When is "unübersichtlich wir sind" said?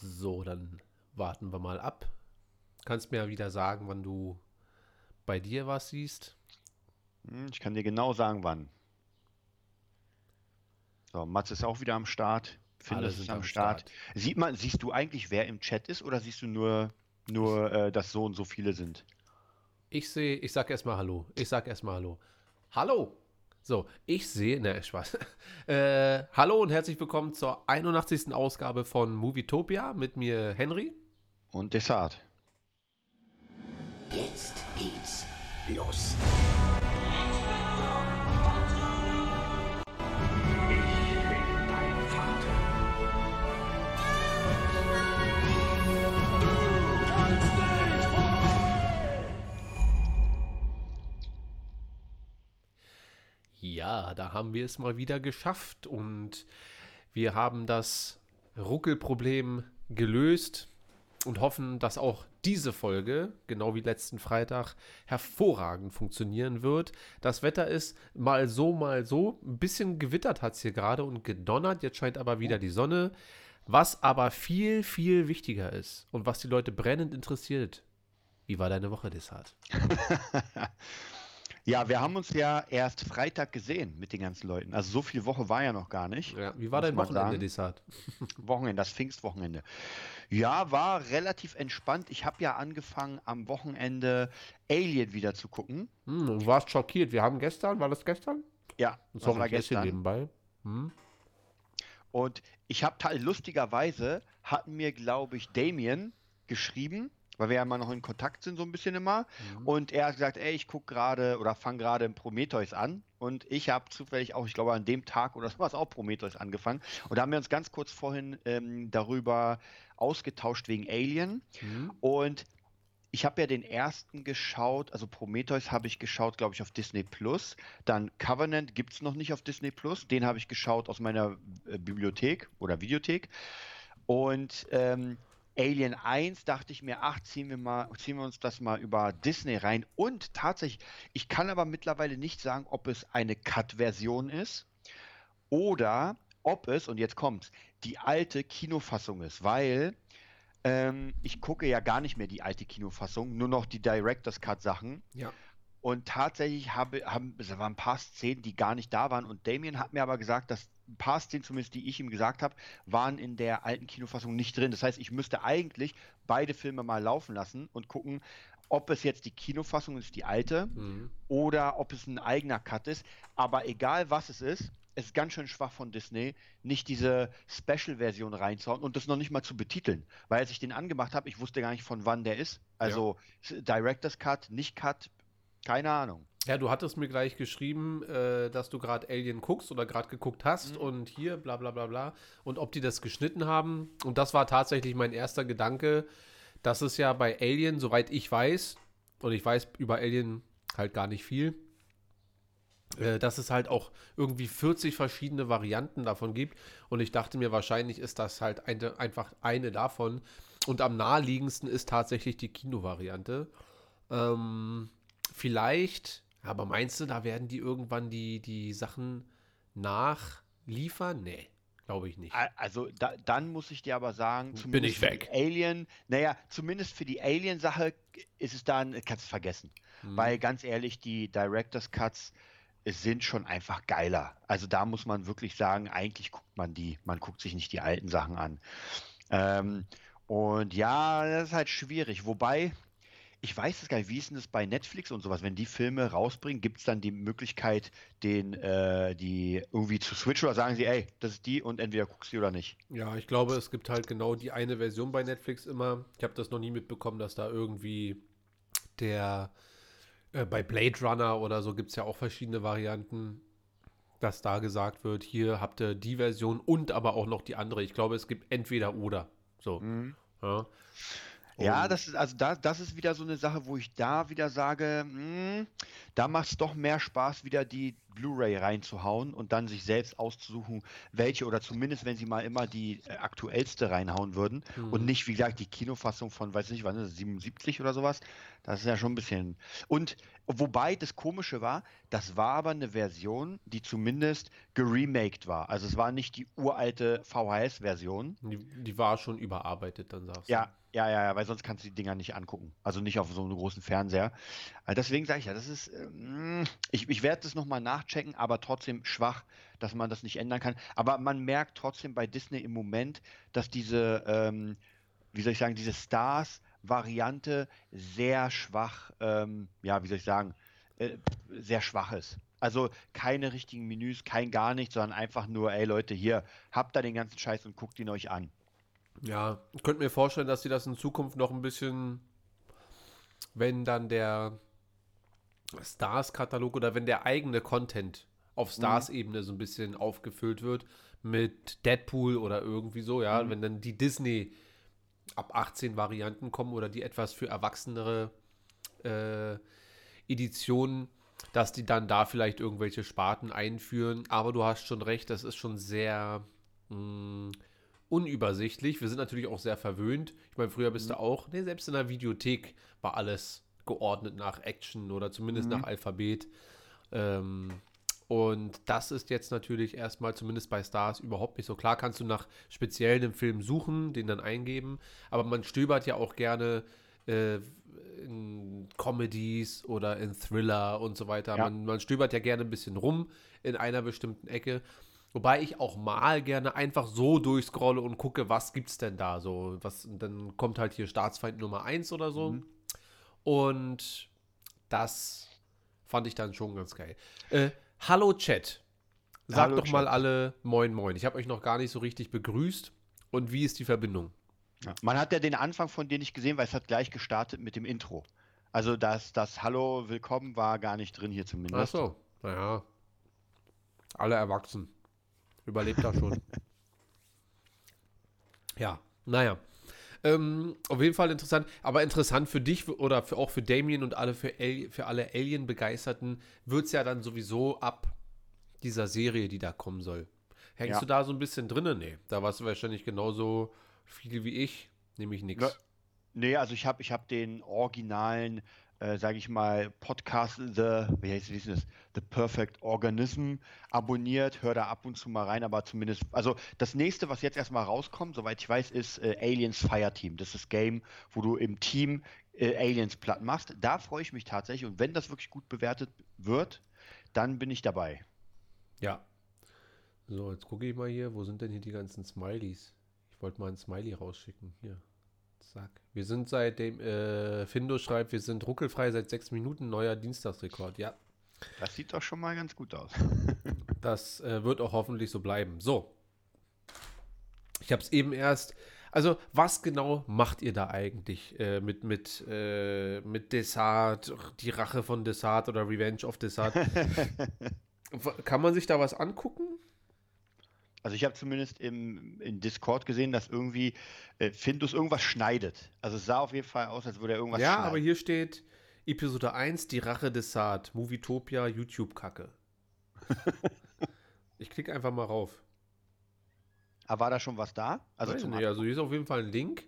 358.08-359.18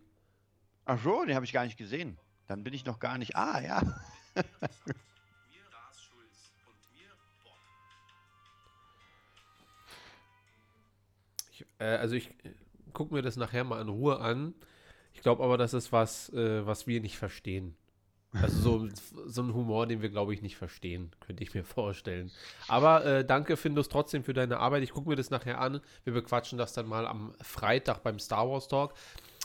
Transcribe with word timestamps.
Ach 0.87 0.99
so, 1.03 1.25
den 1.25 1.35
habe 1.35 1.45
ich 1.45 1.53
gar 1.53 1.65
nicht 1.65 1.77
gesehen. 1.77 2.19
Dann 2.47 2.65
bin 2.65 2.73
ich 2.73 2.87
noch 2.87 2.99
gar 2.99 3.19
nicht. 3.19 3.37
Ah, 3.37 3.61
ja. 3.61 3.83
äh, 11.81 11.85
also 11.85 12.15
ich 12.15 12.29
äh, 12.45 12.51
gucke 12.93 13.15
mir 13.15 13.23
das 13.23 13.37
nachher 13.37 13.65
mal 13.65 13.81
in 13.81 13.89
Ruhe 13.89 14.21
an. 14.21 14.55
Ich 15.13 15.23
glaube 15.23 15.43
aber, 15.43 15.59
das 15.59 15.75
ist 15.75 15.93
was, 15.93 16.33
äh, 16.33 16.65
was 16.67 16.87
wir 16.87 17.01
nicht 17.01 17.19
verstehen. 17.19 17.75
Also 18.33 18.61
so, 18.61 18.89
so 19.27 19.43
ein 19.43 19.55
Humor, 19.55 19.87
den 19.87 20.03
wir, 20.03 20.09
glaube 20.09 20.33
ich, 20.35 20.43
nicht 20.43 20.57
verstehen, 20.57 21.11
könnte 21.21 21.43
ich 21.43 21.55
mir 21.55 21.65
vorstellen. 21.65 22.31
Aber 22.69 23.05
äh, 23.05 23.25
danke, 23.25 23.57
Findus, 23.57 23.89
trotzdem 23.89 24.23
für 24.23 24.35
deine 24.35 24.59
Arbeit. 24.59 24.83
Ich 24.83 24.93
gucke 24.93 25.09
mir 25.09 25.17
das 25.17 25.31
nachher 25.31 25.61
an. 25.61 25.81
Wir 26.05 26.13
bequatschen 26.13 26.59
das 26.59 26.73
dann 26.73 26.87
mal 26.87 27.07
am 27.07 27.35
Freitag 27.41 28.03
beim 28.03 28.19
Star 28.19 28.49
Wars 28.49 28.69
Talk. 28.69 28.95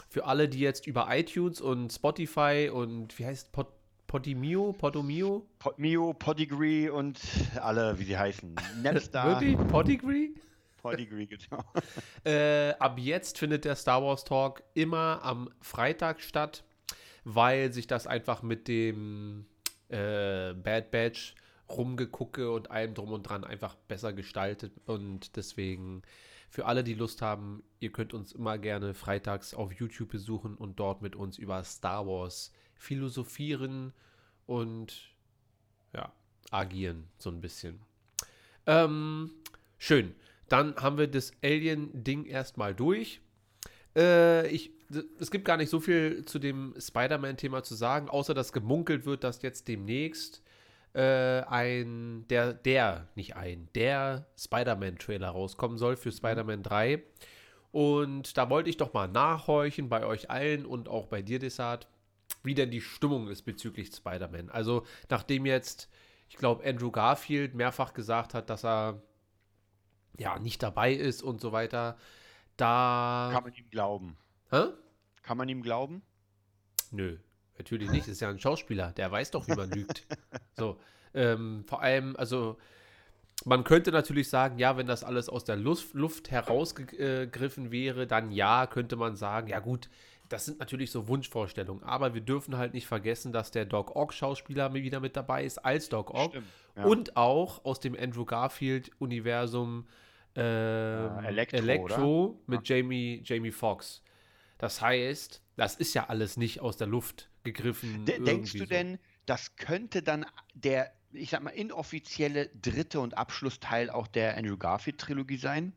Für 0.09 0.25
alle, 0.25 0.47
die 0.47 0.59
jetzt 0.59 0.87
über 0.87 1.07
iTunes 1.09 1.61
und 1.61 1.91
Spotify 1.91 2.69
und 2.71 3.17
wie 3.17 3.25
heißt 3.25 3.51
Pod, 3.51 3.67
Podimio, 4.07 4.73
Podomio? 4.73 5.45
Podmio, 5.57 6.13
Podigree 6.13 6.89
und 6.89 7.19
alle, 7.59 7.97
wie 7.97 8.03
sie 8.03 8.17
heißen. 8.17 8.55
Napstar, 8.83 9.41
Wirklich? 9.41 9.67
Podigree? 9.67 10.29
Podigree, 10.91 11.25
genau. 11.25 11.63
Äh, 12.25 12.73
ab 12.79 12.97
jetzt 12.97 13.37
findet 13.37 13.65
der 13.65 13.75
Star 13.75 14.01
Wars 14.01 14.23
Talk 14.23 14.63
immer 14.73 15.19
am 15.23 15.49
Freitag 15.61 16.21
statt, 16.21 16.63
weil 17.23 17.71
sich 17.71 17.87
das 17.87 18.07
einfach 18.07 18.41
mit 18.41 18.67
dem 18.67 19.45
äh, 19.89 20.53
Bad 20.53 20.91
Batch 20.91 21.35
rumgegucke 21.69 22.51
und 22.51 22.71
allem 22.71 22.93
drum 22.93 23.11
und 23.11 23.23
dran 23.23 23.43
einfach 23.43 23.75
besser 23.75 24.13
gestaltet 24.13 24.73
und 24.85 25.35
deswegen 25.35 26.03
für 26.55 26.65
alle, 26.67 26.85
die 26.85 26.93
Lust 26.93 27.21
haben, 27.21 27.63
ihr 27.79 27.91
könnt 27.91 28.13
uns 28.13 28.31
immer 28.31 28.57
gerne 28.57 28.93
freitags 28.93 29.53
auf 29.53 29.73
YouTube 29.73 30.09
besuchen 30.09 30.55
und 30.55 30.79
dort 30.79 31.01
mit 31.01 31.15
uns 31.15 31.37
über 31.37 31.61
Star 31.65 32.07
Wars 32.07 32.53
philosophieren 32.75 33.91
und 34.45 35.13
ja, 35.93 36.13
agieren 36.51 37.09
so 37.17 37.29
ein 37.29 37.41
bisschen. 37.41 37.81
Ähm, 38.67 39.31
schön. 39.77 40.15
Dann 40.49 40.75
haben 40.75 40.97
wir 40.97 41.07
das 41.07 41.31
Alien-Ding 41.43 42.25
erstmal 42.25 42.75
durch. 42.75 43.21
Äh, 43.95 44.47
ich, 44.47 44.71
es 45.19 45.31
gibt 45.31 45.45
gar 45.45 45.57
nicht 45.57 45.69
so 45.69 45.79
viel 45.79 46.25
zu 46.25 46.39
dem 46.39 46.75
Spider-Man-Thema 46.77 47.63
zu 47.63 47.75
sagen, 47.75 48.09
außer 48.09 48.33
dass 48.33 48.53
gemunkelt 48.53 49.05
wird, 49.05 49.23
dass 49.23 49.41
jetzt 49.41 49.67
demnächst 49.67 50.43
äh, 50.93 51.41
ein, 51.41 52.25
der, 52.29 52.53
der, 52.53 53.07
nicht 53.15 53.35
ein, 53.35 53.67
der 53.75 54.27
Spider-Man-Trailer 54.37 55.29
rauskommen 55.29 55.77
soll 55.77 55.97
für 55.97 56.11
Spider-Man 56.11 56.63
3. 56.63 57.03
Und 57.71 58.37
da 58.37 58.49
wollte 58.49 58.69
ich 58.69 58.77
doch 58.77 58.93
mal 58.93 59.07
nachhorchen 59.07 59.89
bei 59.89 60.05
euch 60.05 60.29
allen 60.29 60.65
und 60.65 60.87
auch 60.87 61.07
bei 61.07 61.21
dir, 61.21 61.39
Desart, 61.39 61.89
wie 62.43 62.53
denn 62.53 62.71
die 62.71 62.79
Stimmung 62.79 63.27
ist 63.27 63.41
bezüglich 63.41 63.93
Spider-Man. 63.93 64.49
Also, 64.49 64.85
nachdem 65.09 65.45
jetzt, 65.45 65.89
ich 66.29 66.37
glaube, 66.37 66.63
Andrew 66.65 66.91
Garfield 66.91 67.55
mehrfach 67.55 67.93
gesagt 67.93 68.33
hat, 68.33 68.49
dass 68.49 68.63
er 68.63 69.01
ja 70.17 70.39
nicht 70.39 70.63
dabei 70.63 70.93
ist 70.93 71.23
und 71.23 71.41
so 71.41 71.51
weiter, 71.51 71.97
da. 72.57 73.29
Kann 73.33 73.43
man 73.43 73.53
ihm 73.53 73.69
glauben. 73.69 74.17
Hä? 74.51 74.65
Kann 75.23 75.37
man 75.37 75.49
ihm 75.49 75.61
glauben? 75.61 76.01
Nö, 76.91 77.17
natürlich 77.57 77.89
nicht. 77.89 78.03
Das 78.03 78.13
ist 78.13 78.21
ja 78.21 78.29
ein 78.29 78.39
Schauspieler, 78.39 78.91
der 78.91 79.11
weiß 79.11 79.31
doch, 79.31 79.47
wie 79.47 79.55
man 79.55 79.71
lügt. 79.71 80.05
So, 80.57 80.79
ähm, 81.13 81.65
vor 81.67 81.81
allem, 81.81 82.15
also 82.15 82.57
man 83.43 83.65
könnte 83.65 83.91
natürlich 83.91 84.29
sagen, 84.29 84.57
ja, 84.57 84.77
wenn 84.77 84.87
das 84.87 85.03
alles 85.03 85.27
aus 85.27 85.43
der 85.43 85.57
Luft, 85.57 85.93
Luft 85.93 86.31
herausgegriffen 86.31 87.71
wäre, 87.71 88.07
dann 88.07 88.31
ja, 88.31 88.67
könnte 88.67 88.95
man 88.95 89.17
sagen, 89.17 89.49
ja 89.49 89.59
gut, 89.59 89.89
das 90.29 90.45
sind 90.45 90.59
natürlich 90.59 90.91
so 90.91 91.07
Wunschvorstellungen, 91.07 91.83
aber 91.83 92.13
wir 92.13 92.21
dürfen 92.21 92.57
halt 92.57 92.73
nicht 92.73 92.87
vergessen, 92.87 93.31
dass 93.31 93.51
der 93.51 93.65
Doc 93.65 93.95
Ock-Schauspieler 93.95 94.73
wieder 94.73 94.99
mit 94.99 95.15
dabei 95.15 95.43
ist 95.43 95.59
als 95.59 95.89
Doc 95.89 96.11
Ock 96.11 96.31
Stimmt, 96.31 96.47
ja. 96.75 96.83
und 96.85 97.17
auch 97.17 97.63
aus 97.65 97.79
dem 97.79 97.95
Andrew 97.97 98.25
Garfield-Universum 98.25 99.87
ähm, 100.35 100.43
Ja, 100.43 101.21
Electro, 101.23 101.57
Electro 101.57 102.41
mit 102.47 102.67
Jamie, 102.67 103.21
Jamie 103.23 103.51
Foxx. 103.51 104.01
Das 104.57 104.81
heißt, 104.81 105.41
das 105.55 105.75
ist 105.75 105.93
ja 105.93 106.07
alles 106.07 106.37
nicht 106.37 106.61
aus 106.61 106.77
der 106.77 106.87
Luft 106.87 107.29
gegriffen. 107.43 108.05
De 108.05 108.21
denkst 108.23 108.53
du 108.53 108.59
so. 108.59 108.65
denn, 108.65 108.99
das 109.25 109.55
könnte 109.55 110.01
dann 110.01 110.25
der, 110.53 110.91
ich 111.11 111.29
sag 111.29 111.43
mal, 111.43 111.51
inoffizielle 111.51 112.49
dritte 112.61 112.99
und 112.99 113.17
Abschlussteil 113.17 113.89
auch 113.89 114.07
der 114.07 114.37
Andrew 114.37 114.57
Garfield-Trilogie 114.57 115.37
sein? 115.37 115.73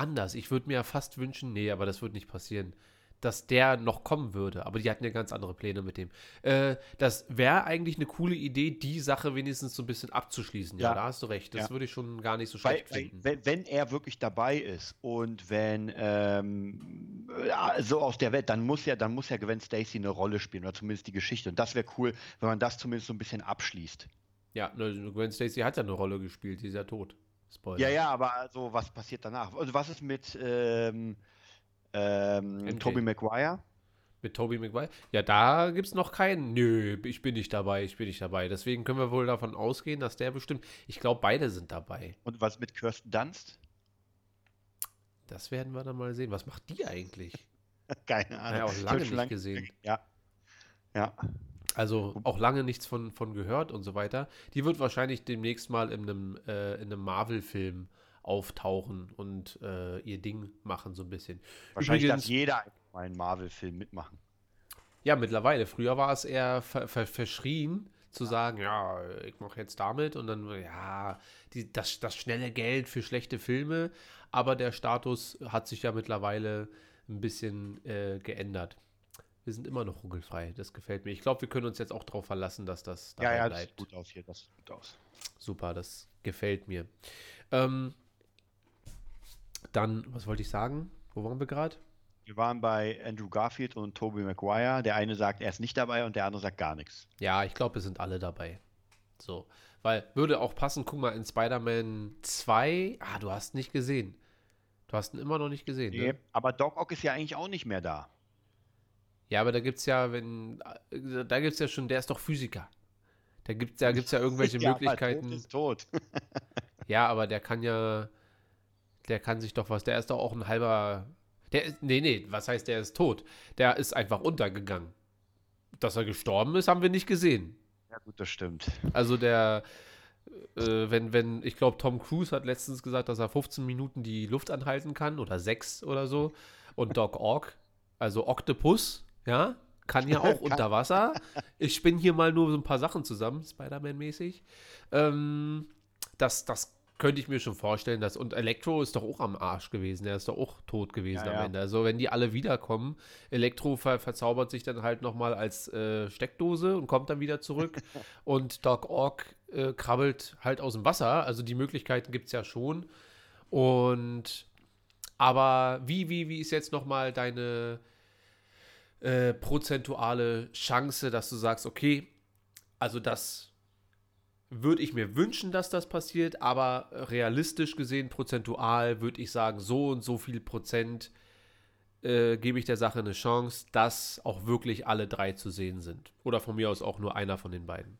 Anders. 0.00 0.34
Ich 0.34 0.50
würde 0.50 0.66
mir 0.66 0.74
ja 0.74 0.82
fast 0.82 1.18
wünschen, 1.18 1.52
nee, 1.52 1.70
aber 1.70 1.86
das 1.86 2.02
wird 2.02 2.12
nicht 2.12 2.26
passieren, 2.28 2.74
dass 3.20 3.46
der 3.46 3.76
noch 3.76 4.02
kommen 4.02 4.32
würde. 4.32 4.64
Aber 4.64 4.78
die 4.78 4.88
hatten 4.90 5.04
ja 5.04 5.10
ganz 5.10 5.30
andere 5.30 5.52
Pläne 5.52 5.82
mit 5.82 5.98
dem. 5.98 6.08
Äh, 6.40 6.76
das 6.96 7.26
wäre 7.28 7.64
eigentlich 7.64 7.96
eine 7.96 8.06
coole 8.06 8.34
Idee, 8.34 8.70
die 8.70 8.98
Sache 8.98 9.34
wenigstens 9.34 9.74
so 9.74 9.82
ein 9.82 9.86
bisschen 9.86 10.10
abzuschließen. 10.10 10.78
Ja, 10.78 10.88
Ja. 10.90 10.94
da 10.94 11.02
hast 11.04 11.22
du 11.22 11.26
recht. 11.26 11.52
Das 11.54 11.64
Ja. 11.64 11.70
würde 11.70 11.84
ich 11.84 11.90
schon 11.90 12.22
gar 12.22 12.38
nicht 12.38 12.48
so 12.48 12.56
schlecht 12.56 12.90
weil, 12.90 12.98
finden. 13.02 13.22
wenn, 13.22 13.44
wenn 13.44 13.64
er 13.66 13.90
wirklich 13.90 14.18
dabei 14.18 14.56
ist 14.56 14.94
und 15.02 15.50
wenn 15.50 15.92
ähm, 15.96 17.28
ja, 17.46 17.74
so 17.82 18.00
aus 18.00 18.16
der 18.16 18.32
Welt, 18.32 18.48
dann 18.48 18.62
muss 18.64 18.86
ja, 18.86 18.96
dann 18.96 19.12
muss 19.14 19.28
ja 19.28 19.36
Gwen 19.36 19.60
Stacy 19.60 19.98
eine 19.98 20.08
Rolle 20.08 20.38
spielen 20.40 20.64
oder 20.64 20.72
zumindest 20.72 21.06
die 21.06 21.12
Geschichte. 21.12 21.50
Und 21.50 21.58
das 21.58 21.74
wäre 21.74 21.84
cool, 21.98 22.14
wenn 22.40 22.48
man 22.48 22.58
das 22.58 22.78
zumindest 22.78 23.06
so 23.08 23.12
ein 23.12 23.18
bisschen 23.18 23.42
abschließt. 23.42 24.08
Ja, 24.54 24.72
ne, 24.74 25.10
Gwen 25.12 25.30
Stacy 25.30 25.60
hat 25.60 25.76
ja 25.76 25.82
eine 25.82 25.92
Rolle 25.92 26.18
gespielt, 26.20 26.62
die 26.62 26.68
ist 26.68 26.74
ja 26.74 26.84
tot. 26.84 27.14
Spoiler. 27.52 27.78
Ja, 27.78 27.88
ja, 27.88 28.08
aber 28.10 28.34
also 28.34 28.72
was 28.72 28.90
passiert 28.90 29.24
danach? 29.24 29.52
Also 29.54 29.74
was 29.74 29.88
ist 29.88 30.02
mit 30.02 30.38
ähm, 30.40 31.16
ähm, 31.92 32.64
MJ. 32.64 32.78
Tobey 32.78 33.02
Maguire? 33.02 33.58
Mit 34.22 34.34
Tobey 34.34 34.58
Maguire? 34.58 34.90
Ja, 35.12 35.22
da 35.22 35.70
gibt 35.70 35.88
es 35.88 35.94
noch 35.94 36.12
keinen. 36.12 36.52
Nö, 36.52 36.98
ich 37.04 37.22
bin 37.22 37.34
nicht 37.34 37.52
dabei, 37.52 37.84
ich 37.84 37.96
bin 37.96 38.06
nicht 38.06 38.20
dabei. 38.20 38.48
Deswegen 38.48 38.84
können 38.84 38.98
wir 38.98 39.10
wohl 39.10 39.26
davon 39.26 39.54
ausgehen, 39.54 39.98
dass 39.98 40.16
der 40.16 40.30
bestimmt. 40.30 40.64
Ich 40.86 41.00
glaube, 41.00 41.20
beide 41.20 41.50
sind 41.50 41.72
dabei. 41.72 42.16
Und 42.22 42.40
was 42.40 42.60
mit 42.60 42.74
Kirsten 42.74 43.10
Dunst? 43.10 43.58
Das 45.26 45.50
werden 45.50 45.72
wir 45.72 45.84
dann 45.84 45.96
mal 45.96 46.12
sehen. 46.14 46.30
Was 46.30 46.46
macht 46.46 46.68
die 46.68 46.84
eigentlich? 46.86 47.32
Keine 48.06 48.40
Ahnung. 48.40 48.58
Ja, 48.58 48.64
auch 48.64 48.82
lange 48.82 49.04
nicht 49.04 49.28
gesehen. 49.28 49.68
Ja. 49.82 50.00
Ja. 50.94 51.14
Also 51.76 52.20
auch 52.24 52.38
lange 52.38 52.64
nichts 52.64 52.86
von, 52.86 53.12
von 53.12 53.34
gehört 53.34 53.70
und 53.72 53.82
so 53.84 53.94
weiter. 53.94 54.28
Die 54.54 54.64
wird 54.64 54.78
wahrscheinlich 54.80 55.24
demnächst 55.24 55.70
mal 55.70 55.92
in 55.92 56.02
einem, 56.02 56.38
äh, 56.46 56.74
in 56.76 56.92
einem 56.92 57.00
Marvel-Film 57.00 57.88
auftauchen 58.22 59.10
und 59.16 59.58
äh, 59.62 59.98
ihr 60.00 60.18
Ding 60.18 60.50
machen, 60.62 60.94
so 60.94 61.02
ein 61.04 61.10
bisschen. 61.10 61.40
Wahrscheinlich 61.74 62.04
Übrigens- 62.04 62.22
darf 62.24 62.30
jeder 62.30 62.64
mal 62.92 63.00
einen 63.04 63.16
Marvel-Film 63.16 63.78
mitmachen. 63.78 64.18
Ja, 65.02 65.16
mittlerweile. 65.16 65.66
Früher 65.66 65.96
war 65.96 66.12
es 66.12 66.24
eher 66.24 66.60
ver 66.60 66.86
ver 66.86 67.06
verschrien 67.06 67.88
zu 68.10 68.24
sagen, 68.24 68.58
ja, 68.58 69.00
ich 69.24 69.38
mache 69.38 69.60
jetzt 69.60 69.78
damit 69.78 70.16
und 70.16 70.26
dann, 70.26 70.50
ja, 70.60 71.20
die, 71.52 71.72
das, 71.72 72.00
das 72.00 72.16
schnelle 72.16 72.50
Geld 72.50 72.88
für 72.88 73.02
schlechte 73.02 73.38
Filme. 73.38 73.90
Aber 74.32 74.56
der 74.56 74.72
Status 74.72 75.38
hat 75.46 75.68
sich 75.68 75.82
ja 75.82 75.92
mittlerweile 75.92 76.68
ein 77.08 77.20
bisschen 77.20 77.82
äh, 77.86 78.18
geändert. 78.22 78.76
Wir 79.44 79.52
sind 79.54 79.66
immer 79.66 79.84
noch 79.84 80.02
ruckelfrei. 80.04 80.52
Das 80.56 80.72
gefällt 80.72 81.04
mir. 81.04 81.12
Ich 81.12 81.20
glaube, 81.22 81.40
wir 81.40 81.48
können 81.48 81.66
uns 81.66 81.78
jetzt 81.78 81.92
auch 81.92 82.04
darauf 82.04 82.26
verlassen, 82.26 82.66
dass 82.66 82.82
das 82.82 83.14
dabei 83.14 83.30
Ja, 83.30 83.36
ja, 83.36 83.48
das 83.48 83.58
bleibt. 83.58 83.68
sieht 83.70 83.76
gut 83.78 83.94
aus 83.94 84.08
hier, 84.10 84.22
das 84.22 84.40
sieht 84.40 84.56
gut 84.56 84.70
aus. 84.70 84.98
Super, 85.38 85.74
das 85.74 86.08
gefällt 86.22 86.68
mir. 86.68 86.86
Ähm, 87.50 87.94
dann, 89.72 90.04
was 90.08 90.26
wollte 90.26 90.42
ich 90.42 90.50
sagen? 90.50 90.90
Wo 91.14 91.24
waren 91.24 91.38
wir 91.40 91.46
gerade? 91.46 91.76
Wir 92.24 92.36
waren 92.36 92.60
bei 92.60 93.00
Andrew 93.04 93.28
Garfield 93.28 93.76
und 93.76 93.94
Tobey 93.96 94.22
Maguire. 94.22 94.82
Der 94.82 94.94
eine 94.94 95.14
sagt, 95.16 95.40
er 95.40 95.48
ist 95.48 95.58
nicht 95.60 95.76
dabei 95.76 96.04
und 96.04 96.16
der 96.16 96.26
andere 96.26 96.42
sagt 96.42 96.58
gar 96.58 96.74
nichts. 96.74 97.08
Ja, 97.18 97.44
ich 97.44 97.54
glaube, 97.54 97.76
wir 97.76 97.82
sind 97.82 97.98
alle 97.98 98.18
dabei. 98.18 98.60
So. 99.20 99.46
Weil, 99.82 100.06
würde 100.14 100.38
auch 100.40 100.54
passen, 100.54 100.84
guck 100.84 101.00
mal, 101.00 101.10
in 101.16 101.24
Spider-Man 101.24 102.14
2, 102.22 102.98
ah, 103.00 103.18
du 103.18 103.30
hast 103.30 103.54
nicht 103.54 103.72
gesehen. 103.72 104.14
Du 104.88 104.96
hast 104.96 105.14
ihn 105.14 105.20
immer 105.20 105.38
noch 105.38 105.48
nicht 105.48 105.64
gesehen, 105.66 105.92
Nee, 105.92 106.12
ne? 106.12 106.18
aber 106.32 106.52
Doc 106.52 106.76
Ock 106.76 106.92
ist 106.92 107.02
ja 107.02 107.12
eigentlich 107.14 107.34
auch 107.36 107.48
nicht 107.48 107.64
mehr 107.64 107.80
da. 107.80 108.10
Ja, 109.30 109.40
aber 109.40 109.52
da 109.52 109.60
gibt's 109.60 109.86
ja, 109.86 110.12
wenn, 110.12 110.60
äh, 110.90 111.24
da 111.24 111.40
gibt's 111.40 111.60
ja 111.60 111.68
schon, 111.68 111.88
der 111.88 112.00
ist 112.00 112.10
doch 112.10 112.18
Physiker. 112.18 112.68
Da 113.44 113.54
gibt's, 113.54 113.78
da 113.78 113.92
gibt's 113.92 114.10
ja 114.10 114.18
irgendwelche 114.18 114.58
Ja, 114.60 114.70
aber 114.70 114.80
Möglichkeiten. 114.80 115.22
Tot 115.22 115.32
ist 115.32 115.50
tot. 115.50 115.86
Ja, 116.88 117.06
aber 117.06 117.28
der 117.28 117.38
kann 117.38 117.62
ja, 117.62 118.08
der 119.08 119.20
kann 119.20 119.40
sich 119.40 119.54
doch 119.54 119.70
was, 119.70 119.84
der 119.84 119.96
ist 119.96 120.10
doch 120.10 120.18
auch 120.18 120.32
ein 120.32 120.48
halber, 120.48 121.06
der 121.52 121.66
ist, 121.66 121.76
nee, 121.82 122.00
nee, 122.00 122.26
was 122.30 122.48
heißt, 122.48 122.66
der 122.66 122.80
ist 122.80 122.96
tot? 122.96 123.22
Der 123.58 123.76
ist 123.76 123.94
einfach 123.94 124.20
untergegangen. 124.20 124.88
Dass 125.78 125.94
er 125.94 126.04
gestorben 126.04 126.56
ist, 126.56 126.66
haben 126.66 126.82
wir 126.82 126.90
nicht 126.90 127.06
gesehen. 127.06 127.56
Ja, 127.92 127.98
gut, 128.04 128.18
das 128.18 128.28
stimmt. 128.28 128.72
Also 128.92 129.16
der, 129.16 129.62
äh, 130.56 130.90
wenn, 130.90 131.12
wenn, 131.12 131.44
ich 131.44 131.56
glaube, 131.56 131.78
Tom 131.78 132.00
Cruise 132.00 132.34
hat 132.34 132.44
letztens 132.44 132.82
gesagt, 132.82 133.08
dass 133.08 133.20
er 133.20 133.28
15 133.28 133.64
Minuten 133.64 134.02
die 134.02 134.26
Luft 134.26 134.50
anhalten 134.50 134.92
kann 134.92 135.20
oder 135.20 135.38
6 135.38 135.84
oder 135.84 136.08
so. 136.08 136.32
Und 136.74 136.96
Doc 136.96 137.20
Ock, 137.20 137.52
also 138.00 138.26
Octopus, 138.26 139.04
ja, 139.30 139.56
kann 139.86 140.08
ja 140.08 140.20
auch 140.20 140.40
unter 140.40 140.70
Wasser. 140.70 141.14
Ich 141.58 141.74
spinne 141.74 141.98
hier 141.98 142.12
mal 142.12 142.32
nur 142.32 142.50
so 142.50 142.56
ein 142.56 142.62
paar 142.62 142.78
Sachen 142.78 143.04
zusammen, 143.04 143.42
Spider-Man-mäßig. 143.42 144.42
Ähm, 144.92 145.66
das, 146.18 146.44
das 146.44 146.74
könnte 147.00 147.20
ich 147.20 147.28
mir 147.28 147.40
schon 147.40 147.54
vorstellen, 147.54 148.00
dass, 148.00 148.16
und 148.16 148.34
Elektro 148.34 148.82
ist 148.82 148.94
doch 148.94 149.02
auch 149.02 149.20
am 149.20 149.34
Arsch 149.34 149.70
gewesen, 149.70 150.04
der 150.04 150.16
ist 150.16 150.28
doch 150.28 150.36
auch 150.36 150.60
tot 150.66 150.92
gewesen 150.92 151.24
Ja, 151.24 151.32
am 151.32 151.38
ja. 151.38 151.44
Ende. 151.46 151.58
Also 151.58 151.82
wenn 151.82 151.98
die 151.98 152.10
alle 152.10 152.32
wiederkommen, 152.32 152.96
Elektro 153.30 153.76
ver 153.76 153.98
verzaubert 153.98 154.50
sich 154.50 154.62
dann 154.62 154.82
halt 154.82 155.02
nochmal 155.02 155.34
als 155.34 155.66
äh, 155.72 156.10
Steckdose 156.10 156.76
und 156.76 156.86
kommt 156.86 157.10
dann 157.10 157.18
wieder 157.18 157.40
zurück 157.40 157.78
und 158.24 158.64
Doc 158.64 158.88
Ock 158.90 159.24
äh, 159.50 159.72
krabbelt 159.72 160.36
halt 160.42 160.60
aus 160.60 160.74
dem 160.74 160.84
Wasser, 160.84 161.24
also 161.24 161.42
die 161.42 161.54
Möglichkeiten 161.54 162.12
gibt 162.12 162.26
es 162.26 162.32
ja 162.32 162.44
schon. 162.44 162.86
Und 163.48 164.46
aber 165.18 165.82
wie, 165.84 166.08
wie, 166.08 166.28
wie 166.28 166.40
ist 166.40 166.50
jetzt 166.50 166.70
nochmal 166.70 167.12
deine 167.12 167.80
äh, 169.00 169.32
prozentuale 169.32 170.50
Chance, 170.52 171.10
dass 171.10 171.30
du 171.30 171.36
sagst, 171.36 171.66
okay, 171.66 172.08
also 172.78 173.00
das 173.00 173.50
würde 174.50 174.82
ich 174.82 174.92
mir 174.92 175.16
wünschen, 175.16 175.52
dass 175.52 175.70
das 175.70 175.88
passiert, 175.88 176.42
aber 176.42 176.88
realistisch 176.92 177.76
gesehen, 177.76 178.08
prozentual, 178.08 179.00
würde 179.00 179.22
ich 179.22 179.30
sagen, 179.30 179.60
so 179.60 179.90
und 179.90 180.02
so 180.02 180.18
viel 180.18 180.40
Prozent 180.40 181.12
äh, 182.02 182.36
gebe 182.36 182.58
ich 182.58 182.64
der 182.64 182.76
Sache 182.76 182.98
eine 182.98 183.12
Chance, 183.12 183.66
dass 183.72 184.20
auch 184.24 184.46
wirklich 184.46 184.86
alle 184.86 185.06
drei 185.06 185.32
zu 185.32 185.50
sehen 185.50 185.80
sind. 185.80 186.12
Oder 186.24 186.40
von 186.40 186.56
mir 186.56 186.68
aus 186.68 186.82
auch 186.82 186.98
nur 186.98 187.14
einer 187.14 187.38
von 187.38 187.52
den 187.52 187.66
beiden. 187.66 187.98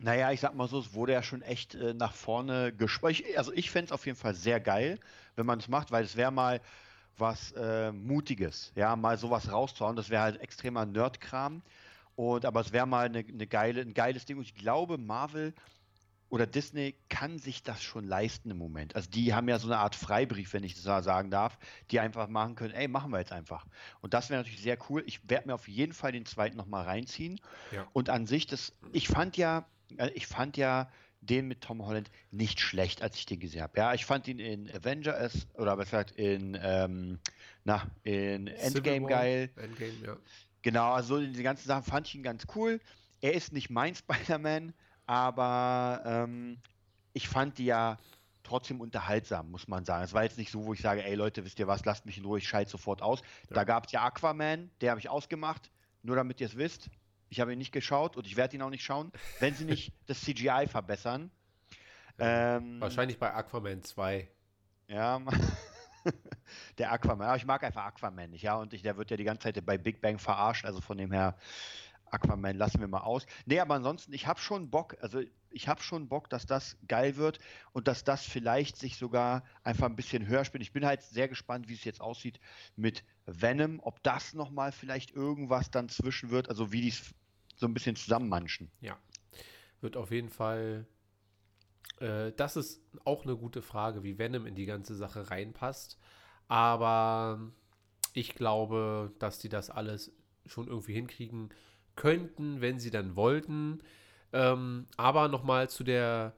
Naja, 0.00 0.30
ich 0.30 0.40
sag 0.40 0.54
mal 0.54 0.68
so, 0.68 0.78
es 0.78 0.94
wurde 0.94 1.12
ja 1.12 1.22
schon 1.22 1.42
echt 1.42 1.74
äh, 1.74 1.94
nach 1.94 2.12
vorne 2.12 2.72
gesprochen. 2.72 3.24
Also 3.36 3.52
ich 3.52 3.70
fände 3.70 3.86
es 3.86 3.92
auf 3.92 4.06
jeden 4.06 4.18
Fall 4.18 4.34
sehr 4.34 4.60
geil, 4.60 4.98
wenn 5.36 5.46
man 5.46 5.58
es 5.58 5.68
macht, 5.68 5.90
weil 5.90 6.04
es 6.04 6.16
wäre 6.16 6.30
mal 6.30 6.60
was 7.18 7.52
äh, 7.52 7.92
Mutiges, 7.92 8.72
ja, 8.74 8.96
mal 8.96 9.18
sowas 9.18 9.50
rauszuhauen. 9.50 9.96
Das 9.96 10.10
wäre 10.10 10.22
halt 10.22 10.40
extremer 10.40 10.86
Nerdkram. 10.86 11.62
Und 12.16 12.44
aber 12.44 12.60
es 12.60 12.72
wäre 12.72 12.86
mal 12.86 13.06
eine, 13.06 13.20
eine 13.20 13.46
geile, 13.46 13.80
ein 13.80 13.94
geiles 13.94 14.24
Ding. 14.24 14.38
Und 14.38 14.42
ich 14.42 14.54
glaube, 14.54 14.98
Marvel 14.98 15.54
oder 16.30 16.46
Disney 16.46 16.94
kann 17.08 17.38
sich 17.38 17.62
das 17.62 17.82
schon 17.82 18.04
leisten 18.04 18.50
im 18.50 18.58
Moment. 18.58 18.94
Also 18.96 19.08
die 19.10 19.34
haben 19.34 19.48
ja 19.48 19.58
so 19.58 19.68
eine 19.68 19.78
Art 19.78 19.94
Freibrief, 19.94 20.52
wenn 20.52 20.64
ich 20.64 20.74
das 20.74 20.84
mal 20.84 21.02
sagen 21.02 21.30
darf, 21.30 21.58
die 21.90 22.00
einfach 22.00 22.28
machen 22.28 22.54
können, 22.54 22.74
ey, 22.74 22.88
machen 22.88 23.10
wir 23.12 23.18
jetzt 23.18 23.32
einfach. 23.32 23.66
Und 24.00 24.14
das 24.14 24.28
wäre 24.28 24.40
natürlich 24.40 24.60
sehr 24.60 24.78
cool. 24.90 25.02
Ich 25.06 25.28
werde 25.28 25.48
mir 25.48 25.54
auf 25.54 25.68
jeden 25.68 25.92
Fall 25.92 26.12
den 26.12 26.26
zweiten 26.26 26.56
nochmal 26.56 26.84
reinziehen. 26.84 27.40
Ja. 27.72 27.86
Und 27.92 28.10
an 28.10 28.26
sich, 28.26 28.46
das, 28.46 28.72
ich 28.92 29.08
fand 29.08 29.36
ja, 29.36 29.66
äh, 29.96 30.10
ich 30.10 30.26
fand 30.26 30.56
ja 30.56 30.90
den 31.20 31.48
mit 31.48 31.60
Tom 31.60 31.84
Holland 31.84 32.10
nicht 32.30 32.60
schlecht, 32.60 33.02
als 33.02 33.16
ich 33.16 33.26
den 33.26 33.40
gesehen 33.40 33.62
habe. 33.62 33.76
Ja, 33.76 33.94
ich 33.94 34.04
fand 34.04 34.28
ihn 34.28 34.38
in 34.38 34.70
Avengers 34.70 35.46
oder 35.54 35.76
besser 35.76 36.04
gesagt 36.04 36.18
in, 36.18 36.58
ähm, 36.62 37.18
na, 37.64 37.86
in 38.04 38.46
Endgame 38.46 39.06
geil. 39.06 39.50
Endgame, 39.56 39.92
ja. 40.04 40.16
Genau, 40.62 40.92
also 40.92 41.20
diese 41.20 41.42
ganzen 41.42 41.66
Sachen 41.66 41.84
fand 41.84 42.06
ich 42.06 42.14
ihn 42.14 42.22
ganz 42.22 42.46
cool. 42.54 42.80
Er 43.20 43.34
ist 43.34 43.52
nicht 43.52 43.70
mein 43.70 43.94
Spider-Man, 43.96 44.72
aber 45.06 46.02
ähm, 46.04 46.58
ich 47.12 47.28
fand 47.28 47.58
die 47.58 47.66
ja 47.66 47.98
trotzdem 48.42 48.80
unterhaltsam, 48.80 49.50
muss 49.50 49.68
man 49.68 49.84
sagen. 49.84 50.04
Es 50.04 50.12
war 50.12 50.22
jetzt 50.22 50.38
nicht 50.38 50.50
so, 50.50 50.64
wo 50.64 50.72
ich 50.72 50.80
sage, 50.80 51.04
ey 51.04 51.14
Leute, 51.14 51.44
wisst 51.44 51.58
ihr 51.58 51.66
was, 51.66 51.84
lasst 51.84 52.06
mich 52.06 52.16
in 52.18 52.24
Ruhe, 52.24 52.38
ich 52.38 52.48
schalte 52.48 52.70
sofort 52.70 53.02
aus. 53.02 53.20
Ja. 53.48 53.56
Da 53.56 53.64
gab 53.64 53.86
es 53.86 53.92
ja 53.92 54.04
Aquaman, 54.04 54.70
der 54.80 54.90
habe 54.90 55.00
ich 55.00 55.08
ausgemacht, 55.08 55.70
nur 56.02 56.16
damit 56.16 56.40
ihr 56.40 56.46
es 56.46 56.56
wisst. 56.56 56.88
Ich 57.28 57.40
habe 57.40 57.52
ihn 57.52 57.58
nicht 57.58 57.72
geschaut 57.72 58.16
und 58.16 58.26
ich 58.26 58.36
werde 58.36 58.56
ihn 58.56 58.62
auch 58.62 58.70
nicht 58.70 58.84
schauen, 58.84 59.12
wenn 59.40 59.54
sie 59.54 59.64
nicht 59.64 59.92
das 60.06 60.20
CGI 60.22 60.66
verbessern. 60.68 61.30
Ähm, 62.18 62.80
Wahrscheinlich 62.80 63.18
bei 63.18 63.32
Aquaman 63.32 63.82
2. 63.82 64.28
Ja, 64.88 65.20
der 66.78 66.92
Aquaman. 66.92 67.28
Aber 67.28 67.36
ich 67.36 67.46
mag 67.46 67.62
einfach 67.62 67.84
Aquaman 67.84 68.30
nicht, 68.30 68.42
ja. 68.42 68.56
Und 68.56 68.72
ich, 68.72 68.82
der 68.82 68.96
wird 68.96 69.10
ja 69.10 69.16
die 69.16 69.24
ganze 69.24 69.52
Zeit 69.52 69.64
bei 69.64 69.78
Big 69.78 70.00
Bang 70.00 70.18
verarscht. 70.18 70.64
Also 70.64 70.80
von 70.80 70.96
dem 70.96 71.12
her, 71.12 71.36
Aquaman 72.06 72.56
lassen 72.56 72.80
wir 72.80 72.88
mal 72.88 73.00
aus. 73.00 73.26
Nee, 73.46 73.60
aber 73.60 73.74
ansonsten, 73.74 74.12
ich 74.12 74.26
habe 74.26 74.40
schon 74.40 74.70
Bock, 74.70 74.96
also 75.00 75.20
ich 75.50 75.68
habe 75.68 75.82
schon 75.82 76.08
Bock, 76.08 76.28
dass 76.30 76.46
das 76.46 76.76
geil 76.86 77.16
wird 77.16 77.38
und 77.72 77.88
dass 77.88 78.04
das 78.04 78.24
vielleicht 78.24 78.76
sich 78.76 78.96
sogar 78.96 79.44
einfach 79.62 79.86
ein 79.86 79.96
bisschen 79.96 80.26
höher 80.26 80.44
spielt. 80.44 80.62
Ich 80.62 80.72
bin 80.72 80.84
halt 80.84 81.02
sehr 81.02 81.28
gespannt, 81.28 81.68
wie 81.68 81.74
es 81.74 81.84
jetzt 81.84 82.00
aussieht 82.00 82.40
mit 82.76 83.04
Venom, 83.26 83.80
ob 83.80 84.02
das 84.02 84.34
nochmal 84.34 84.72
vielleicht 84.72 85.10
irgendwas 85.10 85.70
dann 85.70 85.88
zwischen 85.88 86.30
wird, 86.30 86.48
also 86.48 86.72
wie 86.72 86.82
die 86.82 86.88
es 86.88 87.14
so 87.56 87.66
ein 87.66 87.74
bisschen 87.74 87.96
zusammenmanschen. 87.96 88.70
Ja. 88.80 88.98
Wird 89.80 89.96
auf 89.96 90.10
jeden 90.10 90.30
Fall. 90.30 90.86
Äh, 92.00 92.32
das 92.32 92.56
ist 92.56 92.80
auch 93.04 93.24
eine 93.24 93.36
gute 93.36 93.62
Frage, 93.62 94.02
wie 94.02 94.18
Venom 94.18 94.46
in 94.46 94.54
die 94.54 94.66
ganze 94.66 94.94
Sache 94.94 95.30
reinpasst. 95.30 95.98
Aber 96.48 97.52
ich 98.14 98.34
glaube, 98.34 99.12
dass 99.18 99.38
die 99.38 99.48
das 99.48 99.70
alles 99.70 100.12
schon 100.46 100.66
irgendwie 100.66 100.94
hinkriegen 100.94 101.50
könnten, 101.94 102.60
wenn 102.60 102.78
sie 102.78 102.90
dann 102.90 103.16
wollten. 103.16 103.82
Ähm, 104.32 104.86
aber 104.96 105.28
nochmal 105.28 105.70
zu 105.70 105.84
der 105.84 106.34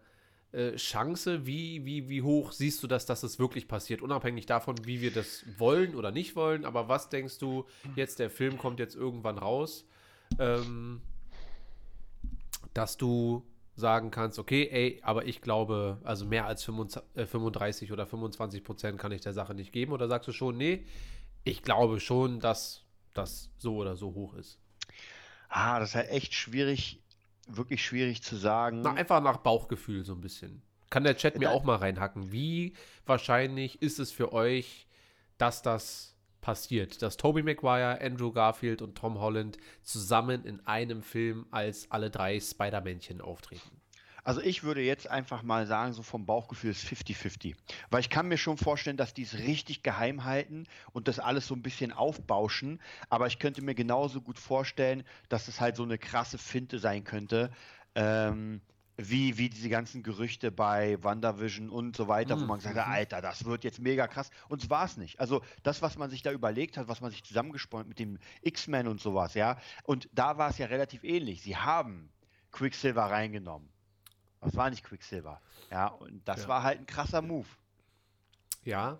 äh, 0.52 0.76
Chance, 0.76 1.46
wie, 1.46 1.84
wie, 1.84 2.08
wie 2.08 2.22
hoch 2.22 2.52
siehst 2.52 2.82
du 2.82 2.86
das, 2.86 3.06
dass 3.06 3.22
es 3.22 3.38
wirklich 3.38 3.68
passiert? 3.68 4.02
Unabhängig 4.02 4.46
davon, 4.46 4.76
wie 4.84 5.00
wir 5.00 5.12
das 5.12 5.44
wollen 5.58 5.94
oder 5.94 6.10
nicht 6.10 6.34
wollen. 6.36 6.64
Aber 6.64 6.88
was 6.88 7.08
denkst 7.08 7.38
du, 7.38 7.66
jetzt 7.96 8.18
der 8.18 8.30
Film 8.30 8.58
kommt 8.58 8.80
jetzt 8.80 8.96
irgendwann 8.96 9.38
raus? 9.38 9.84
Ähm, 10.38 11.00
dass 12.74 12.96
du 12.96 13.44
sagen 13.74 14.10
kannst, 14.10 14.38
okay, 14.38 14.68
ey, 14.70 15.00
aber 15.02 15.26
ich 15.26 15.40
glaube, 15.40 15.98
also 16.04 16.26
mehr 16.26 16.46
als 16.46 16.64
25, 16.64 17.16
äh, 17.16 17.26
35 17.26 17.92
oder 17.92 18.06
25 18.06 18.62
Prozent 18.62 18.98
kann 18.98 19.12
ich 19.12 19.20
der 19.20 19.32
Sache 19.32 19.54
nicht 19.54 19.72
geben. 19.72 19.92
Oder 19.92 20.08
sagst 20.08 20.28
du 20.28 20.32
schon, 20.32 20.56
nee, 20.56 20.84
ich 21.44 21.62
glaube 21.62 22.00
schon, 22.00 22.40
dass 22.40 22.82
das 23.14 23.50
so 23.58 23.76
oder 23.76 23.96
so 23.96 24.14
hoch 24.14 24.34
ist? 24.34 24.58
Ah, 25.48 25.80
das 25.80 25.90
ist 25.90 25.94
halt 25.94 26.10
echt 26.10 26.34
schwierig, 26.34 27.00
wirklich 27.48 27.84
schwierig 27.84 28.22
zu 28.22 28.36
sagen. 28.36 28.80
Na, 28.82 28.94
einfach 28.94 29.22
nach 29.22 29.38
Bauchgefühl 29.38 30.04
so 30.04 30.12
ein 30.14 30.20
bisschen. 30.20 30.62
Kann 30.90 31.04
der 31.04 31.16
Chat 31.16 31.38
mir 31.38 31.46
Da- 31.46 31.50
auch 31.52 31.64
mal 31.64 31.76
reinhacken. 31.76 32.32
Wie 32.32 32.74
wahrscheinlich 33.06 33.80
ist 33.82 33.98
es 33.98 34.10
für 34.12 34.32
euch, 34.32 34.86
dass 35.38 35.62
das 35.62 36.16
passiert? 36.40 37.02
Dass 37.02 37.16
Tobey 37.16 37.42
Maguire, 37.42 38.00
Andrew 38.00 38.32
Garfield 38.32 38.82
und 38.82 38.96
Tom 38.96 39.18
Holland 39.20 39.56
zusammen 39.82 40.44
in 40.44 40.66
einem 40.66 41.02
Film 41.02 41.46
als 41.50 41.90
alle 41.90 42.10
drei 42.10 42.40
Spider-Männchen 42.40 43.20
auftreten? 43.20 43.80
Also 44.30 44.42
ich 44.42 44.62
würde 44.62 44.80
jetzt 44.82 45.08
einfach 45.08 45.42
mal 45.42 45.66
sagen, 45.66 45.92
so 45.92 46.02
vom 46.04 46.24
Bauchgefühl 46.24 46.70
ist 46.70 46.84
50-50. 46.84 47.56
Weil 47.90 48.00
ich 48.00 48.10
kann 48.10 48.28
mir 48.28 48.38
schon 48.38 48.58
vorstellen, 48.58 48.96
dass 48.96 49.12
die 49.12 49.22
es 49.22 49.38
richtig 49.38 49.82
geheim 49.82 50.24
halten 50.24 50.66
und 50.92 51.08
das 51.08 51.18
alles 51.18 51.46
so 51.48 51.54
ein 51.56 51.62
bisschen 51.62 51.92
aufbauschen. 51.92 52.80
Aber 53.08 53.26
ich 53.26 53.40
könnte 53.40 53.60
mir 53.62 53.74
genauso 53.74 54.20
gut 54.22 54.38
vorstellen, 54.38 55.02
dass 55.28 55.48
es 55.48 55.60
halt 55.60 55.76
so 55.76 55.82
eine 55.82 55.98
krasse 55.98 56.38
Finte 56.38 56.78
sein 56.78 57.02
könnte. 57.04 57.50
Ähm, 57.96 58.62
wie, 58.96 59.36
wie 59.38 59.48
diese 59.50 59.68
ganzen 59.68 60.02
Gerüchte 60.04 60.52
bei 60.52 61.02
WandaVision 61.02 61.68
und 61.70 61.96
so 61.96 62.06
weiter, 62.06 62.40
wo 62.40 62.44
Mhm, 62.44 62.46
man 62.46 62.58
gesagt 62.58 62.76
hat, 62.76 62.86
Alter, 62.86 63.20
das 63.22 63.44
wird 63.46 63.64
jetzt 63.64 63.80
mega 63.80 64.06
krass. 64.06 64.30
Und 64.48 64.62
es 64.62 64.70
war 64.70 64.84
es 64.84 64.96
nicht. 64.96 65.18
Also 65.20 65.42
das, 65.64 65.82
was 65.82 65.96
man 65.98 66.10
sich 66.10 66.22
da 66.22 66.30
überlegt 66.32 66.76
hat, 66.76 66.86
was 66.88 67.00
man 67.00 67.10
sich 67.10 67.24
zusammengesponnen 67.24 67.84
hat 67.86 67.88
mit 67.88 67.98
dem 67.98 68.18
X-Men 68.42 68.86
und 68.88 69.00
sowas, 69.00 69.34
ja. 69.34 69.58
Und 69.84 70.08
da 70.12 70.38
war 70.38 70.50
es 70.50 70.58
ja 70.58 70.66
relativ 70.66 71.02
ähnlich. 71.04 71.42
Sie 71.42 71.56
haben 71.56 72.12
Quicksilver 72.52 73.04
reingenommen. 73.10 73.72
Das 74.40 74.56
war 74.56 74.70
nicht 74.70 74.84
Quicksilver. 74.84 75.40
Ja, 75.70 75.88
und 75.88 76.26
das 76.26 76.42
Ja. 76.42 76.48
war 76.48 76.62
halt 76.62 76.80
ein 76.80 76.86
krasser 76.86 77.22
Move. 77.22 77.46
Ja. 78.64 78.98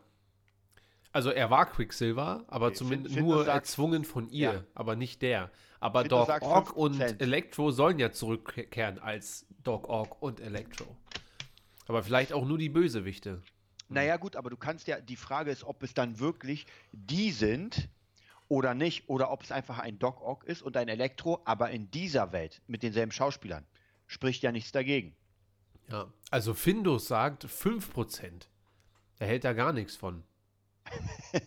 Also 1.13 1.31
er 1.31 1.51
war 1.51 1.67
Quicksilver, 1.67 2.45
aber 2.49 2.67
Okay, 2.69 2.75
zumindest 2.77 3.17
nur 3.17 3.45
sagt- 3.45 3.57
erzwungen 3.57 4.05
von 4.05 4.29
ihr, 4.29 4.53
Ja. 4.53 4.65
aber 4.75 4.97
nicht 4.97 5.23
der. 5.23 5.51
Aber 5.81 6.05
Doc 6.05 6.29
Ock 6.43 6.77
und 6.77 6.95
5%. 6.97 7.21
Electro 7.23 7.71
sollen 7.71 7.99
ja 7.99 8.13
zurückkehren 8.13 8.99
als 8.99 9.47
Doc 9.65 9.89
Ock 9.89 10.21
und 10.23 10.41
Electro. 10.41 10.97
Aber 11.89 12.03
vielleicht 12.05 12.33
auch 12.33 12.45
nur 12.45 12.59
die 12.59 12.69
Bösewichte. 12.69 13.43
Naja, 13.89 14.19
gut, 14.19 14.37
aber 14.37 14.51
du 14.51 14.57
kannst 14.57 14.87
ja, 14.87 15.01
die 15.01 15.17
Frage 15.17 15.51
ist, 15.51 15.65
ob 15.65 15.83
es 15.83 15.95
dann 15.95 16.21
wirklich 16.21 16.67
die 16.93 17.33
sind 17.33 17.89
oder 18.49 18.75
nicht, 18.75 19.09
oder 19.09 19.31
ob 19.33 19.43
es 19.43 19.51
einfach 19.51 19.79
ein 19.81 19.99
Doc 19.99 20.21
Ock 20.23 20.45
ist 20.45 20.63
und 20.63 20.77
ein 20.77 20.89
Elektro, 20.89 21.41
aber 21.45 21.71
in 21.71 21.91
dieser 21.91 22.31
Welt 22.33 22.61
mit 22.69 22.83
denselben 22.85 23.11
Schauspielern. 23.11 23.65
Spricht 24.07 24.43
ja 24.43 24.53
nichts 24.53 24.71
dagegen. 24.71 25.17
Ja. 25.91 26.13
Also 26.31 26.55
Findus 26.55 27.09
sagt 27.09 27.45
5%. 27.47 28.49
Er 29.19 29.27
hält 29.27 29.45
da 29.45 29.53
gar 29.53 29.73
nichts 29.73 29.97
von. 29.97 30.23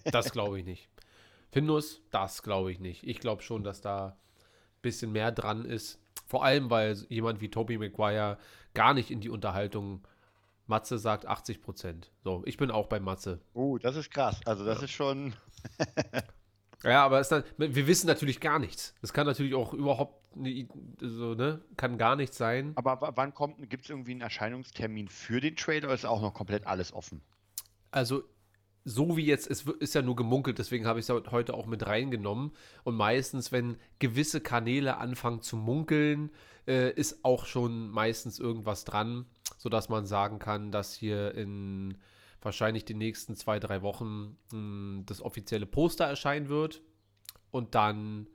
Das 0.05 0.31
glaube 0.31 0.59
ich 0.59 0.65
nicht. 0.65 0.89
Findus, 1.51 2.01
das 2.11 2.43
glaube 2.43 2.71
ich 2.71 2.79
nicht. 2.79 3.03
Ich 3.03 3.19
glaube 3.19 3.41
schon, 3.41 3.63
dass 3.63 3.81
da 3.81 4.07
ein 4.07 4.81
bisschen 4.81 5.11
mehr 5.11 5.31
dran 5.31 5.65
ist. 5.65 5.99
Vor 6.25 6.43
allem, 6.43 6.69
weil 6.69 6.97
jemand 7.09 7.41
wie 7.41 7.49
Tobey 7.49 7.77
Maguire 7.77 8.37
gar 8.73 8.93
nicht 8.93 9.11
in 9.11 9.21
die 9.21 9.29
Unterhaltung. 9.29 10.07
Matze 10.65 10.97
sagt 10.97 11.27
80%. 11.27 12.05
So, 12.23 12.41
ich 12.45 12.57
bin 12.57 12.71
auch 12.71 12.87
bei 12.87 12.99
Matze. 12.99 13.41
Oh, 13.53 13.77
das 13.77 13.95
ist 13.95 14.09
krass. 14.11 14.39
Also 14.45 14.65
das 14.65 14.81
ist 14.81 14.91
schon. 14.91 15.33
Ja, 16.83 17.05
aber 17.05 17.21
dann, 17.21 17.43
wir 17.57 17.87
wissen 17.87 18.07
natürlich 18.07 18.39
gar 18.39 18.59
nichts. 18.59 18.93
Es 19.01 19.13
kann 19.13 19.25
natürlich 19.25 19.55
auch 19.55 19.73
überhaupt 19.73 20.35
nie- 20.35 20.67
so, 20.99 21.33
ne, 21.33 21.61
kann 21.77 21.97
gar 21.97 22.15
nichts 22.15 22.37
sein. 22.37 22.73
Aber 22.75 23.13
wann 23.15 23.33
kommt, 23.33 23.69
gibt 23.69 23.85
es 23.85 23.89
irgendwie 23.89 24.11
einen 24.11 24.21
Erscheinungstermin 24.21 25.07
für 25.07 25.39
den 25.39 25.55
Trailer 25.55 25.85
oder 25.85 25.95
ist 25.95 26.05
auch 26.05 26.21
noch 26.21 26.33
komplett 26.33 26.67
alles 26.67 26.93
offen? 26.93 27.21
Also, 27.91 28.23
so 28.85 29.15
wie 29.15 29.25
jetzt, 29.25 29.49
es 29.49 29.61
ist 29.79 29.95
ja 29.95 30.01
nur 30.01 30.15
gemunkelt, 30.17 30.59
deswegen 30.59 30.85
habe 30.85 30.99
ich 30.99 31.07
es 31.07 31.31
heute 31.31 31.53
auch 31.53 31.67
mit 31.67 31.85
reingenommen. 31.85 32.51
Und 32.83 32.95
meistens, 32.95 33.51
wenn 33.53 33.77
gewisse 33.99 34.41
Kanäle 34.41 34.97
anfangen 34.97 35.41
zu 35.41 35.55
munkeln, 35.55 36.31
äh, 36.67 36.91
ist 36.91 37.23
auch 37.23 37.45
schon 37.45 37.89
meistens 37.89 38.39
irgendwas 38.39 38.83
dran, 38.83 39.25
sodass 39.57 39.87
man 39.87 40.05
sagen 40.05 40.39
kann, 40.39 40.71
dass 40.71 40.93
hier 40.93 41.33
in 41.35 41.97
wahrscheinlich 42.43 42.85
den 42.85 42.97
nächsten 42.97 43.35
zwei, 43.35 43.59
drei 43.59 43.81
Wochen 43.81 44.37
mh, 44.51 45.03
das 45.05 45.21
offizielle 45.21 45.65
Poster 45.65 46.05
erscheinen 46.05 46.49
wird. 46.49 46.81
Und 47.51 47.75
dann 47.75 48.27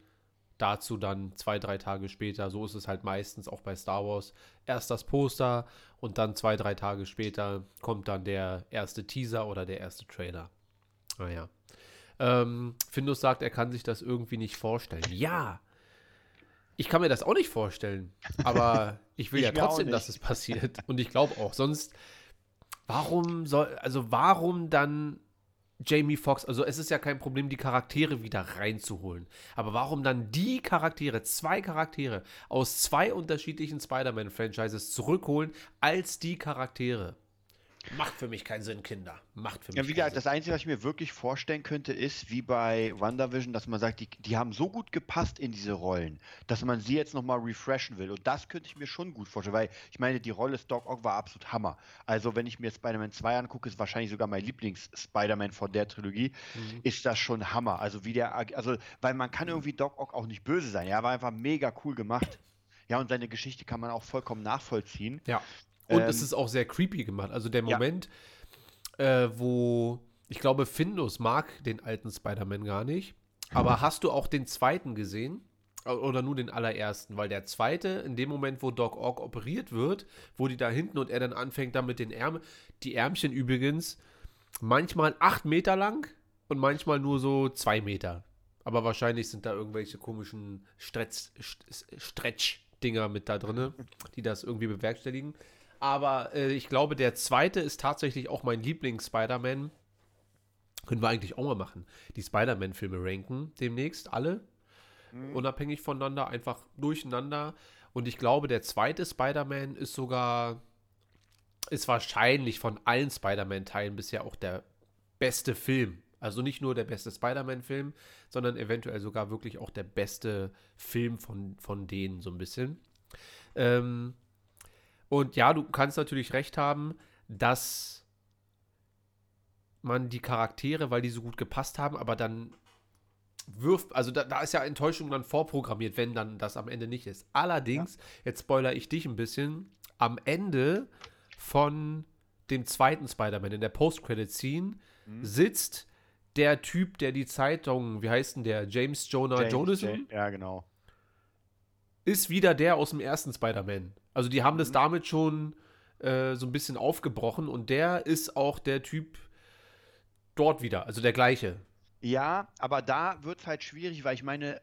dazu 0.58 0.96
dann 0.96 1.32
zwei, 1.36 1.58
drei 1.58 1.78
Tage 1.78 2.08
später, 2.08 2.50
so 2.50 2.64
ist 2.64 2.74
es 2.74 2.88
halt 2.88 3.04
meistens 3.04 3.48
auch 3.48 3.60
bei 3.62 3.74
Star 3.76 4.04
Wars, 4.04 4.34
erst 4.66 4.90
das 4.90 5.04
Poster 5.04 5.66
und 6.00 6.18
dann 6.18 6.34
zwei, 6.34 6.56
drei 6.56 6.74
Tage 6.74 7.06
später 7.06 7.64
kommt 7.80 8.08
dann 8.08 8.24
der 8.24 8.66
erste 8.70 9.06
Teaser 9.06 9.46
oder 9.46 9.66
der 9.66 9.80
erste 9.80 10.06
Trailer. 10.06 10.50
Naja. 11.18 11.48
Ähm, 12.18 12.74
Findus 12.90 13.20
sagt, 13.20 13.42
er 13.42 13.50
kann 13.50 13.70
sich 13.70 13.84
das 13.84 14.02
irgendwie 14.02 14.36
nicht 14.36 14.56
vorstellen. 14.56 15.04
Ja, 15.10 15.60
ich 16.76 16.88
kann 16.88 17.00
mir 17.00 17.08
das 17.08 17.22
auch 17.24 17.34
nicht 17.34 17.48
vorstellen, 17.48 18.12
aber 18.44 19.00
ich 19.16 19.32
will 19.32 19.40
Ich 19.40 19.46
ja 19.46 19.52
trotzdem, 19.52 19.90
dass 19.90 20.08
es 20.08 20.18
passiert. 20.18 20.78
Und 20.86 21.00
ich 21.00 21.10
glaube 21.10 21.40
auch, 21.40 21.52
sonst, 21.52 21.92
warum 22.88 23.46
soll, 23.46 23.77
also 23.77 24.11
warum 24.11 24.70
dann 24.70 25.20
Jamie 25.85 26.16
Foxx, 26.16 26.44
also 26.44 26.64
es 26.64 26.79
ist 26.79 26.90
ja 26.90 26.98
kein 26.98 27.20
Problem, 27.20 27.48
die 27.48 27.57
Charaktere 27.57 28.22
wieder 28.22 28.40
reinzuholen. 28.40 29.29
Aber 29.55 29.74
warum 29.74 30.03
dann 30.03 30.33
die 30.33 30.61
Charaktere, 30.61 31.22
zwei 31.22 31.61
Charaktere 31.61 32.24
aus 32.48 32.83
zwei 32.83 33.14
unterschiedlichen 33.14 33.79
Spider-Man-Franchises 33.79 34.92
zurückholen 34.92 35.53
als 35.81 36.18
die 36.18 36.37
Charaktere? 36.37 37.14
Macht 37.96 38.14
für 38.18 38.29
mich 38.29 38.44
keinen 38.44 38.62
Sinn, 38.62 38.83
Kinder. 38.83 39.20
Macht 39.35 39.64
für 39.64 39.72
mich 39.72 39.77
Ja, 39.77 39.83
wie 39.85 39.87
keinen 39.88 39.94
gesagt, 39.96 40.11
Sinn. 40.11 40.16
das 40.16 40.27
Einzige, 40.27 40.55
was 40.55 40.61
ich 40.61 40.66
mir 40.66 40.83
wirklich 40.83 41.12
vorstellen 41.12 41.62
könnte, 41.62 41.92
ist 41.92 42.31
wie 42.31 42.42
bei 42.42 42.92
WandaVision, 42.98 43.53
dass 43.53 43.66
man 43.66 43.81
sagt, 43.81 44.01
die, 44.01 44.09
die 44.18 44.37
haben 44.37 44.53
so 44.53 44.68
gut 44.68 44.92
gepasst 44.92 45.38
in 45.38 45.53
diese 45.53 45.72
Rollen, 45.72 46.20
dass 46.46 46.64
man 46.64 46.81
sie 46.81 46.94
jetzt 46.96 47.14
nochmal 47.14 47.38
refreshen 47.38 47.96
will. 47.98 48.11
Und 48.11 48.27
das 48.27 48.48
könnte 48.48 48.66
ich 48.68 48.77
mir 48.77 48.87
schon 48.87 49.14
gut 49.14 49.29
vorstellen, 49.29 49.55
weil 49.55 49.70
ich 49.90 49.98
meine, 49.98 50.20
die 50.20 50.31
Rolle 50.31 50.59
Doc 50.68 50.87
Ock 50.87 51.03
war 51.05 51.14
absolut 51.14 51.53
Hammer. 51.53 51.79
Also, 52.07 52.37
wenn 52.37 52.46
ich 52.46 52.59
mir 52.59 52.70
Spider-Man 52.70 53.12
2 53.12 53.38
angucke, 53.38 53.68
ist 53.68 53.79
wahrscheinlich 53.79 54.11
sogar 54.11 54.29
mein 54.29 54.44
Lieblings-Spider-Man 54.44 55.53
von 55.53 55.72
der 55.72 55.88
Trilogie, 55.88 56.33
Mhm. 56.55 56.81
ist 56.83 57.07
das 57.07 57.18
schon 57.18 57.53
Hammer. 57.55 57.81
Also, 57.81 58.05
wie 58.05 58.12
der, 58.12 58.35
also, 58.35 58.77
weil 59.01 59.14
man 59.14 59.31
kann 59.31 59.48
irgendwie 59.48 59.72
Doc 59.72 59.98
Ock 59.98 60.14
auch 60.14 60.27
nicht 60.27 60.44
böse 60.44 60.68
sein. 60.68 60.88
Ja, 60.88 61.03
war 61.03 61.12
einfach 61.12 61.31
mega 61.31 61.72
cool 61.85 61.94
gemacht. 61.94 62.38
Ja, 62.88 62.98
und 62.98 63.09
seine 63.09 63.29
Geschichte 63.29 63.64
kann 63.66 63.81
man 63.81 63.90
auch 63.90 64.03
vollkommen 64.03 64.42
nachvollziehen. 64.42 65.20
Ja. 65.27 65.42
Und 65.88 66.01
Ähm, 66.03 66.09
es 66.09 66.22
ist 66.22 66.35
auch 66.35 66.48
sehr 66.48 66.64
creepy 66.66 67.05
gemacht. 67.05 67.31
Also 67.31 67.48
der 67.48 67.64
Ja. 67.64 67.77
Moment, 67.77 68.09
äh, 68.98 69.29
wo 69.37 70.01
ich 70.29 70.38
glaube, 70.38 70.66
Findus 70.66 71.18
mag 71.18 71.46
den 71.64 71.81
alten 71.83 72.11
Spider-Man 72.11 72.64
gar 72.64 72.85
nicht. 72.85 73.14
Aber 73.51 73.81
hast 73.81 74.05
du 74.05 74.11
auch 74.11 74.27
den 74.27 74.46
zweiten 74.46 74.94
gesehen? 74.94 75.40
Oder 75.87 76.20
nur 76.20 76.37
den 76.37 76.51
allerersten? 76.51 77.16
Weil 77.16 77.31
der 77.31 77.46
zweite, 77.46 77.88
in 78.05 78.14
dem 78.14 78.29
Moment, 78.29 78.62
wo 78.62 78.70
Doc 78.70 78.94
Ock 78.96 79.20
operiert 79.20 79.72
wird, 79.72 80.05
wo 80.37 80.46
die 80.46 80.59
da 80.59 80.68
hinten 80.68 80.98
und 80.98 81.09
er 81.09 81.20
dann 81.20 81.33
anfängt, 81.33 81.74
da 81.74 81.81
mit 81.81 81.98
den 81.98 82.11
Ärmeln, 82.11 82.44
die 82.83 82.94
Ärmchen 82.94 83.33
übrigens, 83.33 83.96
manchmal 84.61 85.16
acht 85.18 85.46
Meter 85.46 85.77
lang 85.77 86.07
und 86.48 86.59
manchmal 86.59 86.98
nur 86.98 87.18
so 87.18 87.48
zwei 87.48 87.81
Meter. 87.81 88.24
Aber 88.64 88.85
wahrscheinlich 88.85 89.31
sind 89.31 89.46
da 89.46 89.55
irgendwelche 89.55 89.96
komischen 89.96 90.66
Stretch- 90.77 91.31
St- 91.40 91.98
Stretch-Dinger 91.98 93.09
mit 93.09 93.31
da 93.31 93.38
drin, 93.38 93.72
die 94.14 94.20
das 94.20 94.44
irgendwie 94.44 94.66
bewerkstelligen. 94.66 95.33
Aber 95.80 96.34
äh, 96.34 96.52
ich 96.52 96.68
glaube, 96.68 96.96
der 96.96 97.14
zweite 97.14 97.60
ist 97.60 97.80
tatsächlich 97.80 98.28
auch 98.28 98.42
mein 98.42 98.62
Lieblings-Spider-Man. 98.62 99.70
Können 100.86 101.02
wir 101.02 101.08
eigentlich 101.08 101.36
auch 101.36 101.44
mal 101.44 101.54
machen. 101.54 101.86
Die 102.16 102.22
Spider-Man-Filme 102.22 102.96
ranken 103.00 103.52
demnächst 103.60 104.12
alle. 104.12 104.40
Unabhängig 105.34 105.80
voneinander, 105.80 106.28
einfach 106.28 106.64
durcheinander. 106.76 107.54
Und 107.92 108.08
ich 108.08 108.18
glaube, 108.18 108.48
der 108.48 108.62
zweite 108.62 109.06
Spider-Man 109.06 109.76
ist 109.76 109.94
sogar, 109.94 110.62
ist 111.70 111.88
wahrscheinlich 111.88 112.58
von 112.58 112.80
allen 112.84 113.10
Spider-Man-Teilen 113.10 113.96
bisher 113.96 114.24
auch 114.24 114.36
der 114.36 114.64
beste 115.18 115.54
Film. 115.54 116.02
Also 116.20 116.42
nicht 116.42 116.60
nur 116.60 116.74
der 116.74 116.84
beste 116.84 117.10
Spider-Man-Film, 117.10 117.94
sondern 118.28 118.56
eventuell 118.56 119.00
sogar 119.00 119.30
wirklich 119.30 119.58
auch 119.58 119.70
der 119.70 119.84
beste 119.84 120.52
Film 120.76 121.18
von, 121.18 121.56
von 121.58 121.86
denen 121.86 122.20
so 122.20 122.30
ein 122.30 122.38
bisschen. 122.38 122.80
Ähm, 123.54 124.14
und 125.08 125.36
ja, 125.36 125.54
du 125.54 125.64
kannst 125.64 125.96
natürlich 125.96 126.32
recht 126.32 126.56
haben, 126.58 126.94
dass 127.28 128.04
man 129.82 130.08
die 130.08 130.20
Charaktere, 130.20 130.90
weil 130.90 131.02
die 131.02 131.10
so 131.10 131.22
gut 131.22 131.36
gepasst 131.36 131.78
haben, 131.78 131.96
aber 131.96 132.16
dann 132.16 132.54
wirft, 133.46 133.94
also 133.94 134.10
da, 134.10 134.24
da 134.24 134.40
ist 134.42 134.52
ja 134.52 134.62
Enttäuschung 134.64 135.10
dann 135.10 135.24
vorprogrammiert, 135.24 135.96
wenn 135.96 136.14
dann 136.14 136.38
das 136.38 136.56
am 136.56 136.68
Ende 136.68 136.86
nicht 136.86 137.06
ist. 137.06 137.26
Allerdings, 137.32 137.96
jetzt 138.24 138.40
spoiler 138.40 138.74
ich 138.74 138.88
dich 138.88 139.06
ein 139.06 139.16
bisschen, 139.16 139.74
am 139.96 140.18
Ende 140.24 140.88
von 141.38 142.04
dem 142.50 142.66
zweiten 142.66 143.08
Spider-Man, 143.08 143.52
in 143.52 143.60
der 143.60 143.68
Post-Credit-Scene, 143.68 144.76
sitzt 145.22 145.86
der 146.36 146.60
Typ, 146.60 146.98
der 146.98 147.12
die 147.12 147.24
Zeitung, 147.26 148.02
wie 148.02 148.10
heißt 148.10 148.36
denn 148.36 148.44
der, 148.44 148.68
James 148.68 149.10
Jonah 149.10 149.42
James- 149.48 149.52
Jonathan? 149.80 150.06
Ja, 150.10 150.28
genau. 150.30 150.64
Ist 152.08 152.30
wieder 152.30 152.54
der 152.54 152.76
aus 152.76 152.90
dem 152.90 153.00
ersten 153.00 153.32
Spider-Man. 153.32 153.92
Also 154.14 154.28
die 154.28 154.42
haben 154.42 154.56
das 154.56 154.72
damit 154.72 155.06
schon 155.06 155.54
äh, 155.98 156.34
so 156.34 156.46
ein 156.46 156.52
bisschen 156.52 156.76
aufgebrochen 156.76 157.48
und 157.48 157.70
der 157.70 158.06
ist 158.06 158.36
auch 158.36 158.58
der 158.58 158.82
Typ 158.82 159.18
dort 160.34 160.62
wieder, 160.62 160.86
also 160.86 161.02
der 161.02 161.12
gleiche. 161.12 161.56
Ja, 162.00 162.48
aber 162.58 162.80
da 162.80 163.22
wird 163.22 163.40
es 163.40 163.46
halt 163.46 163.62
schwierig, 163.62 164.04
weil 164.04 164.14
ich 164.14 164.22
meine, 164.22 164.60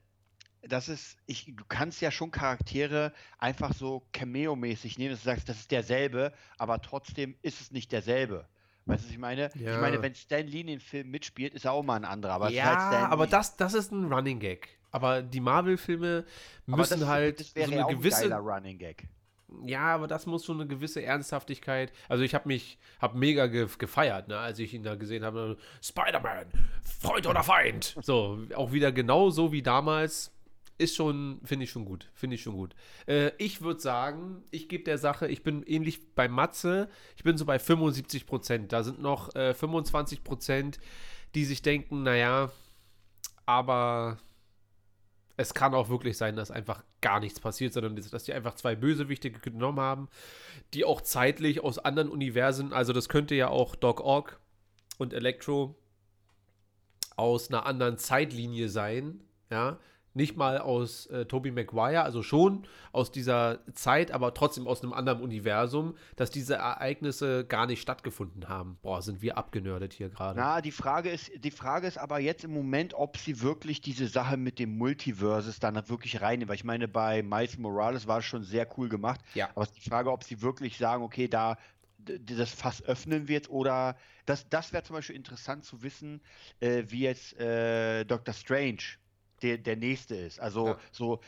das 0.63 0.89
ist, 0.89 1.17
ich, 1.27 1.53
du 1.55 1.63
kannst 1.67 2.01
ja 2.01 2.09
schon 2.09 2.31
Charaktere 2.31 3.13
einfach 3.37 3.73
so 3.73 4.07
Cameo-mäßig 4.13 4.97
nehmen, 4.97 5.11
dass 5.11 5.19
du 5.19 5.25
sagst, 5.25 5.47
das 5.47 5.59
ist 5.59 5.71
derselbe, 5.71 6.33
aber 6.57 6.81
trotzdem 6.81 7.35
ist 7.43 7.61
es 7.61 7.71
nicht 7.71 7.91
derselbe. 7.91 8.47
Weißt 8.87 9.03
du, 9.03 9.07
was 9.07 9.11
ich 9.11 9.19
meine? 9.19 9.51
Ja. 9.55 9.75
Ich 9.75 9.81
meine, 9.81 10.01
wenn 10.01 10.15
Stan 10.15 10.45
Lee 10.47 10.61
in 10.61 10.67
den 10.67 10.79
Film 10.79 11.11
mitspielt, 11.11 11.53
ist 11.53 11.65
er 11.65 11.73
auch 11.73 11.83
mal 11.83 11.95
ein 11.95 12.05
anderer, 12.05 12.33
aber 12.33 12.49
ist 12.49 12.55
ja, 12.55 12.89
halt 12.89 13.11
aber 13.11 13.27
das, 13.27 13.57
das 13.57 13.73
ist 13.73 13.91
ein 13.91 14.11
Running 14.11 14.39
Gag. 14.39 14.69
Aber 14.95 15.21
die 15.21 15.41
Marvel-Filme 15.41 16.23
müssen 16.67 17.01
das, 17.01 17.09
halt 17.09 17.41
das 17.41 17.53
wäre 17.53 17.67
so 17.67 17.73
eine 17.73 17.85
auch 17.85 17.89
ein 17.89 17.97
gewisse 17.97 18.29
geiler 18.29 18.37
Running 18.37 18.77
Gag. 18.77 19.09
Ja, 19.65 19.93
aber 19.93 20.07
das 20.07 20.25
muss 20.25 20.45
schon 20.45 20.61
eine 20.61 20.69
gewisse 20.69 21.03
Ernsthaftigkeit. 21.03 21.91
Also 22.07 22.23
ich 22.23 22.33
habe 22.33 22.47
mich, 22.47 22.77
habe 23.01 23.17
mega 23.17 23.47
ge 23.47 23.67
gefeiert, 23.77 24.29
ne, 24.29 24.37
als 24.37 24.57
ich 24.57 24.73
ihn 24.73 24.83
da 24.83 24.95
gesehen 24.95 25.25
habe. 25.25 25.57
Spider-Man, 25.81 26.45
Freund 27.01 27.27
oder 27.27 27.43
Feind. 27.43 27.97
So, 28.01 28.39
auch 28.55 28.71
wieder 28.71 28.93
genau 28.93 29.31
so 29.31 29.51
wie 29.51 29.61
damals. 29.61 30.31
Ist 30.77 30.95
schon, 30.95 31.41
finde 31.43 31.65
ich 31.65 31.71
schon 31.71 31.83
gut. 31.83 32.09
Finde 32.13 32.35
ich 32.35 32.43
schon 32.43 32.55
gut. 32.55 32.73
Äh, 33.05 33.31
ich 33.37 33.61
würde 33.61 33.81
sagen, 33.81 34.43
ich 34.51 34.69
gebe 34.69 34.85
der 34.85 34.97
Sache, 34.97 35.27
ich 35.27 35.43
bin 35.43 35.63
ähnlich 35.63 36.15
bei 36.15 36.29
Matze, 36.29 36.87
ich 37.17 37.23
bin 37.23 37.37
so 37.37 37.43
bei 37.43 37.59
75 37.59 38.25
Prozent. 38.25 38.71
Da 38.71 38.81
sind 38.83 39.01
noch 39.01 39.35
äh, 39.35 39.53
25 39.53 40.23
Prozent, 40.23 40.79
die 41.33 41.43
sich 41.43 41.61
denken, 41.61 42.03
naja, 42.03 42.49
aber 43.45 44.19
es 45.37 45.53
kann 45.53 45.73
auch 45.73 45.89
wirklich 45.89 46.17
sein, 46.17 46.35
dass 46.35 46.51
einfach 46.51 46.83
gar 47.01 47.19
nichts 47.19 47.39
passiert, 47.39 47.73
sondern 47.73 47.95
dass 47.95 48.23
die 48.23 48.33
einfach 48.33 48.55
zwei 48.55 48.75
Bösewichte 48.75 49.31
genommen 49.31 49.79
haben, 49.79 50.09
die 50.73 50.85
auch 50.85 51.01
zeitlich 51.01 51.61
aus 51.61 51.77
anderen 51.79 52.09
Universen, 52.09 52.73
also 52.73 52.93
das 52.93 53.09
könnte 53.09 53.35
ja 53.35 53.49
auch 53.49 53.75
Doc 53.75 54.01
Ock 54.01 54.39
und 54.97 55.13
Electro 55.13 55.75
aus 57.17 57.49
einer 57.49 57.65
anderen 57.65 57.97
Zeitlinie 57.97 58.69
sein, 58.69 59.23
ja, 59.49 59.79
nicht 60.15 60.37
mal 60.37 60.57
aus 60.57 61.07
äh, 61.07 61.25
Tobey 61.25 61.51
Maguire, 61.51 62.03
also 62.03 62.23
schon 62.23 62.65
aus 62.91 63.11
dieser 63.11 63.59
Zeit, 63.73 64.11
aber 64.11 64.33
trotzdem 64.33 64.65
aus 64.65 64.81
einem 64.81 64.93
anderen 64.93 65.21
Universum, 65.21 65.95
dass 66.15 66.31
diese 66.31 66.55
Ereignisse 66.55 67.45
gar 67.45 67.67
nicht 67.67 67.81
stattgefunden 67.81 68.47
haben. 68.47 68.79
Boah, 68.81 69.01
sind 69.01 69.21
wir 69.21 69.37
abgenördet 69.37 69.93
hier 69.93 70.09
gerade. 70.09 70.39
Na, 70.39 70.61
die 70.61 70.71
Frage 70.71 71.09
ist, 71.09 71.31
die 71.37 71.51
Frage 71.51 71.87
ist 71.87 71.97
aber 71.97 72.19
jetzt 72.19 72.45
im 72.45 72.53
Moment, 72.53 72.93
ob 72.93 73.17
sie 73.17 73.41
wirklich 73.41 73.81
diese 73.81 74.07
Sache 74.07 74.37
mit 74.37 74.57
dem 74.57 74.77
Multiverses 74.77 75.59
dann 75.59 75.75
wirklich 75.89 76.21
reinnehmen. 76.21 76.49
Weil 76.49 76.55
ich 76.55 76.63
meine, 76.63 76.87
bei 76.87 77.21
Miles 77.21 77.57
Morales 77.57 78.07
war 78.07 78.19
es 78.19 78.25
schon 78.25 78.43
sehr 78.43 78.67
cool 78.77 78.87
gemacht. 78.87 79.19
Ja. 79.33 79.49
Aber 79.53 79.63
es 79.63 79.69
ist 79.69 79.85
die 79.85 79.89
Frage, 79.89 80.11
ob 80.11 80.23
sie 80.23 80.41
wirklich 80.41 80.77
sagen, 80.77 81.03
okay, 81.03 81.27
da 81.27 81.57
das 82.05 82.51
Fass 82.51 82.83
öffnen 82.83 83.27
wir 83.27 83.35
jetzt 83.35 83.49
oder 83.49 83.97
das, 84.25 84.47
das 84.49 84.73
wäre 84.73 84.83
zum 84.83 84.95
Beispiel 84.95 85.15
interessant 85.15 85.65
zu 85.65 85.81
wissen, 85.81 86.21
äh, 86.59 86.83
wie 86.87 87.01
jetzt 87.01 87.37
äh, 87.39 88.03
Doctor 88.05 88.33
Strange 88.33 88.83
der, 89.45 89.57
der 89.59 89.75
nächste 89.75 90.15
ist. 90.15 90.39
Also 90.39 90.67
Ja. 90.69 90.77
so, 90.91 91.19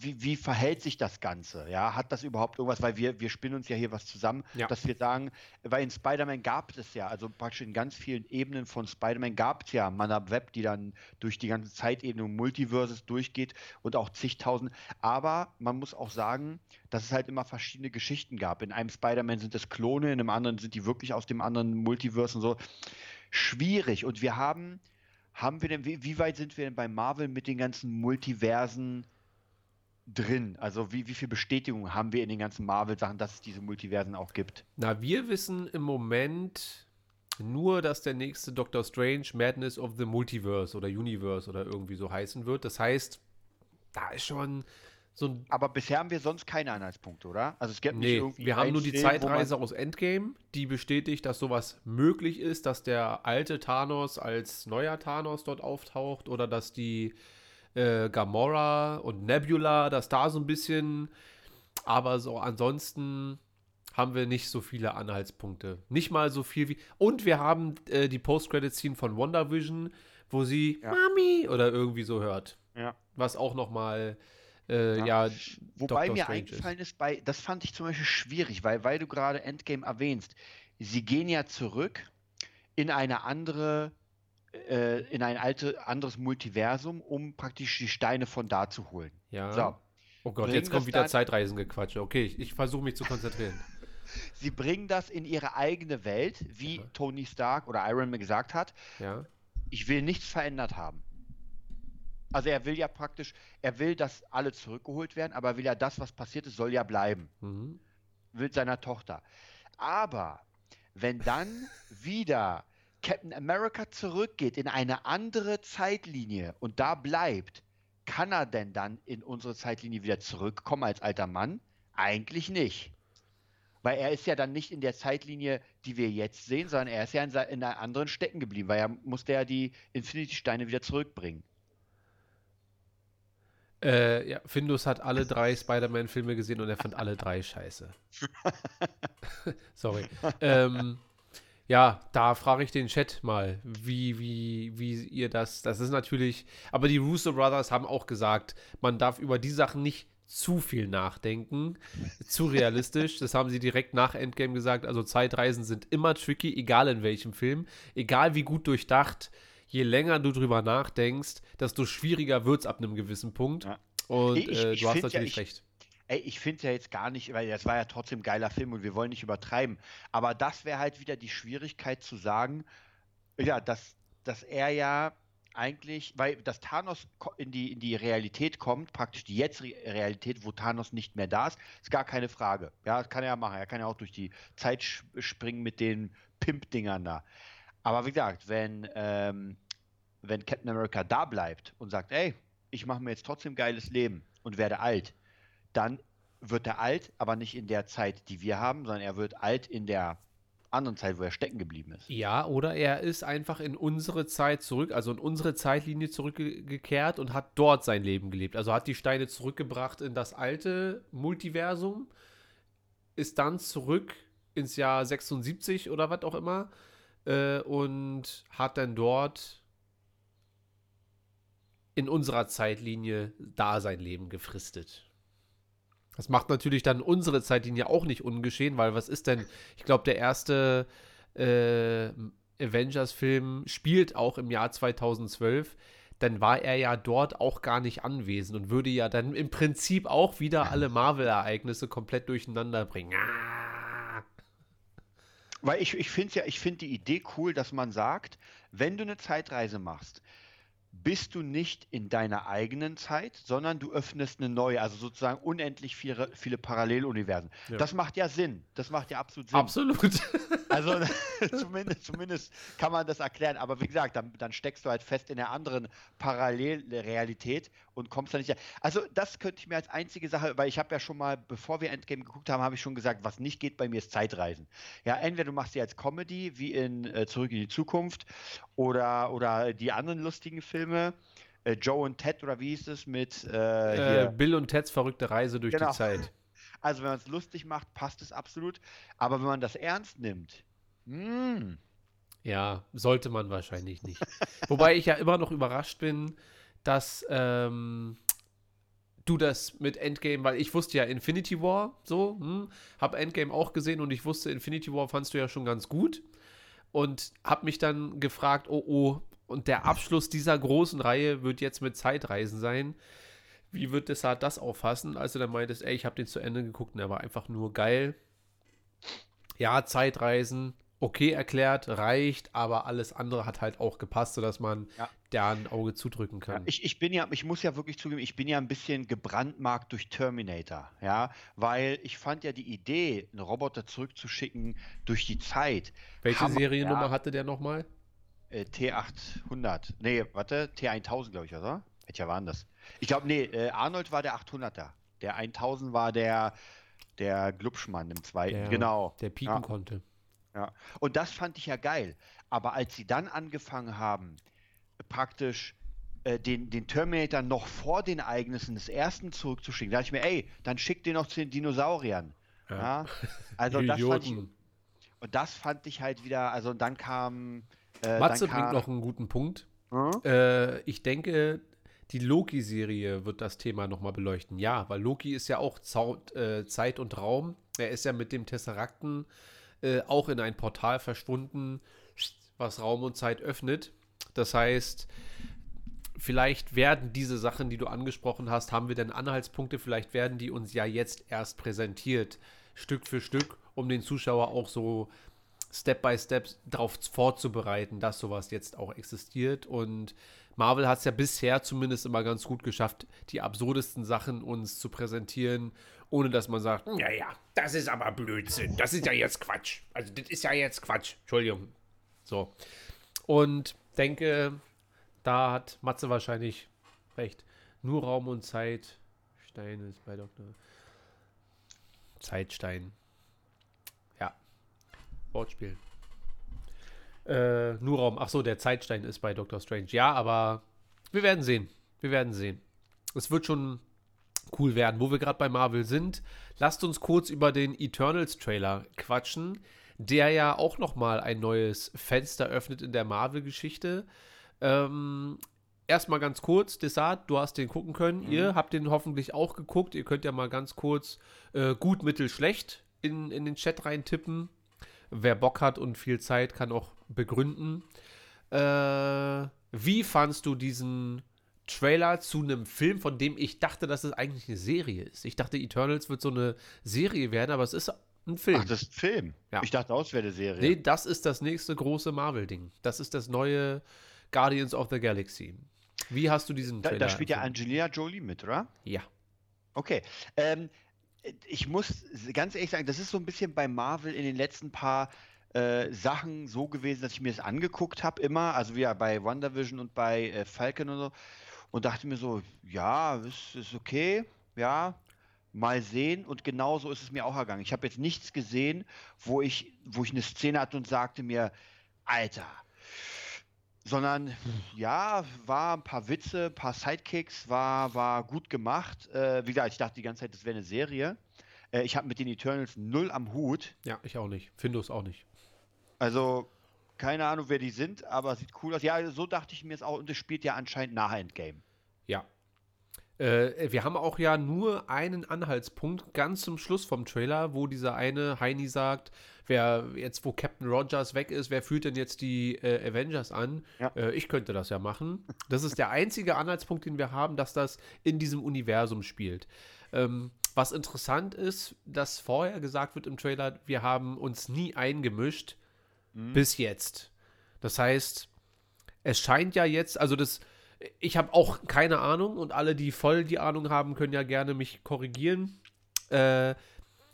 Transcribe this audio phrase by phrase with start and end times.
[0.00, 1.68] wie, wie verhält sich das Ganze?
[1.70, 2.82] Ja, hat das überhaupt irgendwas?
[2.82, 4.66] Weil wir, wir spinnen uns ja hier was zusammen, Ja.
[4.66, 5.30] dass wir sagen,
[5.62, 9.64] weil in Spider-Man gab es ja, also praktisch in ganz vielen Ebenen von Spider-Man gab
[9.64, 14.10] es ja Manab Web, die dann durch die ganze Zeitebene und Multiverses durchgeht und auch
[14.10, 14.72] zigtausend.
[15.00, 16.58] Aber man muss auch sagen,
[16.90, 18.62] dass es halt immer verschiedene Geschichten gab.
[18.62, 21.74] In einem Spider-Man sind es Klone, in einem anderen sind die wirklich aus dem anderen
[21.76, 22.56] Multiverse und so.
[23.30, 24.04] Schwierig.
[24.04, 24.80] Und wir haben,
[25.34, 29.06] haben wir denn, wie, wie weit sind wir denn bei Marvel mit den ganzen Multiversen
[30.06, 30.56] drin?
[30.58, 34.14] Also wie, wie viel Bestätigung haben wir in den ganzen Marvel-Sachen, dass es diese Multiversen
[34.14, 34.64] auch gibt?
[34.76, 36.86] Na, wir wissen im Moment
[37.38, 42.10] nur, dass der nächste Doctor Strange Madness of the Multiverse oder Universe oder irgendwie so
[42.10, 42.64] heißen wird.
[42.64, 43.20] Das heißt,
[43.92, 44.64] da ist schon
[45.14, 45.42] so.
[45.48, 47.56] Aber bisher haben wir sonst keine Anhaltspunkte, oder?
[47.58, 51.26] Also es gibt nicht Nee, irgendwie wir haben nur die Zeitreise aus Endgame, die bestätigt,
[51.26, 56.72] dass sowas möglich ist, dass der alte Thanos als neuer Thanos dort auftaucht oder dass
[56.72, 57.14] die
[57.74, 61.08] äh, Gamora und Nebula, dass da so ein bisschen,
[61.84, 63.38] aber so ansonsten
[63.94, 65.78] haben wir nicht so viele Anhaltspunkte.
[65.88, 66.78] Nicht mal so viel wie.
[66.98, 69.92] Und wir haben äh, die Post-Credit-Scene von WandaVision,
[70.30, 70.90] wo sie Ja.
[70.92, 72.56] Mami oder irgendwie so hört.
[72.74, 72.94] Ja.
[73.16, 74.16] Was auch nochmal,
[74.68, 75.32] äh, ja, Ja.
[75.76, 78.98] Wobei Doctor mir Strange eingefallen ist, bei, das fand ich zum Beispiel schwierig, weil, weil
[78.98, 80.34] du gerade Endgame erwähnst,
[80.78, 82.00] sie gehen ja zurück
[82.76, 83.92] in eine andere,
[84.52, 89.10] äh, in ein alte, anderes Multiversum, um praktisch die Steine von da zu holen.
[89.30, 89.52] Ja.
[89.52, 89.76] So.
[90.24, 92.00] Oh Gott, Bringen jetzt kommt wieder Zeitreisengequatsche.
[92.00, 93.58] Okay, ich, ich versuche mich zu konzentrieren.
[94.34, 96.82] Sie bringen das in ihre eigene Welt, wie Ja.
[96.92, 98.74] Tony Stark oder Iron Man gesagt hat.
[98.98, 99.24] Ja.
[99.70, 101.02] Ich will nichts verändert haben.
[102.32, 105.74] Also er will ja praktisch, er will, dass alle zurückgeholt werden, aber er will ja
[105.74, 107.28] das, was passiert ist, soll ja bleiben.
[107.40, 107.80] Mhm.
[108.32, 109.22] mit seiner Tochter.
[109.76, 110.40] Aber
[110.94, 111.48] wenn dann
[112.02, 112.64] wieder
[113.02, 117.62] Captain America zurückgeht in eine andere Zeitlinie und da bleibt,
[118.06, 121.60] kann er denn dann in unsere Zeitlinie wieder zurückkommen als alter Mann?
[121.94, 122.92] Eigentlich nicht.
[123.82, 127.04] Weil er ist ja dann nicht in der Zeitlinie, die wir jetzt sehen, sondern er
[127.04, 130.82] ist ja in, in einer anderen stecken geblieben, weil er musste ja die Infinity-Steine wieder
[130.82, 131.42] zurückbringen.
[133.82, 137.88] Äh, ja, Findus hat alle drei Spider-Man-Filme gesehen und er fand alle drei scheiße.
[139.74, 140.04] Sorry.
[140.40, 140.98] Ähm,
[141.66, 145.62] ja, da frage ich den Chat mal, wie, wie, wie ihr das.
[145.62, 146.46] Das ist natürlich.
[146.70, 150.88] Aber die Russo Brothers haben auch gesagt, man darf über die Sachen nicht zu viel
[150.88, 151.78] nachdenken.
[152.26, 153.18] Zu realistisch.
[153.18, 154.86] Das haben sie direkt nach Endgame gesagt.
[154.86, 157.66] Also Zeitreisen sind immer tricky, egal in welchem Film.
[157.94, 159.30] Egal wie gut durchdacht.
[159.72, 163.64] Je länger du drüber nachdenkst, desto schwieriger wird es ab einem gewissen Punkt.
[163.64, 163.78] Ja.
[164.06, 165.62] Und Ich- äh, du hast find ja, natürlich ich- recht.
[166.08, 168.50] Ey, ich finde es ja jetzt gar nicht, weil das war ja trotzdem ein geiler
[168.50, 169.78] Film und wir wollen nicht übertreiben.
[170.10, 172.64] Aber das wäre halt wieder die Schwierigkeit zu sagen,
[173.38, 175.14] ja, dass, dass er ja
[175.54, 177.06] eigentlich, weil dass Thanos
[177.38, 181.58] in die, in die Realität kommt, praktisch die Jetzt-Realität, wo Thanos nicht mehr da ist,
[181.80, 182.72] ist gar keine Frage.
[182.84, 183.56] Ja, das kann er ja machen.
[183.56, 184.82] Er kann ja auch durch die Zeit
[185.18, 187.24] springen mit den Pimp-Dingern da.
[187.82, 189.56] Aber wie gesagt, wenn, ähm,
[190.22, 192.34] wenn Captain America da bleibt und sagt, ey,
[192.70, 195.14] ich mache mir jetzt trotzdem geiles Leben und werde alt,
[195.72, 195.98] dann
[196.40, 199.66] wird er alt, aber nicht in der Zeit, die wir haben, sondern er wird alt
[199.66, 200.18] in der
[200.70, 202.08] anderen Zeit, wo er stecken geblieben ist.
[202.08, 207.32] Ja, oder er ist einfach in unsere Zeit zurück, also in unsere Zeitlinie zurückgekehrt und
[207.32, 208.56] hat dort sein Leben gelebt.
[208.56, 212.08] Also hat die Steine zurückgebracht in das alte Multiversum,
[213.16, 214.14] ist dann zurück
[214.54, 216.70] ins Jahr 76 oder was auch immer
[217.24, 219.62] äh, und hat dann dort
[221.94, 225.10] in unserer Zeitlinie da sein Leben gefristet.
[226.16, 230.04] Das macht natürlich dann unsere Zeitlinie auch nicht ungeschehen, weil was ist denn, ich glaube,
[230.04, 230.86] der erste
[231.34, 232.10] äh,
[232.62, 235.76] Avengers-Film spielt auch im Jahr 2012,
[236.18, 240.06] dann war er ja dort auch gar nicht anwesend und würde ja dann im Prinzip
[240.06, 243.14] auch wieder alle Marvel-Ereignisse komplett durcheinander bringen.
[243.14, 243.71] Ah.
[245.62, 248.38] Weil ich, ich finde ja, ich finde die Idee cool, dass man sagt,
[248.72, 250.20] wenn du eine Zeitreise machst,
[250.92, 255.96] bist du nicht in deiner eigenen Zeit, sondern du öffnest eine neue, also sozusagen unendlich
[255.96, 257.50] viele, viele Paralleluniversen.
[257.68, 257.78] Ja.
[257.78, 258.62] Das macht ja Sinn.
[258.74, 259.58] Das macht ja absolut Sinn.
[259.58, 259.98] Absolut.
[260.72, 260.98] Also
[261.58, 263.58] zumindest, zumindest kann man das erklären.
[263.58, 265.86] Aber wie gesagt, dann, dann steckst du halt fest in der anderen
[266.18, 268.56] Parallelrealität und kommst da nicht.
[268.80, 271.82] Also das könnte ich mir als einzige Sache, weil ich habe ja schon mal, bevor
[271.82, 274.66] wir Endgame geguckt haben, habe ich schon gesagt, was nicht geht bei mir ist Zeitreisen.
[275.04, 278.24] Ja, entweder du machst die als Comedy, wie in äh, Zurück in die Zukunft,
[278.74, 280.81] oder, oder die anderen lustigen Filme.
[281.64, 284.30] Äh, Joe und Ted oder wie hieß es mit äh, äh.
[284.30, 285.90] Bill und Teds verrückte Reise durch Genau.
[285.90, 286.32] die Zeit.
[286.84, 288.80] Also wenn man es lustig macht, passt es absolut.
[289.16, 290.64] Aber wenn man das ernst nimmt,
[291.04, 291.74] mm,
[292.42, 294.20] Ja, sollte man wahrscheinlich nicht.
[294.68, 296.34] Wobei ich ja immer noch überrascht bin,
[296.82, 298.16] dass ähm,
[299.26, 302.68] du das mit Endgame, weil ich wusste ja Infinity War so, hm,
[302.98, 306.20] hab Endgame auch gesehen und ich wusste, Infinity War fandst du ja schon ganz gut
[306.90, 309.20] und hab mich dann gefragt, oh oh,
[309.52, 312.94] und der Abschluss dieser großen Reihe wird jetzt mit Zeitreisen sein.
[313.70, 316.62] Wie wird Desart das auffassen, als du dann meintest, ey, ich habe den zu Ende
[316.62, 318.14] geguckt und er war einfach nur geil.
[319.58, 325.08] Ja, Zeitreisen, okay erklärt, reicht, aber alles andere hat halt auch gepasst, sodass man Ja.
[325.30, 326.62] da ein Auge zudrücken kann.
[326.66, 329.92] Ich, ich bin ja, ich muss ja wirklich zugeben, ich bin ja ein bisschen gebrandmarkt
[329.92, 335.92] durch Terminator, ja, weil ich fand ja die Idee, einen Roboter zurückzuschicken durch die Zeit.
[336.22, 337.10] Welche Hammer, Seriennummer ja.
[337.10, 337.84] hatte der nochmal?
[338.52, 339.94] Äh, T800.
[340.00, 341.82] Nee, warte, T1000, glaube ich, oder?
[342.06, 342.66] Welcher war denn das?
[343.00, 344.90] Ich glaube, nee, äh, Arnold war der 800er.
[345.20, 346.52] Der 1000 war der,
[347.18, 348.54] der Glubschmann im zweiten.
[348.56, 349.14] Der- genau.
[349.20, 349.60] Der pieken Ja.
[349.60, 350.02] konnte.
[350.54, 352.14] Ja, und das fand ich ja geil.
[352.50, 354.36] Aber als sie dann angefangen haben,
[355.08, 355.74] praktisch
[356.24, 360.22] äh, den, den Terminator noch vor den Ereignissen des ersten zurückzuschicken, da dachte ich mir,
[360.24, 362.34] ey, dann schick den noch zu den Dinosauriern.
[362.68, 363.06] Ja.
[363.56, 367.62] Also das fand ich, und das fand ich halt wieder, also dann kam.
[368.04, 369.66] Äh, Matze bringt noch einen guten Punkt.
[369.90, 370.10] Hm?
[370.24, 371.60] Äh, ich denke,
[372.10, 374.58] die Loki-Serie wird das Thema nochmal beleuchten.
[374.58, 377.56] Ja, weil Loki ist ja auch Zau äh, Zeit und Raum.
[377.78, 379.24] Er ist ja mit dem Tesserakten
[379.80, 381.80] äh, auch in ein Portal verschwunden,
[382.58, 383.92] was Raum und Zeit öffnet.
[384.34, 385.08] Das heißt,
[386.18, 390.50] vielleicht werden diese Sachen, die du angesprochen hast, haben wir denn Anhaltspunkte, vielleicht werden die
[390.50, 392.38] uns ja jetzt erst präsentiert,
[392.74, 395.08] Stück für Stück, um den Zuschauer auch so
[395.72, 399.66] Step by Step darauf vorzubereiten, dass sowas jetzt auch existiert.
[399.66, 400.14] Und
[400.56, 404.88] Marvel hat es ja bisher zumindest immer ganz gut geschafft, die absurdesten Sachen uns zu
[404.90, 405.72] präsentieren
[406.12, 409.80] ohne dass man sagt, ja, ja, das ist aber Blödsinn, das ist ja jetzt Quatsch.
[409.94, 411.14] Also das ist ja jetzt Quatsch.
[411.22, 411.68] Entschuldigung.
[412.22, 412.54] So.
[413.26, 414.60] Und denke,
[415.22, 416.68] da hat Matze wahrscheinlich
[417.16, 417.44] recht.
[417.80, 418.98] Nur Raum und Zeit.
[419.48, 420.44] Stein ist bei Dr.
[422.20, 422.92] Zeitstein.
[425.34, 425.76] Wortspiel.
[427.26, 428.18] Äh, nur Raum.
[428.18, 429.86] Ach so, der Zeitstein ist bei Doctor Strange.
[429.88, 430.62] Ja, aber
[431.12, 431.68] wir werden sehen.
[432.00, 432.60] Wir werden sehen.
[433.14, 433.80] Es wird schon
[434.58, 435.00] cool werden.
[435.00, 436.22] Wo wir gerade bei Marvel sind,
[436.58, 439.60] lasst uns kurz über den Eternals Trailer quatschen,
[439.98, 444.04] der ja auch noch mal ein neues Fenster öffnet in der Marvel-Geschichte.
[444.60, 445.38] Ähm,
[445.86, 448.24] erstmal ganz kurz, Desart, du hast den gucken können.
[448.24, 448.32] Mhm.
[448.32, 449.94] Ihr habt den hoffentlich auch geguckt.
[449.94, 451.18] Ihr könnt ja mal ganz kurz
[451.52, 454.48] äh, gut, mittel, schlecht in, in den Chat reintippen.
[455.14, 457.84] Wer Bock hat und viel Zeit, kann auch begründen.
[458.50, 461.22] Äh, wie fandst du diesen
[461.66, 465.24] Trailer zu einem Film, von dem ich dachte, dass es eigentlich eine Serie ist?
[465.24, 467.90] Ich dachte, Eternals wird so eine Serie werden, aber es ist
[468.26, 468.60] ein Film.
[468.60, 469.34] Ach, das ist ein Film?
[469.52, 469.62] Ja.
[469.62, 470.60] Ich dachte auch, es wäre eine Serie.
[470.60, 472.72] Nee, das ist das nächste große Marvel-Ding.
[472.82, 473.82] Das ist das neue
[474.30, 475.54] Guardians of the Galaxy.
[476.08, 476.98] Wie hast du diesen Trailer?
[476.98, 478.66] Da, da spielt ja Angelina Jolie mit, oder?
[478.84, 479.02] Ja.
[479.74, 480.02] Okay.
[480.36, 480.68] Ähm,
[481.46, 484.70] ich muss ganz ehrlich sagen, das ist so ein bisschen bei Marvel in den letzten
[484.70, 485.08] paar
[485.54, 489.78] äh, Sachen so gewesen, dass ich mir das angeguckt habe immer, also wie bei WandaVision
[489.78, 491.12] und bei äh, Falcon und so,
[491.70, 494.24] und dachte mir so, ja, ist, ist okay,
[494.56, 494.94] ja,
[495.52, 496.24] mal sehen.
[496.24, 497.62] Und genauso ist es mir auch ergangen.
[497.62, 498.84] Ich habe jetzt nichts gesehen,
[499.18, 501.52] wo ich, wo ich eine Szene hatte und sagte mir,
[502.04, 502.46] Alter,
[503.84, 504.36] sondern
[504.76, 509.08] ja, war ein paar Witze, ein paar Sidekicks, war, war gut gemacht.
[509.10, 511.16] Äh, wie gesagt, ich dachte die ganze Zeit, das wäre eine Serie.
[511.72, 513.74] Äh, ich habe mit den Eternals null am Hut.
[513.84, 514.50] Ja, ich auch nicht.
[514.56, 515.26] Findus auch nicht.
[515.98, 516.50] Also,
[516.98, 518.82] keine Ahnung, wer die sind, aber sieht cool aus.
[518.82, 519.98] Ja, so dachte ich mir es auch.
[519.98, 521.60] Und es spielt ja anscheinend nahe Endgame.
[522.06, 522.24] Ja.
[523.22, 527.94] Äh, wir haben auch ja nur einen Anhaltspunkt ganz zum Schluss vom Trailer, wo dieser
[527.94, 529.12] eine Heini sagt,
[529.46, 533.64] wer jetzt, wo Captain Rogers weg ist, wer führt denn jetzt die äh, Avengers an?
[533.78, 533.92] Ja.
[533.94, 535.24] Äh, ich könnte das ja machen.
[535.48, 539.46] Das ist der einzige Anhaltspunkt, den wir haben, dass das in diesem Universum spielt.
[539.92, 545.56] Ähm, was interessant ist, dass vorher gesagt wird im Trailer, wir haben uns nie eingemischt
[546.12, 546.32] mhm.
[546.32, 547.12] bis jetzt.
[547.60, 548.28] Das heißt,
[549.04, 550.40] es scheint ja jetzt, also das,
[550.98, 554.54] ich habe auch keine Ahnung und alle, die voll die Ahnung haben, können ja gerne
[554.54, 555.60] mich korrigieren.
[556.10, 556.54] Äh,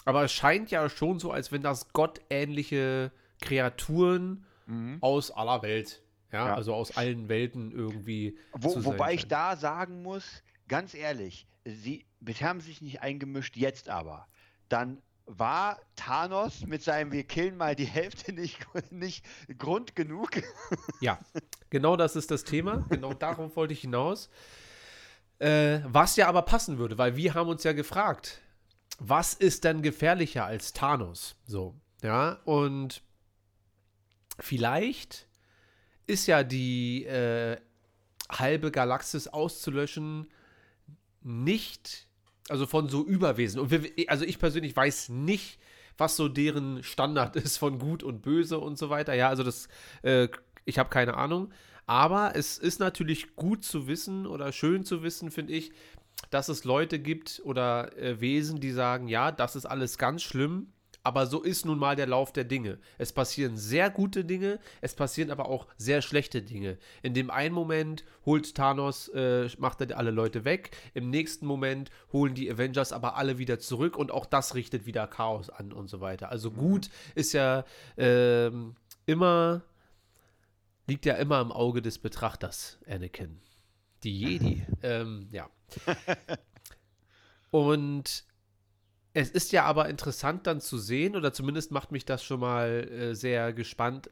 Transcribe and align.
aber 0.05 0.25
es 0.25 0.33
scheint 0.33 0.71
ja 0.71 0.89
schon 0.89 1.19
so, 1.19 1.31
als 1.31 1.53
wenn 1.53 1.63
das 1.63 1.93
gottähnliche 1.93 3.13
Kreaturen 3.41 4.47
mhm. 4.67 4.99
aus 5.01 5.31
aller 5.31 5.63
Welt, 5.63 6.03
ja, 6.33 6.49
ja, 6.49 6.55
also 6.55 6.75
aus 6.75 6.97
allen 6.97 7.29
Welten 7.29 7.73
irgendwie. 7.73 8.39
Wo, 8.53 8.85
wobei 8.85 9.15
ich 9.15 9.29
da 9.29 9.57
sagen 9.57 10.03
muss, 10.03 10.43
ganz 10.67 10.95
ehrlich, 10.95 11.47
sie 11.65 12.07
bisher 12.21 12.49
haben 12.49 12.61
sich 12.61 12.81
nicht 12.81 13.03
eingemischt, 13.03 13.57
jetzt 13.57 13.89
aber. 13.89 14.27
Dann 14.69 15.03
war 15.29 15.79
Thanos 15.95 16.67
mit 16.67 16.83
seinem 16.83 17.13
Wir 17.13 17.25
killen 17.25 17.57
mal 17.57 17.77
die 17.77 17.85
Hälfte 17.85 18.33
nicht, 18.33 18.59
nicht 18.91 19.25
Grund 19.59 19.95
genug? 19.95 20.31
Ja, 21.01 21.19
genau 21.71 21.97
das 21.97 22.17
ist 22.17 22.31
das 22.31 22.45
Thema. 22.45 22.85
Genau 22.89 23.15
darauf 23.15 23.55
wollte 23.55 23.73
ich 23.73 23.83
hinaus. 23.83 24.31
Äh, 25.39 25.81
was 25.85 26.17
ja 26.17 26.29
aber 26.29 26.43
passen 26.43 26.79
würde, 26.79 26.99
weil 26.99 27.15
wir 27.15 27.35
haben 27.35 27.49
uns 27.49 27.63
ja 27.63 27.73
gefragt, 27.73 28.41
was 28.99 29.35
ist 29.35 29.63
denn 29.63 29.83
gefährlicher 29.83 30.45
als 30.45 30.73
Thanos? 30.73 31.37
So, 31.47 31.77
ja, 32.03 32.41
und 32.45 33.03
vielleicht 34.41 35.29
ist 36.07 36.27
ja 36.27 36.43
die 36.43 37.05
äh, 37.05 37.59
halbe 38.29 38.73
Galaxis 38.73 39.29
auszulöschen 39.29 40.29
nicht 41.23 42.08
also 42.49 42.67
von 42.67 42.89
so 42.89 43.05
Überwesen. 43.05 43.61
Und 43.61 43.71
wir, 43.71 43.83
also 44.09 44.25
ich 44.25 44.39
persönlich 44.39 44.75
weiß 44.77 45.11
nicht, 45.11 45.59
was 45.97 46.17
so 46.17 46.29
deren 46.29 46.83
Standard 46.83 47.37
ist 47.37 47.59
von 47.59 47.79
gut 47.79 48.03
und 48.03 48.23
böse 48.23 48.59
und 48.59 48.79
so 48.79 48.91
weiter. 48.91 49.15
Ja, 49.15 49.29
also 49.29 49.43
das, 49.43 49.69
äh, 50.03 50.29
ich 50.65 50.79
habe 50.79 50.91
keine 50.91 51.15
Ahnung. 51.17 51.53
Aber 51.87 52.37
es 52.37 52.59
ist 52.59 52.81
natürlich 52.81 53.35
gut 53.35 53.65
zu 53.65 53.89
wissen 53.89 54.27
oder 54.27 54.53
schön 54.53 54.85
zu 54.85 55.03
wissen, 55.03 55.31
finde 55.31 55.55
ich, 55.55 55.73
dass 56.31 56.49
es 56.49 56.65
Leute 56.65 56.99
gibt 56.99 57.41
oder 57.45 57.97
äh, 57.97 58.21
Wesen, 58.21 58.61
die 58.61 58.73
sagen, 58.73 59.09
ja, 59.09 59.33
das 59.33 59.57
ist 59.57 59.65
alles 59.65 59.97
ganz 59.97 60.23
schlimm, 60.23 60.73
aber 61.09 61.27
so 61.27 61.41
ist 61.43 61.65
nun 61.65 61.79
mal 61.79 61.97
der 61.97 62.07
Lauf 62.07 62.35
der 62.35 62.45
Dinge. 62.45 62.79
Es 62.99 63.15
passieren 63.15 63.57
sehr 63.57 63.89
gute 63.89 64.27
Dinge, 64.27 64.61
es 64.83 64.95
passieren 64.95 65.31
aber 65.31 65.49
auch 65.49 65.67
sehr 65.79 66.03
schlechte 66.03 66.43
Dinge. 66.43 66.77
In 67.01 67.15
dem 67.15 67.31
einen 67.31 67.55
Moment 67.55 68.05
holt 68.27 68.55
Thanos, 68.55 69.09
äh, 69.15 69.49
macht 69.57 69.81
er 69.81 69.97
alle 69.97 70.11
Leute 70.11 70.45
weg. 70.45 70.77
Im 70.93 71.09
nächsten 71.09 71.47
Moment 71.47 71.91
holen 72.13 72.35
die 72.35 72.53
Avengers 72.53 72.93
aber 72.93 73.17
alle 73.17 73.39
wieder 73.39 73.59
zurück 73.59 73.97
und 73.97 74.11
auch 74.11 74.27
das 74.27 74.55
richtet 74.55 74.85
wieder 74.85 75.07
Chaos 75.07 75.49
an 75.49 75.73
und 75.73 75.89
so 75.89 76.03
weiter. 76.03 76.31
Also 76.31 76.51
gut 76.51 76.91
ist 77.15 77.33
ja 77.33 77.65
äh, 77.97 78.51
immer, 79.07 79.63
liegt 80.87 81.07
ja 81.07 81.15
immer 81.15 81.41
im 81.41 81.53
Auge 81.53 81.81
des 81.81 81.99
Betrachters, 81.99 82.81
Anakin. 82.87 83.41
Die 84.03 84.13
Jedi. 84.13 84.67
ähm, 84.83 85.31
ja. 85.33 85.49
Und 87.51 88.28
es 89.19 89.31
ist 89.31 89.51
ja 89.51 89.65
aber 89.65 89.89
interessant 89.89 90.47
dann 90.47 90.61
zu 90.61 90.79
sehen, 90.79 91.17
oder 91.17 91.33
zumindest 91.33 91.73
macht 91.73 91.91
mich 91.91 92.05
das 92.05 92.23
schon 92.23 92.39
mal 92.39 92.89
äh, 92.89 93.15
sehr 93.15 93.53
gespannt, 93.53 94.11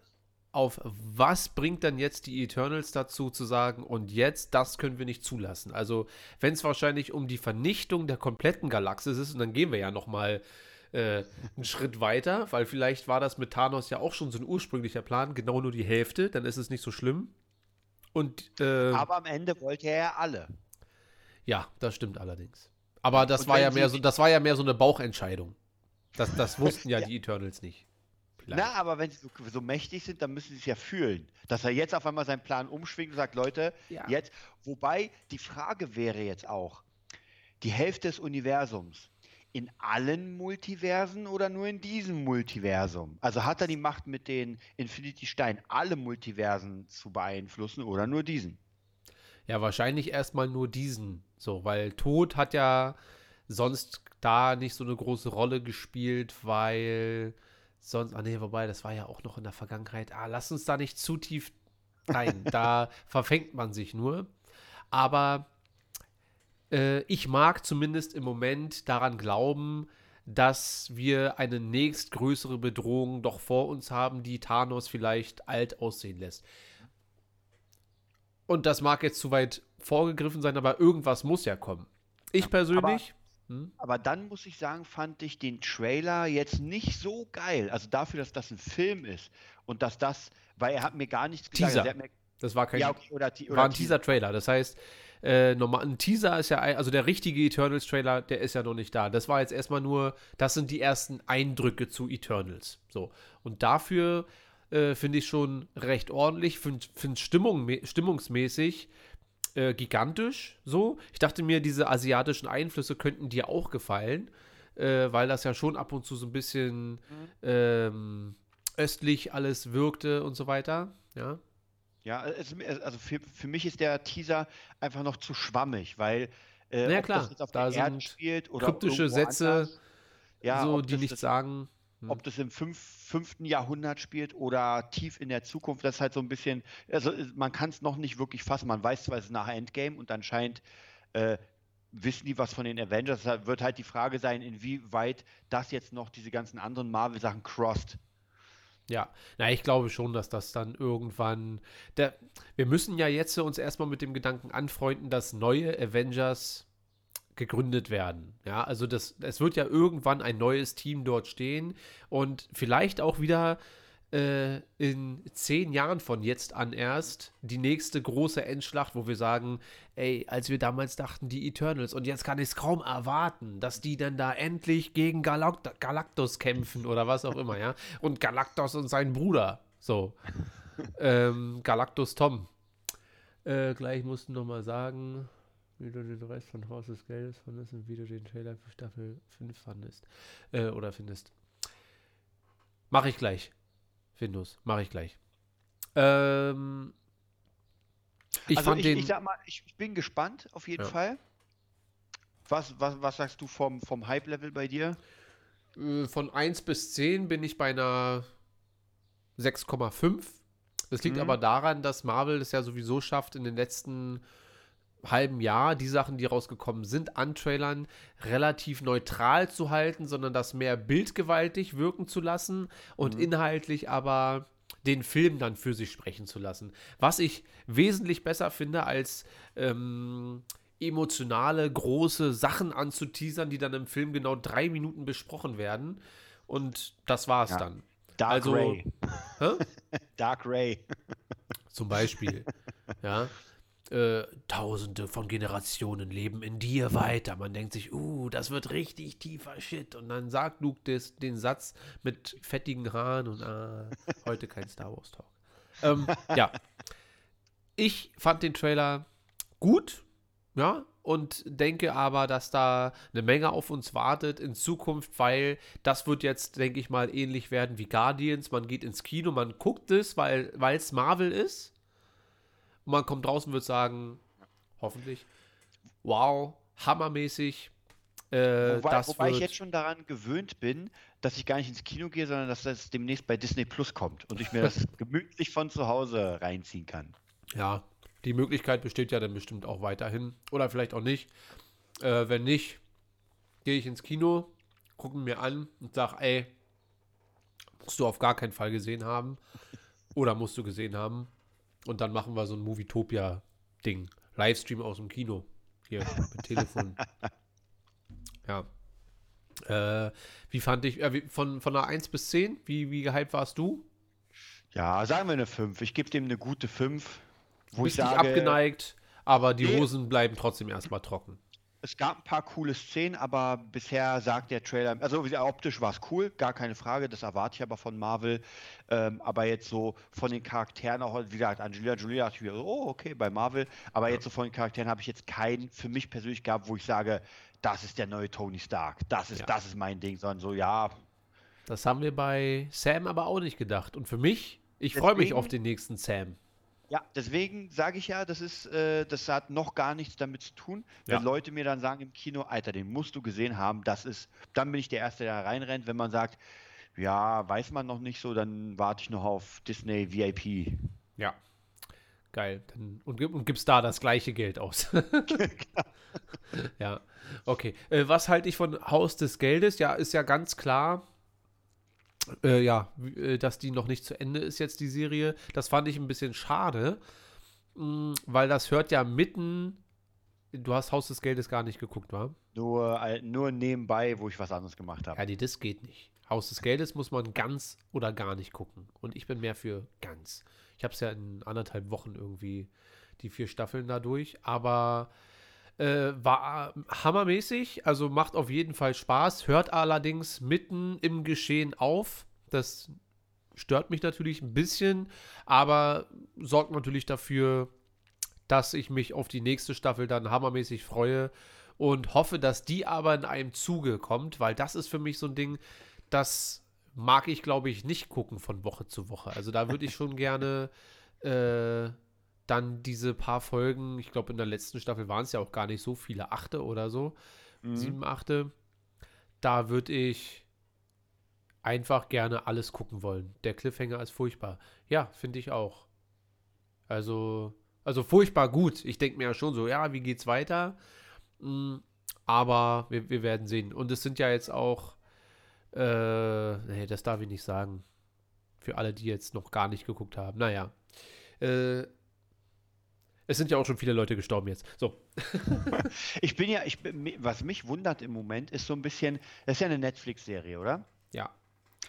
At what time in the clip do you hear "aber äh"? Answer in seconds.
64.90-67.02, 394.42-396.12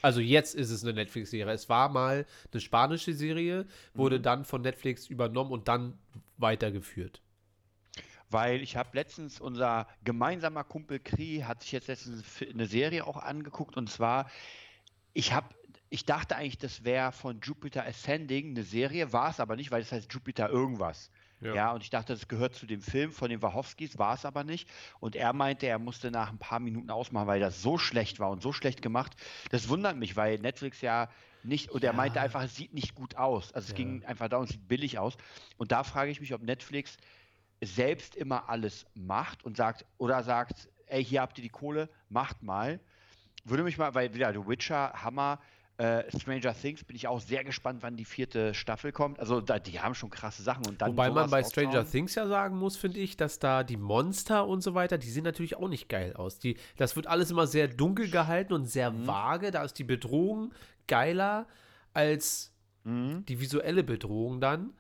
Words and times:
Also 0.01 0.19
jetzt 0.21 0.55
ist 0.55 0.69
es 0.69 0.83
eine 0.83 0.93
Netflix-Serie. 0.93 1.53
Es 1.53 1.69
war 1.69 1.89
mal 1.89 2.25
eine 2.51 2.61
spanische 2.61 3.13
Serie, 3.13 3.65
wurde 3.93 4.19
dann 4.19 4.45
von 4.45 4.61
Netflix 4.61 5.07
übernommen 5.07 5.51
und 5.51 5.67
dann 5.67 5.97
weitergeführt. 6.37 7.21
Weil 8.29 8.61
ich 8.61 8.75
habe 8.75 8.89
letztens, 8.93 9.39
unser 9.39 9.87
gemeinsamer 10.03 10.63
Kumpel 10.63 10.99
Kri 10.99 11.43
hat 11.45 11.61
sich 11.61 11.71
jetzt 11.71 11.87
letztens 11.87 12.23
eine 12.41 12.67
Serie 12.67 13.07
auch 13.07 13.17
angeguckt 13.17 13.77
und 13.77 13.89
zwar, 13.89 14.29
ich 15.13 15.33
habe, 15.33 15.47
ich 15.89 16.05
dachte 16.05 16.35
eigentlich, 16.35 16.57
das 16.57 16.83
wäre 16.83 17.11
von 17.11 17.39
Jupiter 17.41 17.85
Ascending 17.85 18.51
eine 18.51 18.63
Serie, 18.63 19.13
war 19.13 19.29
es 19.29 19.39
aber 19.39 19.55
nicht, 19.55 19.71
weil 19.71 19.81
es 19.81 19.91
heißt 19.91 20.11
Jupiter 20.13 20.49
irgendwas. 20.49 21.09
Ja. 21.39 21.53
Ja. 21.55 21.71
und 21.73 21.83
ich 21.83 21.89
dachte, 21.89 22.13
das 22.13 22.27
gehört 22.27 22.55
zu 22.55 22.65
dem 22.65 22.81
Film 22.81 23.11
von 23.11 23.29
den 23.29 23.41
Wachowskis, 23.41 23.97
war 23.97 24.15
es 24.15 24.25
aber 24.25 24.43
nicht. 24.43 24.69
Und 24.99 25.15
er 25.15 25.33
meinte, 25.33 25.67
er 25.67 25.79
musste 25.79 26.09
nach 26.11 26.29
ein 26.31 26.39
paar 26.39 26.59
Minuten 26.59 26.89
ausmachen, 26.89 27.27
weil 27.27 27.39
das 27.39 27.61
so 27.61 27.77
schlecht 27.77 28.19
war 28.19 28.31
und 28.31 28.41
so 28.41 28.51
schlecht 28.53 28.81
gemacht. 28.81 29.15
Das 29.51 29.69
wundert 29.69 29.97
mich, 29.97 30.15
weil 30.15 30.39
Netflix 30.39 30.81
ja 30.81 31.09
nicht, 31.43 31.69
und 31.71 31.83
er 31.83 31.91
Ja. 31.91 31.97
meinte 31.97 32.19
einfach, 32.21 32.43
es 32.43 32.55
sieht 32.55 32.73
nicht 32.73 32.95
gut 32.95 33.15
aus. 33.15 33.53
Also 33.53 33.65
es 33.65 33.69
Ja. 33.69 33.75
ging 33.75 34.03
einfach 34.05 34.27
da 34.29 34.37
und 34.37 34.45
es 34.45 34.51
sieht 34.51 34.67
billig 34.67 34.97
aus. 34.99 35.15
Und 35.57 35.71
da 35.71 35.83
frage 35.83 36.11
ich 36.11 36.19
mich, 36.19 36.33
ob 36.33 36.41
Netflix 36.41 36.97
selbst 37.63 38.15
immer 38.15 38.49
alles 38.49 38.85
macht 38.95 39.43
und 39.43 39.57
sagt, 39.57 39.85
oder 39.97 40.23
sagt, 40.23 40.69
ey, 40.87 41.03
hier 41.03 41.21
habt 41.21 41.37
ihr 41.37 41.43
die 41.43 41.49
Kohle, 41.49 41.89
macht 42.09 42.41
mal. 42.43 42.79
Würde 43.43 43.63
mich 43.63 43.77
mal, 43.77 43.93
weil 43.93 44.13
wieder 44.13 44.31
The 44.33 44.45
Witcher, 44.47 44.91
Hammer, 45.03 45.39
äh, 45.77 46.03
Stranger 46.19 46.53
Things, 46.55 46.83
bin 46.83 46.95
ich 46.95 47.07
auch 47.07 47.19
sehr 47.21 47.43
gespannt, 47.43 47.83
wann 47.83 47.95
die 47.95 48.05
vierte 48.05 48.53
Staffel 48.55 48.91
kommt. 48.91 49.19
Also 49.19 49.41
da, 49.41 49.59
die 49.59 49.79
haben 49.79 49.93
schon 49.93 50.09
krasse 50.09 50.41
Sachen 50.41 50.65
und 50.65 50.81
dann. 50.81 50.89
Wobei 50.91 51.11
man 51.11 51.29
bei 51.29 51.43
Stranger 51.43 51.67
raushauen. 51.79 51.91
Things 51.91 52.15
ja 52.15 52.27
sagen 52.27 52.57
muss, 52.57 52.77
finde 52.77 52.99
ich, 52.99 53.15
dass 53.15 53.37
da 53.39 53.63
die 53.63 53.77
Monster 53.77 54.47
und 54.47 54.61
so 54.61 54.73
weiter, 54.73 54.97
die 54.97 55.09
sehen 55.09 55.23
natürlich 55.23 55.55
auch 55.57 55.67
nicht 55.69 55.87
geil 55.87 56.13
aus. 56.15 56.39
Die, 56.39 56.57
das 56.77 56.95
wird 56.95 57.05
alles 57.05 57.29
immer 57.29 57.45
sehr 57.45 57.67
dunkel 57.67 58.09
gehalten 58.09 58.53
und 58.53 58.65
sehr 58.65 58.91
Mhm. 58.91 59.05
vage. 59.05 59.51
Da 59.51 59.63
ist 59.63 59.73
die 59.77 59.83
Bedrohung 59.83 60.51
geiler 60.87 61.47
als 61.93 62.51
Mhm. 62.83 63.25
die 63.25 63.39
visuelle 63.39 63.83
Bedrohung 63.83 64.39
dann. 64.41 64.73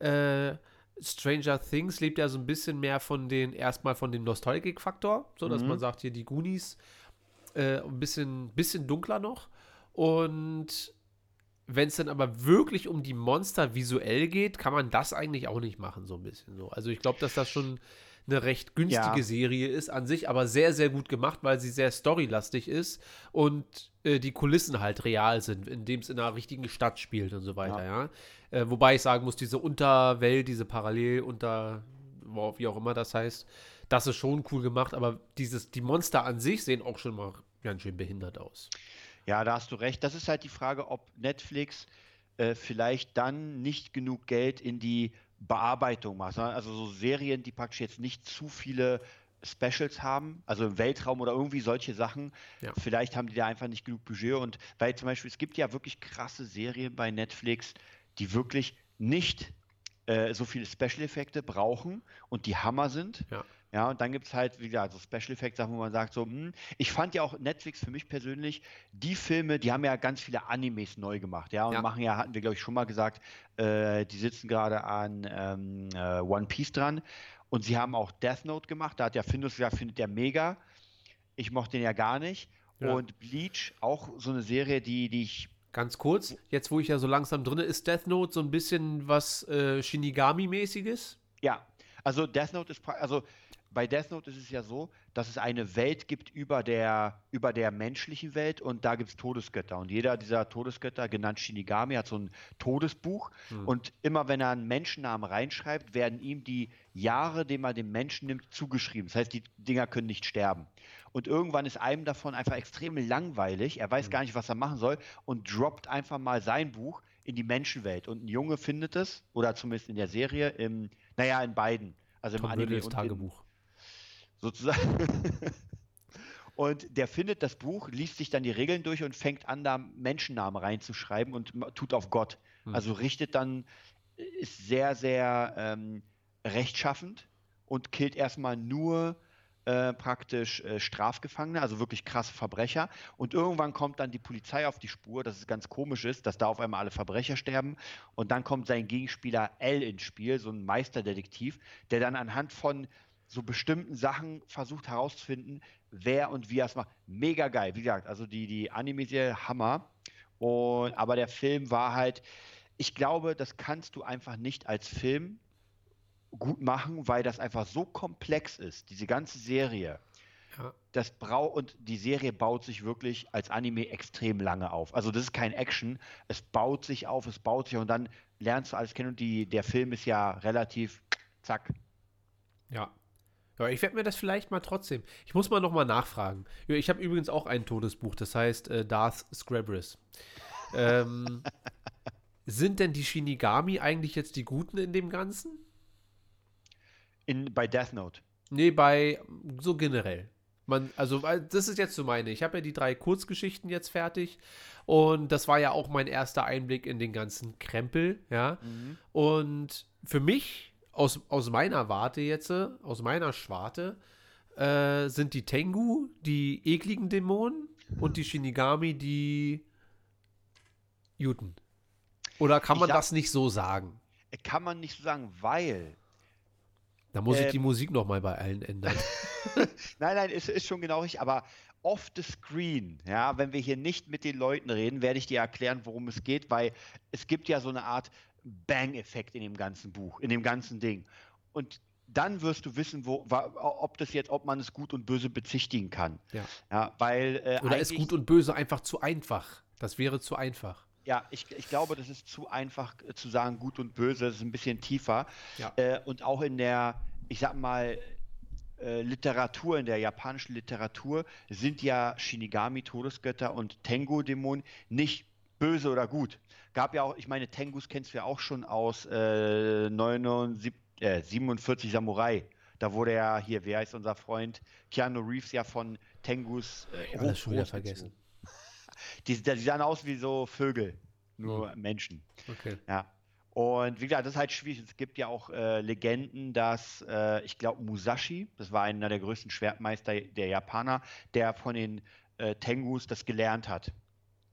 Äh, 0.00 0.56
Stranger 1.00 1.60
Things 1.60 2.00
lebt 2.00 2.18
ja 2.18 2.28
so 2.28 2.38
ein 2.38 2.44
bisschen 2.46 2.78
mehr 2.78 3.00
von 3.00 3.28
den, 3.28 3.52
erstmal 3.54 3.94
von 3.94 4.12
dem 4.12 4.24
Nostalgik-Faktor, 4.24 5.32
so 5.38 5.48
dass 5.48 5.62
Mhm. 5.62 5.68
man 5.68 5.78
sagt, 5.78 6.02
hier 6.02 6.10
die 6.10 6.24
Goonies 6.24 6.76
äh, 7.54 7.78
ein 7.80 7.98
bisschen, 8.00 8.48
bisschen 8.50 8.86
dunkler 8.86 9.18
noch. 9.18 9.48
Und 9.92 10.92
wenn 11.66 11.88
es 11.88 11.96
dann 11.96 12.08
aber 12.08 12.44
wirklich 12.44 12.88
um 12.88 13.02
die 13.02 13.14
Monster 13.14 13.74
visuell 13.74 14.28
geht, 14.28 14.58
kann 14.58 14.72
man 14.72 14.90
das 14.90 15.12
eigentlich 15.12 15.48
auch 15.48 15.60
nicht 15.60 15.78
machen, 15.78 16.06
so 16.06 16.14
ein 16.16 16.22
bisschen 16.22 16.56
so. 16.56 16.68
Also 16.70 16.90
ich 16.90 16.98
glaube, 16.98 17.18
dass 17.20 17.34
das 17.34 17.48
schon 17.48 17.78
eine 18.26 18.42
recht 18.44 18.76
günstige 18.76 19.16
Ja. 19.18 19.22
Serie 19.22 19.68
ist 19.68 19.88
an 19.90 20.06
sich, 20.06 20.28
aber 20.28 20.46
sehr, 20.46 20.72
sehr 20.72 20.90
gut 20.90 21.08
gemacht, 21.08 21.40
weil 21.42 21.58
sie 21.58 21.70
sehr 21.70 21.90
storylastig 21.90 22.68
ist 22.68 23.02
und 23.32 23.90
äh, 24.04 24.20
die 24.20 24.30
Kulissen 24.32 24.78
halt 24.80 25.04
real 25.04 25.40
sind, 25.40 25.66
indem 25.66 26.00
es 26.00 26.08
in 26.08 26.20
einer 26.20 26.34
richtigen 26.34 26.68
Stadt 26.68 27.00
spielt 27.00 27.32
und 27.32 27.42
so 27.42 27.56
weiter, 27.56 27.84
ja. 27.84 28.10
Äh, 28.52 28.70
wobei 28.70 28.94
ich 28.94 29.02
sagen 29.02 29.24
muss, 29.24 29.34
diese 29.34 29.58
Unterwelt, 29.58 30.46
diese 30.46 30.64
Parallel 30.64 31.20
unter, 31.22 31.82
wo- 32.22 32.56
wie 32.58 32.66
auch 32.68 32.76
immer 32.76 32.94
das 32.94 33.12
heißt, 33.14 33.46
das 33.88 34.06
ist 34.06 34.16
schon 34.16 34.44
cool 34.52 34.62
gemacht, 34.62 34.94
aber 34.94 35.18
dieses, 35.36 35.70
die 35.72 35.80
Monster 35.80 36.24
an 36.24 36.38
sich 36.38 36.62
sehen 36.64 36.80
auch 36.82 36.98
schon 36.98 37.16
mal 37.16 37.32
ganz 37.64 37.82
schön 37.82 37.96
behindert 37.96 38.38
aus. 38.38 38.70
Ja, 39.26 39.44
da 39.44 39.54
hast 39.54 39.72
du 39.72 39.76
recht. 39.76 40.02
Das 40.04 40.14
ist 40.14 40.28
halt 40.28 40.44
die 40.44 40.48
Frage, 40.48 40.90
ob 40.90 41.06
Netflix 41.16 41.86
äh, 42.36 42.54
vielleicht 42.54 43.16
dann 43.16 43.62
nicht 43.62 43.92
genug 43.92 44.26
Geld 44.26 44.60
in 44.60 44.78
die 44.78 45.12
Bearbeitung 45.38 46.16
macht. 46.16 46.38
Also 46.38 46.72
so 46.72 46.86
Serien, 46.90 47.42
die 47.42 47.52
praktisch 47.52 47.80
jetzt 47.80 47.98
nicht 47.98 48.26
zu 48.26 48.48
viele 48.48 49.00
Specials 49.44 50.02
haben, 50.02 50.42
also 50.46 50.66
im 50.66 50.78
Weltraum 50.78 51.20
oder 51.20 51.32
irgendwie 51.32 51.60
solche 51.60 51.94
Sachen. 51.94 52.32
Ja. 52.60 52.72
Vielleicht 52.78 53.16
haben 53.16 53.28
die 53.28 53.34
da 53.34 53.46
einfach 53.46 53.68
nicht 53.68 53.84
genug 53.84 54.04
Budget. 54.04 54.34
Und 54.34 54.58
weil 54.78 54.94
zum 54.94 55.06
Beispiel, 55.06 55.30
es 55.30 55.38
gibt 55.38 55.56
ja 55.56 55.72
wirklich 55.72 56.00
krasse 56.00 56.44
Serien 56.44 56.94
bei 56.94 57.10
Netflix, 57.10 57.74
die 58.18 58.32
wirklich 58.32 58.76
nicht 58.98 59.52
äh, 60.06 60.32
so 60.34 60.44
viele 60.44 60.66
Special-Effekte 60.66 61.42
brauchen 61.42 62.02
und 62.28 62.46
die 62.46 62.56
Hammer 62.56 62.88
sind. 62.88 63.24
Ja. 63.30 63.44
Ja, 63.74 63.88
und 63.88 64.02
dann 64.02 64.12
gibt 64.12 64.26
es 64.26 64.34
halt 64.34 64.60
wieder 64.60 64.90
so 64.90 64.98
Special 64.98 65.32
Effects 65.32 65.56
Sachen, 65.56 65.72
wo 65.72 65.78
man 65.78 65.92
sagt 65.92 66.12
so, 66.12 66.24
hm, 66.26 66.52
ich 66.76 66.92
fand 66.92 67.14
ja 67.14 67.22
auch 67.22 67.38
Netflix 67.38 67.80
für 67.82 67.90
mich 67.90 68.06
persönlich, 68.06 68.60
die 68.92 69.14
Filme, 69.14 69.58
die 69.58 69.72
haben 69.72 69.82
ja 69.84 69.96
ganz 69.96 70.20
viele 70.20 70.46
Animes 70.46 70.98
neu 70.98 71.20
gemacht, 71.20 71.54
ja, 71.54 71.64
und 71.66 71.74
Ja. 71.74 71.80
machen 71.80 72.02
ja, 72.02 72.18
hatten 72.18 72.34
wir 72.34 72.42
glaube 72.42 72.54
ich 72.54 72.60
schon 72.60 72.74
mal 72.74 72.84
gesagt, 72.84 73.22
äh, 73.56 74.04
die 74.04 74.18
sitzen 74.18 74.46
gerade 74.46 74.84
an 74.84 75.26
ähm, 75.30 75.88
äh, 75.94 76.20
One 76.20 76.46
Piece 76.46 76.72
dran 76.72 77.00
und 77.48 77.64
sie 77.64 77.78
haben 77.78 77.94
auch 77.94 78.12
Death 78.12 78.44
Note 78.44 78.66
gemacht, 78.66 79.00
da 79.00 79.06
hat 79.06 79.14
ja 79.14 79.22
Findus 79.22 79.56
gesagt, 79.56 79.78
findet 79.78 79.96
der 79.98 80.08
mega, 80.08 80.58
ich 81.36 81.50
mochte 81.50 81.72
den 81.78 81.82
ja 81.82 81.92
gar 81.92 82.18
nicht 82.18 82.50
Ja. 82.80 82.88
und 82.88 83.18
Bleach, 83.20 83.74
auch 83.80 84.10
so 84.18 84.30
eine 84.32 84.42
Serie, 84.42 84.82
die, 84.82 85.08
die 85.08 85.22
ich 85.22 85.48
Ganz 85.72 85.96
kurz, 85.96 86.36
jetzt 86.50 86.70
wo 86.70 86.80
ich 86.80 86.88
ja 86.88 86.98
so 86.98 87.06
langsam 87.06 87.44
drin 87.44 87.58
ist 87.58 87.86
Death 87.86 88.06
Note 88.06 88.32
so 88.32 88.40
ein 88.40 88.50
bisschen 88.50 89.08
was 89.08 89.42
äh, 89.48 89.82
Shinigami-mäßiges? 89.82 91.16
Ja, 91.40 91.66
also 92.04 92.26
Death 92.26 92.52
Note 92.52 92.72
ist, 92.72 92.86
also 92.86 93.22
bei 93.74 93.86
Death 93.86 94.10
Note 94.10 94.30
ist 94.30 94.36
es 94.36 94.50
ja 94.50 94.62
so, 94.62 94.90
dass 95.14 95.28
es 95.28 95.38
eine 95.38 95.76
Welt 95.76 96.08
gibt 96.08 96.30
über 96.30 96.62
der, 96.62 97.20
über 97.30 97.52
der 97.52 97.70
menschlichen 97.70 98.34
Welt 98.34 98.60
und 98.60 98.84
da 98.84 98.94
gibt 98.94 99.10
es 99.10 99.16
Todesgötter. 99.16 99.78
Und 99.78 99.90
jeder 99.90 100.16
dieser 100.16 100.48
Todesgötter, 100.48 101.08
genannt 101.08 101.40
Shinigami, 101.40 101.94
hat 101.94 102.06
so 102.06 102.18
ein 102.18 102.30
Todesbuch. 102.58 103.30
Hm. 103.48 103.68
Und 103.68 103.92
immer 104.02 104.28
wenn 104.28 104.40
er 104.40 104.50
einen 104.50 104.66
Menschennamen 104.66 105.28
reinschreibt, 105.28 105.94
werden 105.94 106.20
ihm 106.20 106.44
die 106.44 106.70
Jahre, 106.92 107.44
die 107.46 107.58
man 107.58 107.74
dem 107.74 107.90
Menschen 107.90 108.26
nimmt, 108.26 108.52
zugeschrieben. 108.52 109.08
Das 109.08 109.16
heißt, 109.16 109.32
die 109.32 109.42
Dinger 109.56 109.86
können 109.86 110.06
nicht 110.06 110.24
sterben. 110.24 110.66
Und 111.12 111.26
irgendwann 111.26 111.66
ist 111.66 111.76
einem 111.76 112.04
davon 112.04 112.34
einfach 112.34 112.56
extrem 112.56 112.96
langweilig. 112.96 113.80
Er 113.80 113.90
weiß 113.90 114.10
gar 114.10 114.22
nicht, 114.22 114.34
was 114.34 114.48
er 114.48 114.54
machen 114.54 114.78
soll 114.78 114.98
und 115.24 115.52
droppt 115.54 115.88
einfach 115.88 116.18
mal 116.18 116.40
sein 116.40 116.72
Buch 116.72 117.02
in 117.24 117.36
die 117.36 117.42
Menschenwelt. 117.42 118.08
Und 118.08 118.24
ein 118.24 118.28
Junge 118.28 118.56
findet 118.56 118.96
es, 118.96 119.22
oder 119.32 119.54
zumindest 119.54 119.88
in 119.88 119.96
der 119.96 120.08
Serie, 120.08 120.48
im, 120.48 120.90
naja, 121.16 121.42
in 121.42 121.54
beiden. 121.54 121.94
Also 122.20 122.36
im 122.36 122.42
Tom 122.42 122.50
Anime 122.50 122.70
Riddles 122.70 122.88
Tagebuch. 122.88 123.41
Sozusagen. 124.42 124.98
und 126.54 126.86
der 126.94 127.08
findet 127.08 127.42
das 127.42 127.56
Buch, 127.56 127.88
liest 127.88 128.18
sich 128.18 128.28
dann 128.28 128.42
die 128.42 128.50
Regeln 128.50 128.82
durch 128.82 129.02
und 129.02 129.16
fängt 129.16 129.48
an, 129.48 129.64
da 129.64 129.78
Menschennamen 129.78 130.60
reinzuschreiben 130.60 131.32
und 131.32 131.52
tut 131.74 131.94
auf 131.94 132.10
Gott. 132.10 132.38
Hm. 132.64 132.74
Also 132.74 132.92
richtet 132.92 133.34
dann, 133.34 133.64
ist 134.16 134.66
sehr, 134.66 134.94
sehr 134.94 135.54
ähm, 135.56 136.02
rechtschaffend 136.44 137.28
und 137.64 137.92
killt 137.92 138.16
erstmal 138.16 138.56
nur 138.56 139.16
äh, 139.64 139.92
praktisch 139.92 140.60
äh, 140.62 140.80
Strafgefangene, 140.80 141.62
also 141.62 141.78
wirklich 141.78 142.04
krasse 142.04 142.32
Verbrecher. 142.32 142.88
Und 143.16 143.32
irgendwann 143.32 143.72
kommt 143.72 144.00
dann 144.00 144.10
die 144.10 144.18
Polizei 144.18 144.66
auf 144.66 144.80
die 144.80 144.88
Spur, 144.88 145.22
dass 145.22 145.38
es 145.38 145.46
ganz 145.46 145.68
komisch 145.68 146.04
ist, 146.04 146.26
dass 146.26 146.36
da 146.36 146.46
auf 146.48 146.58
einmal 146.58 146.80
alle 146.80 146.90
Verbrecher 146.90 147.36
sterben. 147.36 147.76
Und 148.16 148.32
dann 148.32 148.42
kommt 148.42 148.66
sein 148.66 148.88
Gegenspieler 148.88 149.52
L 149.60 149.84
ins 149.84 150.02
Spiel, 150.02 150.40
so 150.40 150.50
ein 150.50 150.64
Meisterdetektiv, 150.64 151.60
der 151.92 152.00
dann 152.00 152.16
anhand 152.16 152.52
von 152.52 152.88
so 153.32 153.42
bestimmten 153.42 153.96
Sachen 153.96 154.42
versucht 154.46 154.88
herauszufinden, 154.88 155.62
wer 155.90 156.30
und 156.30 156.50
wie 156.50 156.58
er 156.58 156.66
es 156.66 156.74
macht. 156.74 156.90
Mega 157.06 157.48
geil. 157.48 157.74
Wie 157.74 157.80
gesagt, 157.80 158.06
also 158.06 158.26
die, 158.26 158.46
die 158.46 158.70
Anime-Serie 158.70 159.48
Hammer. 159.48 159.88
Und, 160.38 160.92
aber 160.98 161.16
der 161.16 161.28
Film 161.28 161.70
war 161.70 161.94
halt, 161.94 162.22
ich 162.76 162.94
glaube, 162.94 163.34
das 163.34 163.56
kannst 163.56 163.96
du 163.96 164.02
einfach 164.02 164.36
nicht 164.36 164.66
als 164.66 164.86
Film 164.86 165.38
gut 166.38 166.60
machen, 166.60 167.08
weil 167.08 167.22
das 167.22 167.38
einfach 167.40 167.66
so 167.66 167.86
komplex 167.86 168.58
ist, 168.58 168.90
diese 168.90 169.06
ganze 169.06 169.38
Serie. 169.38 169.98
Ja. 170.58 170.74
Das 170.92 171.10
brau 171.10 171.46
und 171.46 171.74
die 171.78 171.96
Serie 171.96 172.34
baut 172.34 172.64
sich 172.64 172.84
wirklich 172.84 173.32
als 173.32 173.48
Anime 173.48 173.88
extrem 173.88 174.40
lange 174.40 174.72
auf. 174.72 174.94
Also 174.94 175.10
das 175.10 175.22
ist 175.22 175.32
kein 175.32 175.54
Action, 175.54 175.98
es 176.28 176.42
baut 176.42 176.84
sich 176.84 177.06
auf, 177.06 177.26
es 177.26 177.38
baut 177.38 177.68
sich 177.68 177.78
und 177.78 177.88
dann 177.88 178.10
lernst 178.40 178.72
du 178.72 178.76
alles 178.76 178.92
kennen 178.92 179.10
und 179.10 179.20
die, 179.20 179.46
der 179.46 179.62
Film 179.62 179.92
ist 179.92 180.04
ja 180.04 180.32
relativ 180.32 181.02
zack. 181.42 181.72
Ja. 182.68 182.90
Ja, 183.58 183.68
ich 183.68 183.82
werde 183.82 183.96
mir 183.96 184.02
das 184.02 184.16
vielleicht 184.16 184.50
mal 184.50 184.60
trotzdem. 184.60 185.02
Ich 185.26 185.34
muss 185.34 185.50
mal 185.50 185.60
noch 185.60 185.72
mal 185.72 185.84
nachfragen. 185.84 186.44
Ich 186.68 186.88
habe 186.88 187.02
übrigens 187.02 187.28
auch 187.28 187.46
ein 187.46 187.64
Todesbuch, 187.66 188.14
das 188.14 188.34
heißt 188.34 188.68
äh, 188.68 188.84
Darth 188.84 189.26
Scrabris. 189.32 189.98
ähm, 190.74 191.42
sind 192.46 192.80
denn 192.80 192.92
die 192.92 193.04
Shinigami 193.04 193.78
eigentlich 193.78 194.14
jetzt 194.14 194.36
die 194.36 194.44
Guten 194.44 194.78
in 194.78 194.92
dem 194.92 195.10
Ganzen? 195.10 195.58
In, 197.26 197.52
bei 197.52 197.66
Death 197.66 197.92
Note. 197.92 198.20
Nee, 198.50 198.70
bei 198.70 199.20
so 199.60 199.76
generell. 199.76 200.28
Man, 200.66 200.90
also, 200.96 201.18
das 201.18 201.68
ist 201.68 201.78
jetzt 201.78 201.94
so 201.94 202.04
meine. 202.04 202.30
Ich 202.30 202.42
habe 202.42 202.58
ja 202.58 202.60
die 202.60 202.72
drei 202.72 202.94
Kurzgeschichten 202.94 203.68
jetzt 203.68 203.88
fertig. 203.88 204.38
Und 204.86 205.30
das 205.30 205.48
war 205.48 205.58
ja 205.58 205.70
auch 205.70 205.88
mein 205.88 206.06
erster 206.06 206.44
Einblick 206.44 206.86
in 206.86 206.98
den 206.98 207.12
ganzen 207.12 207.58
Krempel, 207.58 208.18
ja. 208.30 208.58
Und 209.12 209.86
für 210.04 210.20
mich, 210.20 210.71
aus, 210.92 211.20
aus 211.28 211.50
meiner 211.50 211.88
Warte 211.88 212.20
jetzt, 212.20 212.50
aus 212.50 213.02
meiner 213.02 213.32
Schwarte, 213.32 213.98
äh, 214.56 215.08
sind 215.08 215.34
die 215.34 215.44
Tengu 215.44 216.08
die 216.22 216.60
ekligen 216.68 217.08
Dämonen 217.08 217.68
und 218.00 218.16
die 218.16 218.24
Shinigami 218.24 218.94
die 218.94 219.64
Juten. 221.18 221.54
Oder 222.38 222.60
kann 222.60 222.76
Ich 222.76 222.80
man 222.80 222.88
sag- 222.88 222.96
das 222.96 223.12
nicht 223.12 223.30
so 223.30 223.48
sagen? 223.48 224.00
Kann 224.42 224.62
man 224.62 224.80
nicht 224.80 224.96
so 224.96 225.02
sagen, 225.02 225.32
weil. 225.40 225.96
Da 227.12 227.20
muss 227.20 227.38
ich 227.38 227.46
Ähm. 227.46 227.52
die 227.52 227.58
Musik 227.58 227.90
noch 227.90 228.06
mal 228.06 228.20
bei 228.22 228.36
allen 228.36 228.62
ändern. 228.62 228.96
Nein, 229.98 230.16
nein, 230.16 230.30
ist, 230.30 230.48
ist 230.48 230.66
schon 230.66 230.80
genau 230.80 231.00
richtig, 231.00 231.20
aber 231.20 231.44
off 231.82 232.10
the 232.16 232.22
screen, 232.22 232.98
ja, 233.06 233.36
wenn 233.38 233.52
wir 233.52 233.60
hier 233.60 233.76
nicht 233.76 234.08
mit 234.08 234.24
den 234.24 234.36
Leuten 234.36 234.70
reden, 234.70 235.02
werde 235.02 235.18
ich 235.18 235.26
dir 235.26 235.40
erklären, 235.40 235.80
worum 235.84 236.08
es 236.08 236.22
geht, 236.22 236.50
weil 236.50 236.72
es 237.10 237.26
gibt 237.26 237.48
ja 237.48 237.60
so 237.60 237.68
eine 237.68 237.84
Art 237.84 238.10
Bang-Effekt 238.66 239.34
in 239.34 239.42
dem 239.42 239.56
ganzen 239.56 239.92
Buch, 239.92 240.20
in 240.20 240.28
dem 240.28 240.42
ganzen 240.42 240.80
Ding. 240.80 241.04
Und 241.52 241.80
dann 242.08 242.42
wirst 242.42 242.66
du 242.66 242.76
wissen, 242.76 243.06
wo, 243.06 243.26
ob 243.30 243.96
das 243.98 244.12
jetzt, 244.12 244.30
ob 244.30 244.44
man 244.44 244.60
es 244.60 244.72
gut 244.72 244.92
und 244.92 245.06
böse 245.06 245.30
bezichtigen 245.30 245.90
kann. 245.90 246.18
Ja. 246.32 246.44
Ja, 246.70 246.92
weil 246.98 247.42
äh, 247.44 247.60
Oder 247.64 247.78
ist 247.78 247.94
gut 247.94 248.12
und 248.12 248.26
böse 248.26 248.54
einfach 248.54 248.80
zu 248.80 249.00
einfach? 249.00 249.62
Das 249.78 249.98
wäre 249.98 250.20
zu 250.20 250.36
einfach. 250.36 250.86
Ja, 251.04 251.24
ich, 251.30 251.50
ich 251.56 251.68
glaube, 251.68 251.96
das 251.96 252.08
ist 252.08 252.28
zu 252.28 252.48
einfach 252.48 252.94
äh, 253.08 253.14
zu 253.14 253.28
sagen, 253.28 253.58
gut 253.58 253.78
und 253.78 253.94
böse, 253.94 254.26
das 254.26 254.36
ist 254.36 254.42
ein 254.42 254.52
bisschen 254.52 254.80
tiefer. 254.80 255.26
Ja. 255.58 255.72
Äh, 255.76 256.00
und 256.04 256.22
auch 256.22 256.42
in 256.42 256.58
der, 256.58 257.00
ich 257.28 257.38
sag 257.38 257.56
mal, 257.56 257.98
äh, 258.82 259.02
Literatur, 259.02 259.78
in 259.78 259.86
der 259.86 259.98
japanischen 259.98 260.54
Literatur 260.54 261.24
sind 261.48 261.82
ja 261.82 262.14
Shinigami, 262.18 262.82
Todesgötter 262.82 263.54
und 263.54 263.82
Tengu-Dämonen 263.84 264.64
nicht 264.88 265.26
böse 265.58 265.90
oder 265.90 266.08
gut. 266.08 266.38
Gab 266.74 266.94
ja 266.94 267.02
auch, 267.02 267.16
ich 267.16 267.28
meine, 267.28 267.48
Tengus 267.48 267.88
kennst 267.88 268.12
du 268.12 268.18
ja 268.18 268.24
auch 268.24 268.40
schon 268.40 268.64
aus 268.64 269.06
äh, 269.06 269.90
79, 269.90 270.72
äh, 271.00 271.22
47 271.22 271.92
Samurai. 271.92 272.44
Da 272.78 272.92
wurde 272.92 273.14
ja 273.14 273.38
hier, 273.38 273.64
wer 273.64 273.78
heißt 273.78 273.94
unser 273.94 274.14
Freund? 274.14 274.60
Keanu 274.90 275.20
Reeves 275.20 275.52
ja 275.52 275.62
von 275.62 275.98
Tengus 276.22 276.88
äh, 277.12 277.18
Alles 277.18 277.38
schon 277.38 277.52
wieder 277.52 277.66
vergessen. 277.66 278.12
Die, 279.26 279.40
die 279.40 279.56
sahen 279.56 279.80
aus 279.80 280.04
wie 280.04 280.16
so 280.16 280.46
Vögel, 280.46 280.96
nur 281.36 281.74
Menschen. 281.74 282.22
Okay. 282.48 282.76
Ja. 282.86 283.04
Und 283.54 284.00
wie 284.00 284.06
gesagt, 284.06 284.24
das 284.24 284.32
ist 284.32 284.38
halt 284.38 284.50
schwierig. 284.50 284.82
Es 284.86 284.96
gibt 284.96 285.18
ja 285.18 285.26
auch 285.26 285.50
äh, 285.50 285.82
Legenden, 285.82 286.54
dass 286.54 287.04
äh, 287.06 287.44
ich 287.44 287.58
glaube 287.58 287.82
Musashi, 287.82 288.48
das 288.56 288.72
war 288.72 288.82
einer 288.82 289.10
der 289.10 289.18
größten 289.18 289.50
Schwertmeister 289.50 290.18
der 290.20 290.46
Japaner, 290.46 291.02
der 291.34 291.52
von 291.52 291.74
den 291.74 292.00
äh, 292.38 292.54
Tengus 292.54 293.06
das 293.06 293.26
gelernt 293.26 293.68
hat. 293.68 293.92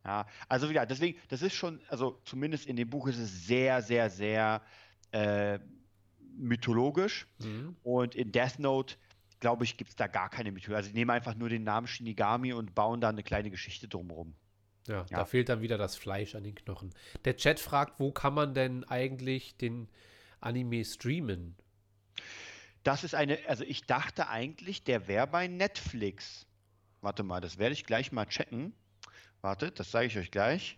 Ja, 0.05 0.25
also 0.49 0.67
wie 0.69 0.73
gesagt, 0.73 0.91
deswegen, 0.91 1.17
das 1.29 1.41
ist 1.41 1.53
schon, 1.53 1.79
also 1.87 2.19
zumindest 2.25 2.65
in 2.65 2.75
dem 2.75 2.89
Buch 2.89 3.07
ist 3.07 3.19
es 3.19 3.47
sehr, 3.47 3.81
sehr, 3.81 4.09
sehr 4.09 4.61
äh, 5.11 5.59
mythologisch. 6.37 7.25
Mhm. 7.39 7.77
Und 7.83 8.15
in 8.15 8.31
Death 8.33 8.59
Note, 8.59 8.95
glaube 9.39 9.63
ich, 9.63 9.77
gibt 9.77 9.91
es 9.91 9.95
da 9.95 10.07
gar 10.07 10.29
keine 10.29 10.51
Mythologie. 10.51 10.75
Also, 10.75 10.89
sie 10.89 10.95
nehmen 10.95 11.11
einfach 11.11 11.35
nur 11.35 11.47
den 11.47 11.63
Namen 11.63 11.87
Shinigami 11.87 12.51
und 12.51 12.75
bauen 12.75 12.99
da 12.99 13.09
eine 13.09 13.23
kleine 13.23 13.49
Geschichte 13.49 13.87
drumherum. 13.87 14.35
Ja, 14.89 15.05
Ja. 15.09 15.17
da 15.19 15.25
fehlt 15.25 15.47
dann 15.49 15.61
wieder 15.61 15.77
das 15.77 15.95
Fleisch 15.95 16.35
an 16.35 16.43
den 16.43 16.55
Knochen. 16.55 16.89
Der 17.23 17.37
Chat 17.37 17.59
fragt, 17.59 17.99
wo 17.99 18.11
kann 18.11 18.33
man 18.33 18.53
denn 18.53 18.83
eigentlich 18.85 19.55
den 19.55 19.87
Anime 20.41 20.83
streamen? 20.83 21.55
Das 22.83 23.03
ist 23.03 23.13
eine, 23.13 23.37
also 23.47 23.63
ich 23.63 23.83
dachte 23.85 24.29
eigentlich, 24.29 24.83
der 24.83 25.07
wäre 25.07 25.27
bei 25.27 25.47
Netflix. 25.47 26.47
Warte 27.01 27.23
mal, 27.23 27.39
das 27.39 27.57
werde 27.57 27.73
ich 27.73 27.85
gleich 27.85 28.11
mal 28.11 28.25
checken. 28.25 28.73
Wartet, 29.41 29.79
das 29.79 29.91
sage 29.91 30.07
ich 30.07 30.17
euch 30.17 30.31
gleich. 30.31 30.77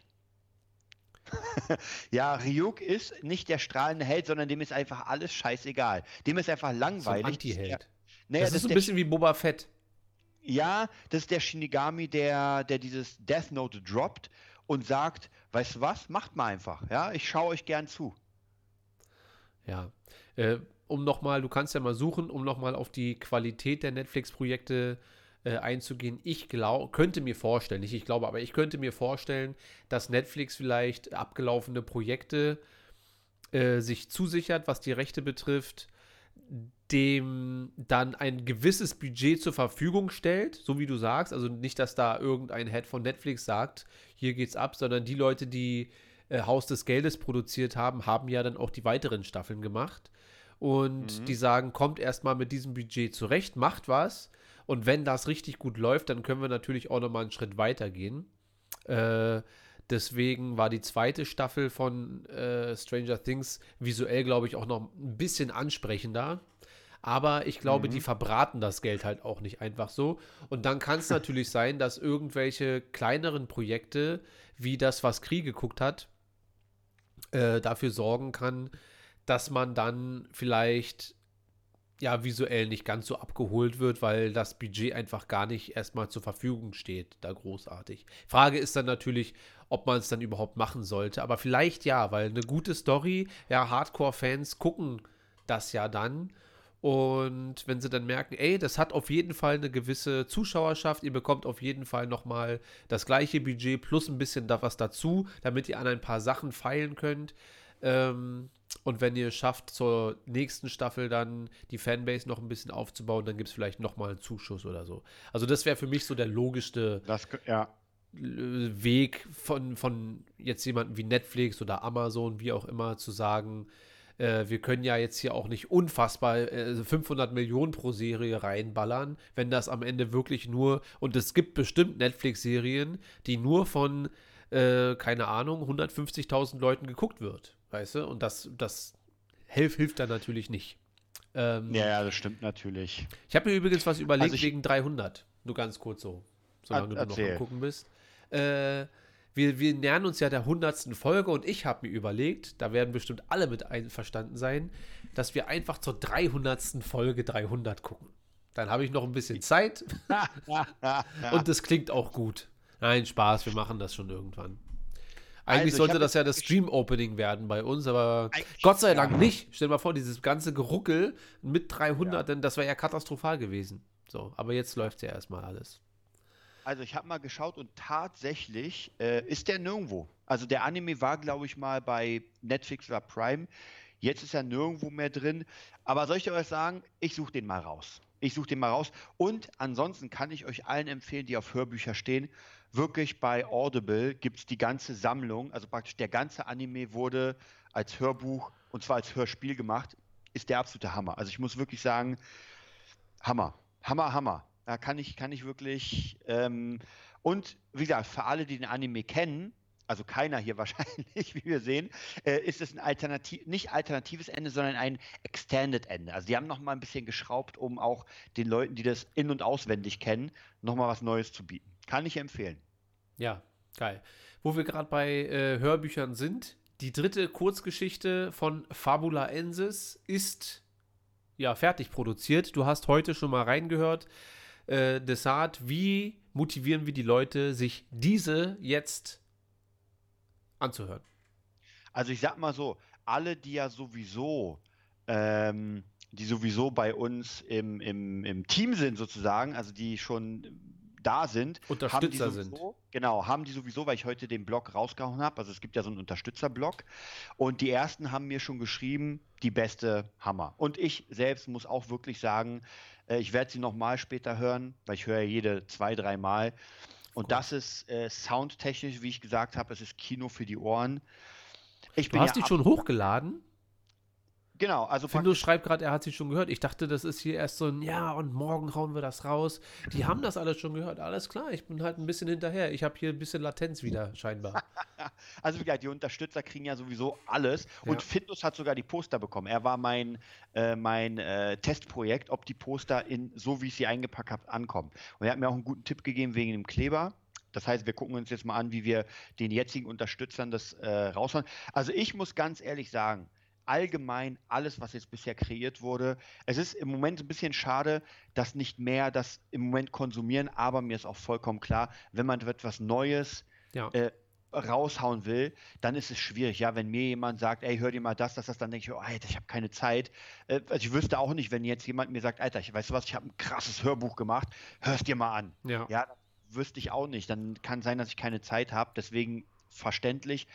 ja, 2.11 2.35
Ryuk 2.35 2.81
ist 2.81 3.23
nicht 3.23 3.47
der 3.47 3.59
strahlende 3.59 4.05
Held, 4.05 4.25
sondern 4.25 4.49
dem 4.49 4.59
ist 4.61 4.73
einfach 4.73 5.07
alles 5.07 5.33
scheißegal. 5.33 6.03
Dem 6.27 6.37
ist 6.37 6.49
einfach 6.49 6.69
So 6.69 6.73
ein 6.75 6.79
langweilig. 6.79 7.25
Anti-Held. 7.25 7.87
Naja, 8.27 8.45
das 8.45 8.53
ist 8.55 8.63
so 8.63 8.67
ein 8.69 8.73
bisschen 8.73 8.95
wie 8.97 9.03
Boba 9.03 9.33
Fett. 9.33 9.67
Ja, 10.41 10.89
das 11.09 11.23
ist 11.23 11.31
der 11.31 11.39
Shinigami, 11.39 12.07
der, 12.07 12.63
der 12.63 12.79
dieses 12.79 13.17
Death 13.19 13.51
Note 13.51 13.81
droppt 13.81 14.29
und 14.65 14.85
sagt, 14.85 15.29
weißt 15.51 15.75
du 15.75 15.81
was, 15.81 16.09
macht 16.09 16.35
mal 16.35 16.47
einfach. 16.47 16.89
Ja, 16.89 17.11
ich 17.11 17.27
schaue 17.27 17.49
euch 17.49 17.65
gern 17.65 17.87
zu. 17.87 18.15
Ja. 19.65 19.91
Äh, 20.35 20.57
um 20.87 21.03
nochmal, 21.03 21.41
du 21.41 21.49
kannst 21.49 21.73
ja 21.73 21.79
mal 21.79 21.93
suchen, 21.93 22.29
um 22.29 22.43
nochmal 22.43 22.75
auf 22.75 22.89
die 22.89 23.17
Qualität 23.17 23.83
der 23.83 23.91
Netflix-Projekte 23.91 24.97
äh, 25.43 25.57
einzugehen. 25.57 26.19
Ich 26.23 26.49
glaube, 26.49 26.91
könnte 26.91 27.21
mir 27.21 27.35
vorstellen, 27.35 27.81
nicht 27.81 27.93
ich 27.93 28.05
glaube, 28.05 28.27
aber 28.27 28.41
ich 28.41 28.53
könnte 28.53 28.77
mir 28.77 28.91
vorstellen, 28.91 29.55
dass 29.89 30.09
Netflix 30.09 30.55
vielleicht 30.55 31.13
abgelaufene 31.13 31.81
Projekte 31.81 32.59
äh, 33.51 33.79
sich 33.79 34.09
zusichert, 34.09 34.67
was 34.67 34.81
die 34.81 34.91
Rechte 34.91 35.21
betrifft, 35.21 35.87
dem 36.91 37.71
dann 37.77 38.15
ein 38.15 38.43
gewisses 38.43 38.95
Budget 38.95 39.41
zur 39.41 39.53
Verfügung 39.53 40.09
stellt, 40.09 40.55
so 40.55 40.77
wie 40.77 40.85
du 40.85 40.97
sagst. 40.97 41.31
Also 41.31 41.47
nicht, 41.47 41.79
dass 41.79 41.95
da 41.95 42.19
irgendein 42.19 42.67
Head 42.67 42.85
von 42.85 43.01
Netflix 43.01 43.45
sagt, 43.45 43.85
hier 44.15 44.33
geht's 44.33 44.55
ab, 44.55 44.75
sondern 44.75 45.05
die 45.05 45.15
Leute, 45.15 45.47
die 45.47 45.91
äh, 46.29 46.41
Haus 46.41 46.65
des 46.65 46.85
Geldes 46.85 47.17
produziert 47.17 47.75
haben, 47.75 48.05
haben 48.05 48.27
ja 48.27 48.43
dann 48.43 48.57
auch 48.57 48.69
die 48.69 48.83
weiteren 48.83 49.23
Staffeln 49.23 49.61
gemacht. 49.61 50.11
Und 50.59 51.27
die 51.27 51.33
sagen, 51.33 51.73
kommt 51.73 51.99
erstmal 51.99 52.35
mit 52.35 52.51
diesem 52.51 52.75
Budget 52.75 53.15
zurecht, 53.15 53.55
macht 53.55 53.87
was. 53.87 54.29
Und 54.67 54.85
wenn 54.85 55.03
das 55.03 55.27
richtig 55.27 55.57
gut 55.57 55.77
läuft, 55.77 56.09
dann 56.09 56.21
können 56.21 56.41
wir 56.41 56.49
natürlich 56.49 56.91
auch 56.91 56.99
nochmal 56.99 57.23
einen 57.23 57.31
Schritt 57.31 57.57
weiter 57.57 57.89
gehen. 57.89 58.25
Äh, 58.85 59.41
deswegen 59.91 60.57
war 60.57 60.69
die 60.69 60.81
zweite 60.81 61.25
Staffel 61.25 61.69
von 61.69 62.25
äh, 62.27 62.75
Stranger 62.75 63.21
Things 63.21 63.59
visuell, 63.79 64.23
glaube 64.23 64.47
ich, 64.47 64.55
auch 64.55 64.65
noch 64.65 64.81
ein 64.81 65.17
bisschen 65.17 65.51
ansprechender. 65.51 66.41
Aber 67.01 67.47
ich 67.47 67.59
glaube, 67.59 67.89
die 67.89 68.01
verbraten 68.01 68.61
das 68.61 68.81
Geld 68.81 69.03
halt 69.03 69.25
auch 69.25 69.41
nicht 69.41 69.59
einfach 69.59 69.89
so. 69.89 70.19
Und 70.49 70.65
dann 70.65 70.79
kann 70.79 70.99
es 70.99 71.09
natürlich 71.11 71.49
sein, 71.49 71.79
dass 71.79 71.97
irgendwelche 71.97 72.81
kleineren 72.81 73.47
Projekte, 73.47 74.21
wie 74.57 74.77
das, 74.77 75.03
was 75.03 75.21
Krieg 75.21 75.45
geguckt 75.45 75.81
hat, 75.81 76.07
äh, 77.31 77.59
dafür 77.59 77.91
sorgen 77.91 78.31
kann, 78.31 78.69
dass 79.25 79.49
man 79.49 79.73
dann 79.73 80.27
vielleicht 80.31 81.15
ja 82.01 82.23
visuell 82.23 82.67
nicht 82.67 82.85
ganz 82.85 83.07
so 83.07 83.17
abgeholt 83.17 83.79
wird, 83.79 84.01
weil 84.01 84.33
das 84.33 84.57
Budget 84.57 84.93
einfach 84.93 85.27
gar 85.27 85.45
nicht 85.45 85.75
erstmal 85.75 86.09
zur 86.09 86.21
Verfügung 86.21 86.73
steht, 86.73 87.17
da 87.21 87.31
großartig. 87.31 88.05
Frage 88.27 88.57
ist 88.57 88.75
dann 88.75 88.85
natürlich, 88.85 89.33
ob 89.69 89.85
man 89.85 89.99
es 89.99 90.09
dann 90.09 90.21
überhaupt 90.21 90.57
machen 90.57 90.83
sollte, 90.83 91.23
aber 91.23 91.37
vielleicht 91.37 91.85
ja, 91.85 92.11
weil 92.11 92.27
eine 92.27 92.41
gute 92.41 92.75
Story, 92.75 93.27
ja, 93.49 93.69
Hardcore-Fans 93.69 94.59
gucken 94.59 95.01
das 95.47 95.73
ja 95.73 95.87
dann. 95.87 96.31
Und 96.81 97.67
wenn 97.67 97.79
sie 97.79 97.89
dann 97.89 98.07
merken, 98.07 98.33
ey, 98.33 98.57
das 98.57 98.79
hat 98.79 98.91
auf 98.91 99.11
jeden 99.11 99.35
Fall 99.35 99.55
eine 99.55 99.69
gewisse 99.69 100.25
Zuschauerschaft, 100.25 101.03
ihr 101.03 101.13
bekommt 101.13 101.45
auf 101.45 101.61
jeden 101.61 101.85
Fall 101.85 102.07
nochmal 102.07 102.59
das 102.87 103.05
gleiche 103.05 103.39
Budget 103.39 103.81
plus 103.81 104.09
ein 104.09 104.17
bisschen 104.17 104.47
da 104.47 104.63
was 104.63 104.77
dazu, 104.77 105.27
damit 105.43 105.69
ihr 105.69 105.77
an 105.77 105.85
ein 105.85 106.01
paar 106.01 106.21
Sachen 106.21 106.51
feilen 106.51 106.95
könnt. 106.95 107.35
Ähm, 107.81 108.49
und 108.83 109.01
wenn 109.01 109.15
ihr 109.15 109.31
schafft, 109.31 109.69
zur 109.69 110.17
nächsten 110.25 110.69
Staffel 110.69 111.09
dann 111.09 111.49
die 111.71 111.77
Fanbase 111.77 112.27
noch 112.27 112.39
ein 112.39 112.47
bisschen 112.47 112.71
aufzubauen, 112.71 113.25
dann 113.25 113.37
gibt 113.37 113.49
es 113.49 113.53
vielleicht 113.53 113.79
nochmal 113.79 114.11
einen 114.11 114.21
Zuschuss 114.21 114.65
oder 114.65 114.85
so. 114.85 115.03
Also 115.33 115.45
das 115.45 115.65
wäre 115.65 115.75
für 115.75 115.87
mich 115.87 116.05
so 116.05 116.15
der 116.15 116.27
logischste 116.27 117.01
Das, 117.05 117.27
ja. 117.45 117.67
Weg 118.13 119.27
von, 119.31 119.77
von 119.77 120.25
jetzt 120.37 120.65
jemandem 120.65 120.97
wie 120.97 121.03
Netflix 121.03 121.61
oder 121.61 121.83
Amazon, 121.83 122.39
wie 122.39 122.51
auch 122.51 122.65
immer, 122.65 122.97
zu 122.97 123.11
sagen, 123.11 123.67
äh, 124.17 124.49
wir 124.49 124.59
können 124.59 124.83
ja 124.83 124.97
jetzt 124.97 125.17
hier 125.17 125.33
auch 125.33 125.47
nicht 125.47 125.71
unfassbar 125.71 126.37
äh, 126.37 126.75
500 126.75 127.33
Millionen 127.33 127.71
pro 127.71 127.91
Serie 127.91 128.43
reinballern, 128.43 129.17
wenn 129.35 129.49
das 129.49 129.69
am 129.69 129.81
Ende 129.81 130.13
wirklich 130.13 130.47
nur, 130.47 130.81
und 130.99 131.15
es 131.15 131.33
gibt 131.33 131.53
bestimmt 131.53 131.97
Netflix-Serien, 131.97 132.99
die 133.27 133.37
nur 133.37 133.65
von, 133.65 134.09
äh, 134.49 134.95
keine 134.95 135.27
Ahnung, 135.27 135.63
150.000 135.63 136.59
Leuten 136.59 136.87
geguckt 136.87 137.21
wird, 137.21 137.55
weißt 137.71 137.95
du? 137.95 138.07
Und 138.07 138.21
das, 138.23 138.49
das 138.57 138.93
hilft, 139.47 139.77
hilft 139.77 139.99
dann 139.99 140.09
natürlich 140.09 140.49
nicht. 140.49 140.77
Ähm, 141.33 141.73
Ja, 141.73 141.87
ja, 141.87 142.03
das 142.03 142.13
stimmt 142.13 142.41
natürlich. 142.41 143.07
ich 143.29 143.35
habe 143.35 143.49
mir 143.49 143.55
übrigens 143.55 143.85
was 143.85 143.99
überlegt 143.99 144.23
Also 144.23 144.35
ich- 144.35 144.43
wegen 144.43 144.61
300. 144.61 145.25
Nur 145.43 145.55
ganz 145.55 145.79
kurz 145.79 146.01
so, 146.01 146.21
solange 146.63 146.89
du 146.89 146.95
noch 146.95 147.17
am 147.17 147.37
Gucken 147.37 147.59
bist. 147.61 147.87
Äh, 148.29 148.85
wir, 149.33 149.59
wir 149.59 149.73
nähern 149.73 150.05
uns 150.05 150.19
ja 150.19 150.29
der 150.29 150.41
100. 150.41 150.93
Folge 150.95 151.31
und 151.31 151.45
ich 151.45 151.65
habe 151.65 151.87
mir 151.87 151.93
überlegt, 151.93 152.61
da 152.61 152.73
werden 152.73 152.91
bestimmt 152.91 153.23
alle 153.29 153.47
mit 153.47 153.65
einverstanden 153.71 154.35
sein, 154.37 154.69
dass 155.15 155.33
wir 155.35 155.47
einfach 155.47 155.77
zur 155.77 155.97
300. 155.99 156.61
Folge 156.83 157.23
300 157.23 157.81
gucken. 157.81 158.09
Dann 158.53 158.69
habe 158.69 158.83
ich 158.83 158.91
noch 158.91 159.03
ein 159.03 159.13
bisschen 159.13 159.41
Zeit 159.41 159.85
und 161.31 161.47
das 161.47 161.63
klingt 161.63 161.89
auch 161.91 162.11
gut. 162.11 162.49
Nein, 162.81 163.05
Spaß, 163.05 163.45
wir 163.45 163.53
machen 163.53 163.79
das 163.79 163.93
schon 163.95 164.09
irgendwann. 164.09 164.59
Eigentlich 165.45 165.73
Also, 165.73 165.77
sollte 165.77 165.99
das 165.99 166.13
ja 166.13 166.23
das 166.23 166.39
Stream-Opening 166.39 167.17
werden 167.17 167.47
bei 167.47 167.63
uns, 167.63 167.87
aber 167.87 168.29
Gott 168.61 168.79
sei 168.79 168.93
Dank 168.93 169.13
ja. 169.13 169.17
nicht. 169.17 169.47
Stell 169.51 169.67
dir 169.67 169.73
mal 169.73 169.77
vor, 169.77 169.93
dieses 169.93 170.21
ganze 170.21 170.53
Geruckel 170.53 171.15
mit 171.41 171.65
300, 171.69 172.27
denn 172.29 172.41
das 172.41 172.57
wäre 172.57 172.67
ja 172.67 172.75
katastrophal 172.75 173.37
gewesen. 173.37 173.83
So, 174.07 174.33
aber 174.37 174.53
jetzt 174.53 174.75
läuft 174.75 175.01
ja 175.01 175.09
erstmal 175.09 175.43
alles. 175.43 175.79
Also 176.63 176.83
ich 176.83 176.95
habe 176.95 177.07
mal 177.07 177.17
geschaut 177.17 177.57
und 177.57 177.75
tatsächlich 177.75 178.91
äh, 178.99 179.25
ist 179.25 179.47
der 179.47 179.57
nirgendwo. 179.57 180.07
Also 180.25 180.45
der 180.45 180.63
Anime 180.63 181.01
war, 181.01 181.17
glaube 181.17 181.45
ich, 181.45 181.57
mal 181.57 181.81
bei 181.81 182.21
Netflix 182.41 182.89
oder 182.89 183.01
Prime. 183.01 183.47
Jetzt 183.99 184.23
ist 184.23 184.33
er 184.33 184.43
nirgendwo 184.43 184.89
mehr 184.89 185.09
drin. 185.09 185.45
Aber 185.83 186.05
soll 186.07 186.17
ich 186.17 186.23
dir 186.23 186.33
was 186.33 186.49
sagen? 186.49 186.83
Ich 186.99 187.15
suche 187.15 187.31
den 187.31 187.47
mal 187.47 187.59
raus. 187.59 188.01
Ich 188.19 188.33
suche 188.33 188.47
den 188.47 188.59
mal 188.59 188.69
raus. 188.69 188.91
Und 189.17 189.49
ansonsten 189.57 190.09
kann 190.09 190.29
ich 190.29 190.45
euch 190.45 190.65
allen 190.65 190.87
empfehlen, 190.87 191.25
die 191.25 191.37
auf 191.37 191.53
Hörbücher 191.53 191.93
stehen, 191.95 192.29
wirklich 192.73 193.19
bei 193.19 193.45
Audible 193.45 194.15
gibt 194.15 194.39
es 194.39 194.45
die 194.45 194.57
ganze 194.57 194.95
Sammlung. 194.95 195.51
Also 195.53 195.67
praktisch 195.67 195.95
der 195.95 196.07
ganze 196.07 196.47
Anime 196.47 196.93
wurde 196.93 197.35
als 197.73 197.99
Hörbuch 197.99 198.51
und 198.71 198.83
zwar 198.83 198.97
als 198.97 199.15
Hörspiel 199.15 199.55
gemacht. 199.55 199.97
Ist 200.33 200.49
der 200.49 200.59
absolute 200.59 200.95
Hammer. 200.95 201.17
Also 201.17 201.29
ich 201.29 201.39
muss 201.39 201.57
wirklich 201.57 201.81
sagen, 201.81 202.17
Hammer. 203.21 203.53
Hammer, 203.83 204.13
Hammer. 204.13 204.47
Da 204.65 204.77
kann 204.77 204.97
ich, 204.97 205.15
kann 205.15 205.31
ich 205.31 205.43
wirklich. 205.43 206.17
Ähm, 206.27 206.79
und 207.21 207.57
wie 207.73 207.83
gesagt, 207.83 208.07
für 208.07 208.23
alle, 208.23 208.45
die 208.45 208.57
den 208.57 208.67
Anime 208.67 209.03
kennen, 209.03 209.53
also 209.87 210.05
keiner 210.05 210.37
hier 210.37 210.57
wahrscheinlich, 210.57 211.35
wie 211.35 211.43
wir 211.43 211.59
sehen, 211.59 211.89
äh, 212.23 212.39
ist 212.39 212.61
es 212.61 212.71
ein 212.71 212.79
Alternativ, 212.79 213.45
nicht 213.45 213.71
alternatives 213.71 214.29
Ende, 214.29 214.49
sondern 214.49 214.75
ein 214.75 214.99
Extended 215.23 215.87
Ende. 215.87 216.13
Also 216.13 216.27
die 216.27 216.37
haben 216.37 216.47
noch 216.47 216.59
mal 216.59 216.71
ein 216.71 216.79
bisschen 216.79 217.05
geschraubt, 217.05 217.57
um 217.57 217.77
auch 217.77 218.05
den 218.37 218.47
Leuten, 218.47 218.75
die 218.75 218.83
das 218.83 219.07
in- 219.15 219.29
und 219.29 219.41
auswendig 219.41 219.99
kennen, 219.99 220.31
noch 220.61 220.75
mal 220.75 220.87
was 220.87 221.01
Neues 221.01 221.33
zu 221.33 221.45
bieten. 221.45 221.70
Kann 221.91 222.05
ich 222.05 222.15
empfehlen. 222.15 222.57
Ja, 223.17 223.43
geil. 223.75 224.01
Wo 224.43 224.55
wir 224.55 224.63
gerade 224.63 224.87
bei 224.87 225.09
äh, 225.09 225.59
Hörbüchern 225.59 226.15
sind, 226.15 226.55
die 226.79 226.93
dritte 226.93 227.27
Kurzgeschichte 227.27 228.31
von 228.31 228.65
Fabula 228.71 229.25
Ensis 229.25 229.99
ist 230.07 230.63
ja 231.35 231.53
fertig 231.53 231.91
produziert. 231.91 232.55
Du 232.55 232.65
hast 232.65 232.87
heute 232.87 233.13
schon 233.13 233.29
mal 233.29 233.43
reingehört. 233.43 234.07
Äh, 234.67 235.01
Desart, 235.01 235.67
wie 235.67 236.21
motivieren 236.31 236.85
wir 236.85 236.93
die 236.93 237.01
Leute, 237.01 237.53
sich 237.53 237.85
diese 237.91 238.55
jetzt 238.61 239.19
anzuhören? 240.59 241.03
Also 241.91 242.13
ich 242.13 242.21
sag 242.21 242.37
mal 242.37 242.53
so, 242.53 242.77
alle, 243.03 243.35
die 243.35 243.51
ja 243.51 243.67
sowieso, 243.67 244.61
ähm, 245.07 245.83
die 246.13 246.23
sowieso 246.23 246.71
bei 246.71 246.95
uns 246.95 247.41
im, 247.41 247.81
im, 247.81 248.23
im 248.23 248.47
Team 248.47 248.75
sind 248.75 248.97
sozusagen, 248.97 249.57
also 249.57 249.73
die 249.73 249.97
schon 249.97 250.70
da 251.03 251.27
sind, 251.27 251.59
haben 251.59 251.67
die 251.67 251.73
Unterstützer 251.73 252.31
sind. 252.31 252.45
sowieso, 252.45 252.75
genau, 252.91 253.25
haben 253.27 253.43
die 253.43 253.51
sowieso, 253.51 253.85
weil 253.85 253.95
ich 253.95 254.05
heute 254.05 254.27
den 254.27 254.45
Blog 254.45 254.73
rausgehauen 254.73 255.21
habe, 255.21 255.37
also 255.39 255.51
es 255.51 255.61
gibt 255.61 255.75
ja 255.75 255.83
so 255.83 255.89
einen 255.89 255.99
Unterstützerblog 255.99 256.83
und 257.37 257.61
die 257.61 257.69
ersten 257.69 258.11
haben 258.11 258.27
mir 258.27 258.39
schon 258.39 258.59
geschrieben, 258.59 259.21
die 259.43 259.51
beste 259.51 260.09
Hammer. 260.19 260.53
Und 260.57 260.77
ich 260.77 261.05
selbst 261.09 261.47
muss 261.47 261.65
auch 261.65 261.89
wirklich 261.89 262.19
sagen, 262.19 262.61
äh, 263.07 263.19
ich 263.19 263.33
werde 263.33 263.51
sie 263.51 263.59
nochmal 263.59 263.97
später 263.97 264.37
hören, 264.37 264.73
weil 264.85 264.95
ich 264.95 265.07
höre 265.07 265.19
ja 265.19 265.27
jede 265.27 265.67
zwei, 265.67 265.95
drei 265.95 266.17
Mal. 266.17 266.53
Und 267.13 267.27
course. 267.29 267.35
das 267.35 267.51
ist 267.51 267.89
äh, 267.89 268.09
soundtechnisch, 268.09 269.01
wie 269.01 269.09
ich 269.09 269.21
gesagt 269.21 269.57
habe, 269.57 269.73
es 269.73 269.81
ist 269.81 269.97
Kino 269.97 270.29
für 270.29 270.45
die 270.45 270.57
Ohren. 270.57 271.01
Ich 271.95 272.07
Du 272.07 272.13
bin 272.13 272.21
hast 272.21 272.35
ja 272.35 272.41
die 272.41 272.47
schon 272.47 272.63
hochgeladen? 272.63 273.43
Genau, 274.61 274.83
also 274.83 275.07
Findus 275.07 275.39
schreibt 275.39 275.65
gerade, 275.65 275.85
er 275.85 275.91
hat 275.91 276.03
sie 276.03 276.11
schon 276.11 276.29
gehört. 276.29 276.51
Ich 276.51 276.59
dachte, 276.59 276.87
das 276.87 277.03
ist 277.03 277.19
hier 277.19 277.33
erst 277.33 277.57
so 277.57 277.69
ein 277.69 277.81
Ja 277.81 278.11
und 278.11 278.31
morgen 278.31 278.75
hauen 278.75 278.93
wir 278.93 279.01
das 279.01 279.25
raus. 279.25 279.59
Die 279.91 280.05
haben 280.05 280.21
das 280.21 280.37
alles 280.37 280.59
schon 280.59 280.75
gehört. 280.75 280.99
Alles 280.99 281.29
klar, 281.29 281.51
ich 281.51 281.65
bin 281.65 281.81
halt 281.81 281.97
ein 281.97 282.05
bisschen 282.05 282.27
hinterher. 282.27 282.71
Ich 282.71 282.83
habe 282.83 282.93
hier 282.95 283.09
ein 283.09 283.17
bisschen 283.17 283.41
Latenz 283.41 283.81
wieder, 283.81 284.15
scheinbar. 284.15 284.63
Also 285.41 285.59
wie 285.59 285.63
gesagt, 285.63 285.81
die 285.81 285.87
Unterstützer 285.87 286.43
kriegen 286.43 286.65
ja 286.65 286.75
sowieso 286.75 287.17
alles. 287.25 287.65
Ja. 287.83 287.91
Und 287.91 288.03
Findus 288.03 288.43
hat 288.43 288.55
sogar 288.55 288.75
die 288.75 288.83
Poster 288.83 289.17
bekommen. 289.17 289.47
Er 289.47 289.63
war 289.63 289.75
mein, 289.75 290.19
äh, 290.53 290.75
mein 290.75 291.17
äh, 291.17 291.57
Testprojekt, 291.57 292.29
ob 292.29 292.45
die 292.45 292.53
Poster 292.53 293.07
in 293.07 293.31
so 293.33 293.63
wie 293.63 293.69
ich 293.69 293.75
sie 293.75 293.87
eingepackt 293.87 294.29
habe, 294.29 294.47
ankommen. 294.47 294.91
Und 295.17 295.25
er 295.25 295.31
hat 295.31 295.39
mir 295.39 295.49
auch 295.49 295.55
einen 295.55 295.63
guten 295.63 295.83
Tipp 295.85 296.03
gegeben 296.03 296.35
wegen 296.35 296.51
dem 296.51 296.67
Kleber. 296.67 297.15
Das 297.51 297.65
heißt, 297.67 297.87
wir 297.87 297.93
gucken 297.93 298.13
uns 298.13 298.29
jetzt 298.29 298.45
mal 298.45 298.57
an, 298.57 298.71
wie 298.71 298.83
wir 298.83 299.07
den 299.39 299.49
jetzigen 299.49 299.87
Unterstützern 299.87 300.51
das 300.51 300.73
äh, 300.73 300.87
raushauen. 300.87 301.45
Also 301.73 301.91
ich 301.93 302.13
muss 302.13 302.35
ganz 302.35 302.61
ehrlich 302.61 302.91
sagen, 302.91 303.27
allgemein 303.65 304.37
alles, 304.47 304.79
was 304.79 304.93
jetzt 304.93 305.11
bisher 305.11 305.35
kreiert 305.35 305.81
wurde, 305.81 306.17
es 306.45 306.57
ist 306.57 306.73
im 306.73 306.89
Moment 306.89 307.19
ein 307.21 307.27
bisschen 307.27 307.53
schade, 307.53 308.01
dass 308.33 308.55
nicht 308.55 308.79
mehr 308.79 309.11
das 309.11 309.39
im 309.51 309.61
Moment 309.61 309.91
konsumieren, 309.91 310.49
aber 310.49 310.81
mir 310.81 310.95
ist 310.95 311.05
auch 311.05 311.15
vollkommen 311.15 311.59
klar, 311.59 311.89
wenn 312.11 312.25
man 312.25 312.41
etwas 312.41 312.79
Neues 312.79 313.45
Ja. 313.73 313.89
äh, 313.93 314.11
raushauen 314.53 315.25
will, 315.25 315.53
dann 315.79 315.95
ist 315.95 316.11
es 316.11 316.19
schwierig. 316.19 316.59
Ja, 316.59 316.75
wenn 316.75 316.87
mir 316.87 317.03
jemand 317.03 317.39
sagt, 317.39 317.63
ey, 317.63 317.77
hör 317.77 317.91
dir 317.91 318.01
mal 318.01 318.15
das, 318.15 318.33
das, 318.35 318.47
das, 318.47 318.57
dann 318.57 318.71
denke 318.71 318.83
ich, 318.83 318.91
oh, 318.91 318.97
Alter, 318.97 319.29
ich 319.29 319.35
habe 319.35 319.45
keine 319.47 319.69
Zeit. 319.69 320.11
Äh, 320.47 320.61
also 320.69 320.85
ich 320.87 320.91
wüsste 320.91 321.19
auch 321.19 321.33
nicht, 321.33 321.51
wenn 321.51 321.63
jetzt 321.63 321.87
jemand 321.87 322.11
mir 322.11 322.21
sagt, 322.21 322.41
Alter, 322.41 322.59
ich 322.59 322.73
weißt 322.73 322.89
du 322.89 322.93
was, 322.93 323.05
ich 323.05 323.15
habe 323.15 323.27
ein 323.27 323.37
krasses 323.37 323.83
Hörbuch 323.83 324.15
gemacht, 324.15 324.49
hörst 324.81 325.07
dir 325.07 325.15
mal 325.15 325.33
an. 325.33 325.53
Ja. 325.63 325.85
Ja, 325.89 326.05
das 326.05 326.55
wüsste 326.55 326.79
ich 326.79 326.91
auch 326.91 327.07
nicht. 327.07 327.29
Dann 327.29 327.61
kann 327.61 327.81
sein, 327.81 327.97
dass 327.97 328.09
ich 328.09 328.17
keine 328.17 328.41
Zeit 328.41 328.73
habe, 328.73 328.91
deswegen 328.95 329.45
verständlich. 329.69 330.47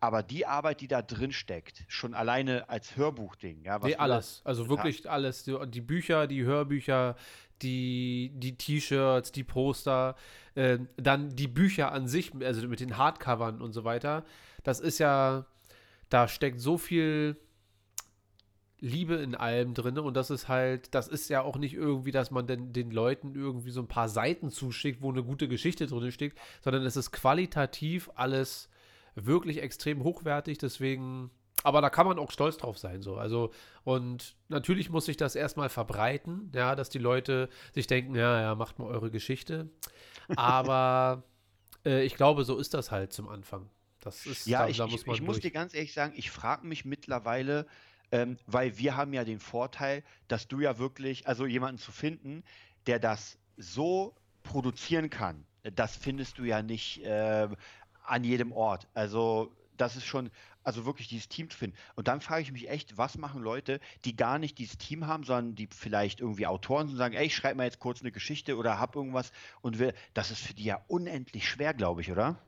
Aber 0.00 0.22
die 0.22 0.46
Arbeit, 0.46 0.80
die 0.80 0.88
da 0.88 1.02
drin 1.02 1.30
steckt, 1.30 1.84
schon 1.86 2.14
alleine 2.14 2.70
als 2.70 2.96
Hörbuchding, 2.96 3.64
ja, 3.64 3.82
was 3.82 3.90
Nee, 3.90 3.96
alles. 3.96 4.40
Also 4.44 4.68
wirklich 4.70 5.08
alles. 5.08 5.44
Die, 5.44 5.54
die 5.68 5.82
Bücher, 5.82 6.26
die 6.26 6.42
Hörbücher, 6.42 7.16
die, 7.60 8.32
die 8.34 8.56
T-Shirts, 8.56 9.30
die 9.30 9.44
Poster, 9.44 10.16
äh, 10.54 10.78
dann 10.96 11.36
die 11.36 11.48
Bücher 11.48 11.92
an 11.92 12.08
sich, 12.08 12.32
also 12.42 12.66
mit 12.66 12.80
den 12.80 12.96
Hardcovern 12.96 13.60
und 13.60 13.74
so 13.74 13.84
weiter. 13.84 14.24
Das 14.64 14.80
ist 14.80 14.98
ja, 14.98 15.44
da 16.08 16.28
steckt 16.28 16.60
so 16.60 16.78
viel 16.78 17.36
Liebe 18.78 19.16
in 19.16 19.34
allem 19.34 19.74
drin 19.74 19.98
und 19.98 20.14
das 20.14 20.30
ist 20.30 20.48
halt, 20.48 20.94
das 20.94 21.08
ist 21.08 21.28
ja 21.28 21.42
auch 21.42 21.58
nicht 21.58 21.74
irgendwie, 21.74 22.12
dass 22.12 22.30
man 22.30 22.46
den, 22.46 22.72
den 22.72 22.90
Leuten 22.90 23.34
irgendwie 23.34 23.70
so 23.70 23.82
ein 23.82 23.88
paar 23.88 24.08
Seiten 24.08 24.48
zuschickt, 24.48 25.02
wo 25.02 25.10
eine 25.10 25.22
gute 25.22 25.48
Geschichte 25.48 25.86
drin 25.86 26.10
steckt, 26.10 26.38
sondern 26.62 26.86
es 26.86 26.96
ist 26.96 27.10
qualitativ 27.10 28.10
alles 28.14 28.69
wirklich 29.14 29.62
extrem 29.62 30.02
hochwertig, 30.04 30.58
deswegen, 30.58 31.30
aber 31.62 31.80
da 31.80 31.90
kann 31.90 32.06
man 32.06 32.18
auch 32.18 32.30
stolz 32.30 32.56
drauf 32.56 32.78
sein, 32.78 33.02
so, 33.02 33.16
also 33.16 33.50
und 33.84 34.36
natürlich 34.48 34.90
muss 34.90 35.06
sich 35.06 35.16
das 35.16 35.34
erstmal 35.36 35.68
verbreiten, 35.68 36.50
ja, 36.54 36.74
dass 36.74 36.90
die 36.90 36.98
Leute 36.98 37.48
sich 37.74 37.86
denken, 37.86 38.14
ja, 38.14 38.40
ja, 38.40 38.54
macht 38.54 38.78
mal 38.78 38.86
eure 38.86 39.10
Geschichte, 39.10 39.68
aber 40.36 41.22
äh, 41.84 42.02
ich 42.04 42.14
glaube, 42.14 42.44
so 42.44 42.56
ist 42.58 42.74
das 42.74 42.90
halt 42.90 43.12
zum 43.12 43.28
Anfang. 43.28 43.68
Das 44.00 44.24
ist, 44.26 44.46
Ja, 44.46 44.60
da, 44.62 44.68
ich, 44.68 44.78
da 44.78 44.86
ich, 44.86 44.92
muss 44.92 45.06
man 45.06 45.14
ich 45.16 45.22
muss 45.22 45.36
durch. 45.36 45.42
dir 45.42 45.50
ganz 45.50 45.74
ehrlich 45.74 45.92
sagen, 45.92 46.14
ich 46.16 46.30
frage 46.30 46.66
mich 46.66 46.84
mittlerweile, 46.84 47.66
ähm, 48.12 48.38
weil 48.46 48.78
wir 48.78 48.96
haben 48.96 49.12
ja 49.12 49.24
den 49.24 49.40
Vorteil, 49.40 50.02
dass 50.28 50.48
du 50.48 50.60
ja 50.60 50.78
wirklich, 50.78 51.26
also 51.28 51.46
jemanden 51.46 51.78
zu 51.78 51.92
finden, 51.92 52.42
der 52.86 52.98
das 52.98 53.38
so 53.56 54.14
produzieren 54.42 55.10
kann, 55.10 55.44
das 55.62 55.96
findest 55.96 56.38
du 56.38 56.44
ja 56.44 56.62
nicht 56.62 57.04
äh, 57.04 57.48
an 58.10 58.24
jedem 58.24 58.52
Ort. 58.52 58.88
Also 58.94 59.52
das 59.76 59.96
ist 59.96 60.04
schon, 60.04 60.30
also 60.62 60.84
wirklich 60.84 61.08
dieses 61.08 61.28
Team 61.28 61.48
zu 61.48 61.56
finden. 61.56 61.76
Und 61.94 62.08
dann 62.08 62.20
frage 62.20 62.42
ich 62.42 62.52
mich 62.52 62.68
echt, 62.68 62.98
was 62.98 63.16
machen 63.16 63.42
Leute, 63.42 63.80
die 64.04 64.14
gar 64.14 64.38
nicht 64.38 64.58
dieses 64.58 64.76
Team 64.76 65.06
haben, 65.06 65.24
sondern 65.24 65.54
die 65.54 65.68
vielleicht 65.72 66.20
irgendwie 66.20 66.46
Autoren 66.46 66.86
sind 66.86 66.94
und 66.94 66.98
sagen, 66.98 67.14
ey, 67.14 67.26
ich 67.26 67.34
schreibe 67.34 67.56
mal 67.56 67.64
jetzt 67.64 67.78
kurz 67.78 68.00
eine 68.00 68.12
Geschichte 68.12 68.56
oder 68.56 68.78
hab 68.78 68.94
irgendwas 68.94 69.32
und 69.62 69.78
will, 69.78 69.94
das 70.12 70.30
ist 70.30 70.40
für 70.40 70.54
die 70.54 70.64
ja 70.64 70.84
unendlich 70.88 71.48
schwer, 71.48 71.72
glaube 71.72 72.02
ich, 72.02 72.10
oder? 72.10 72.38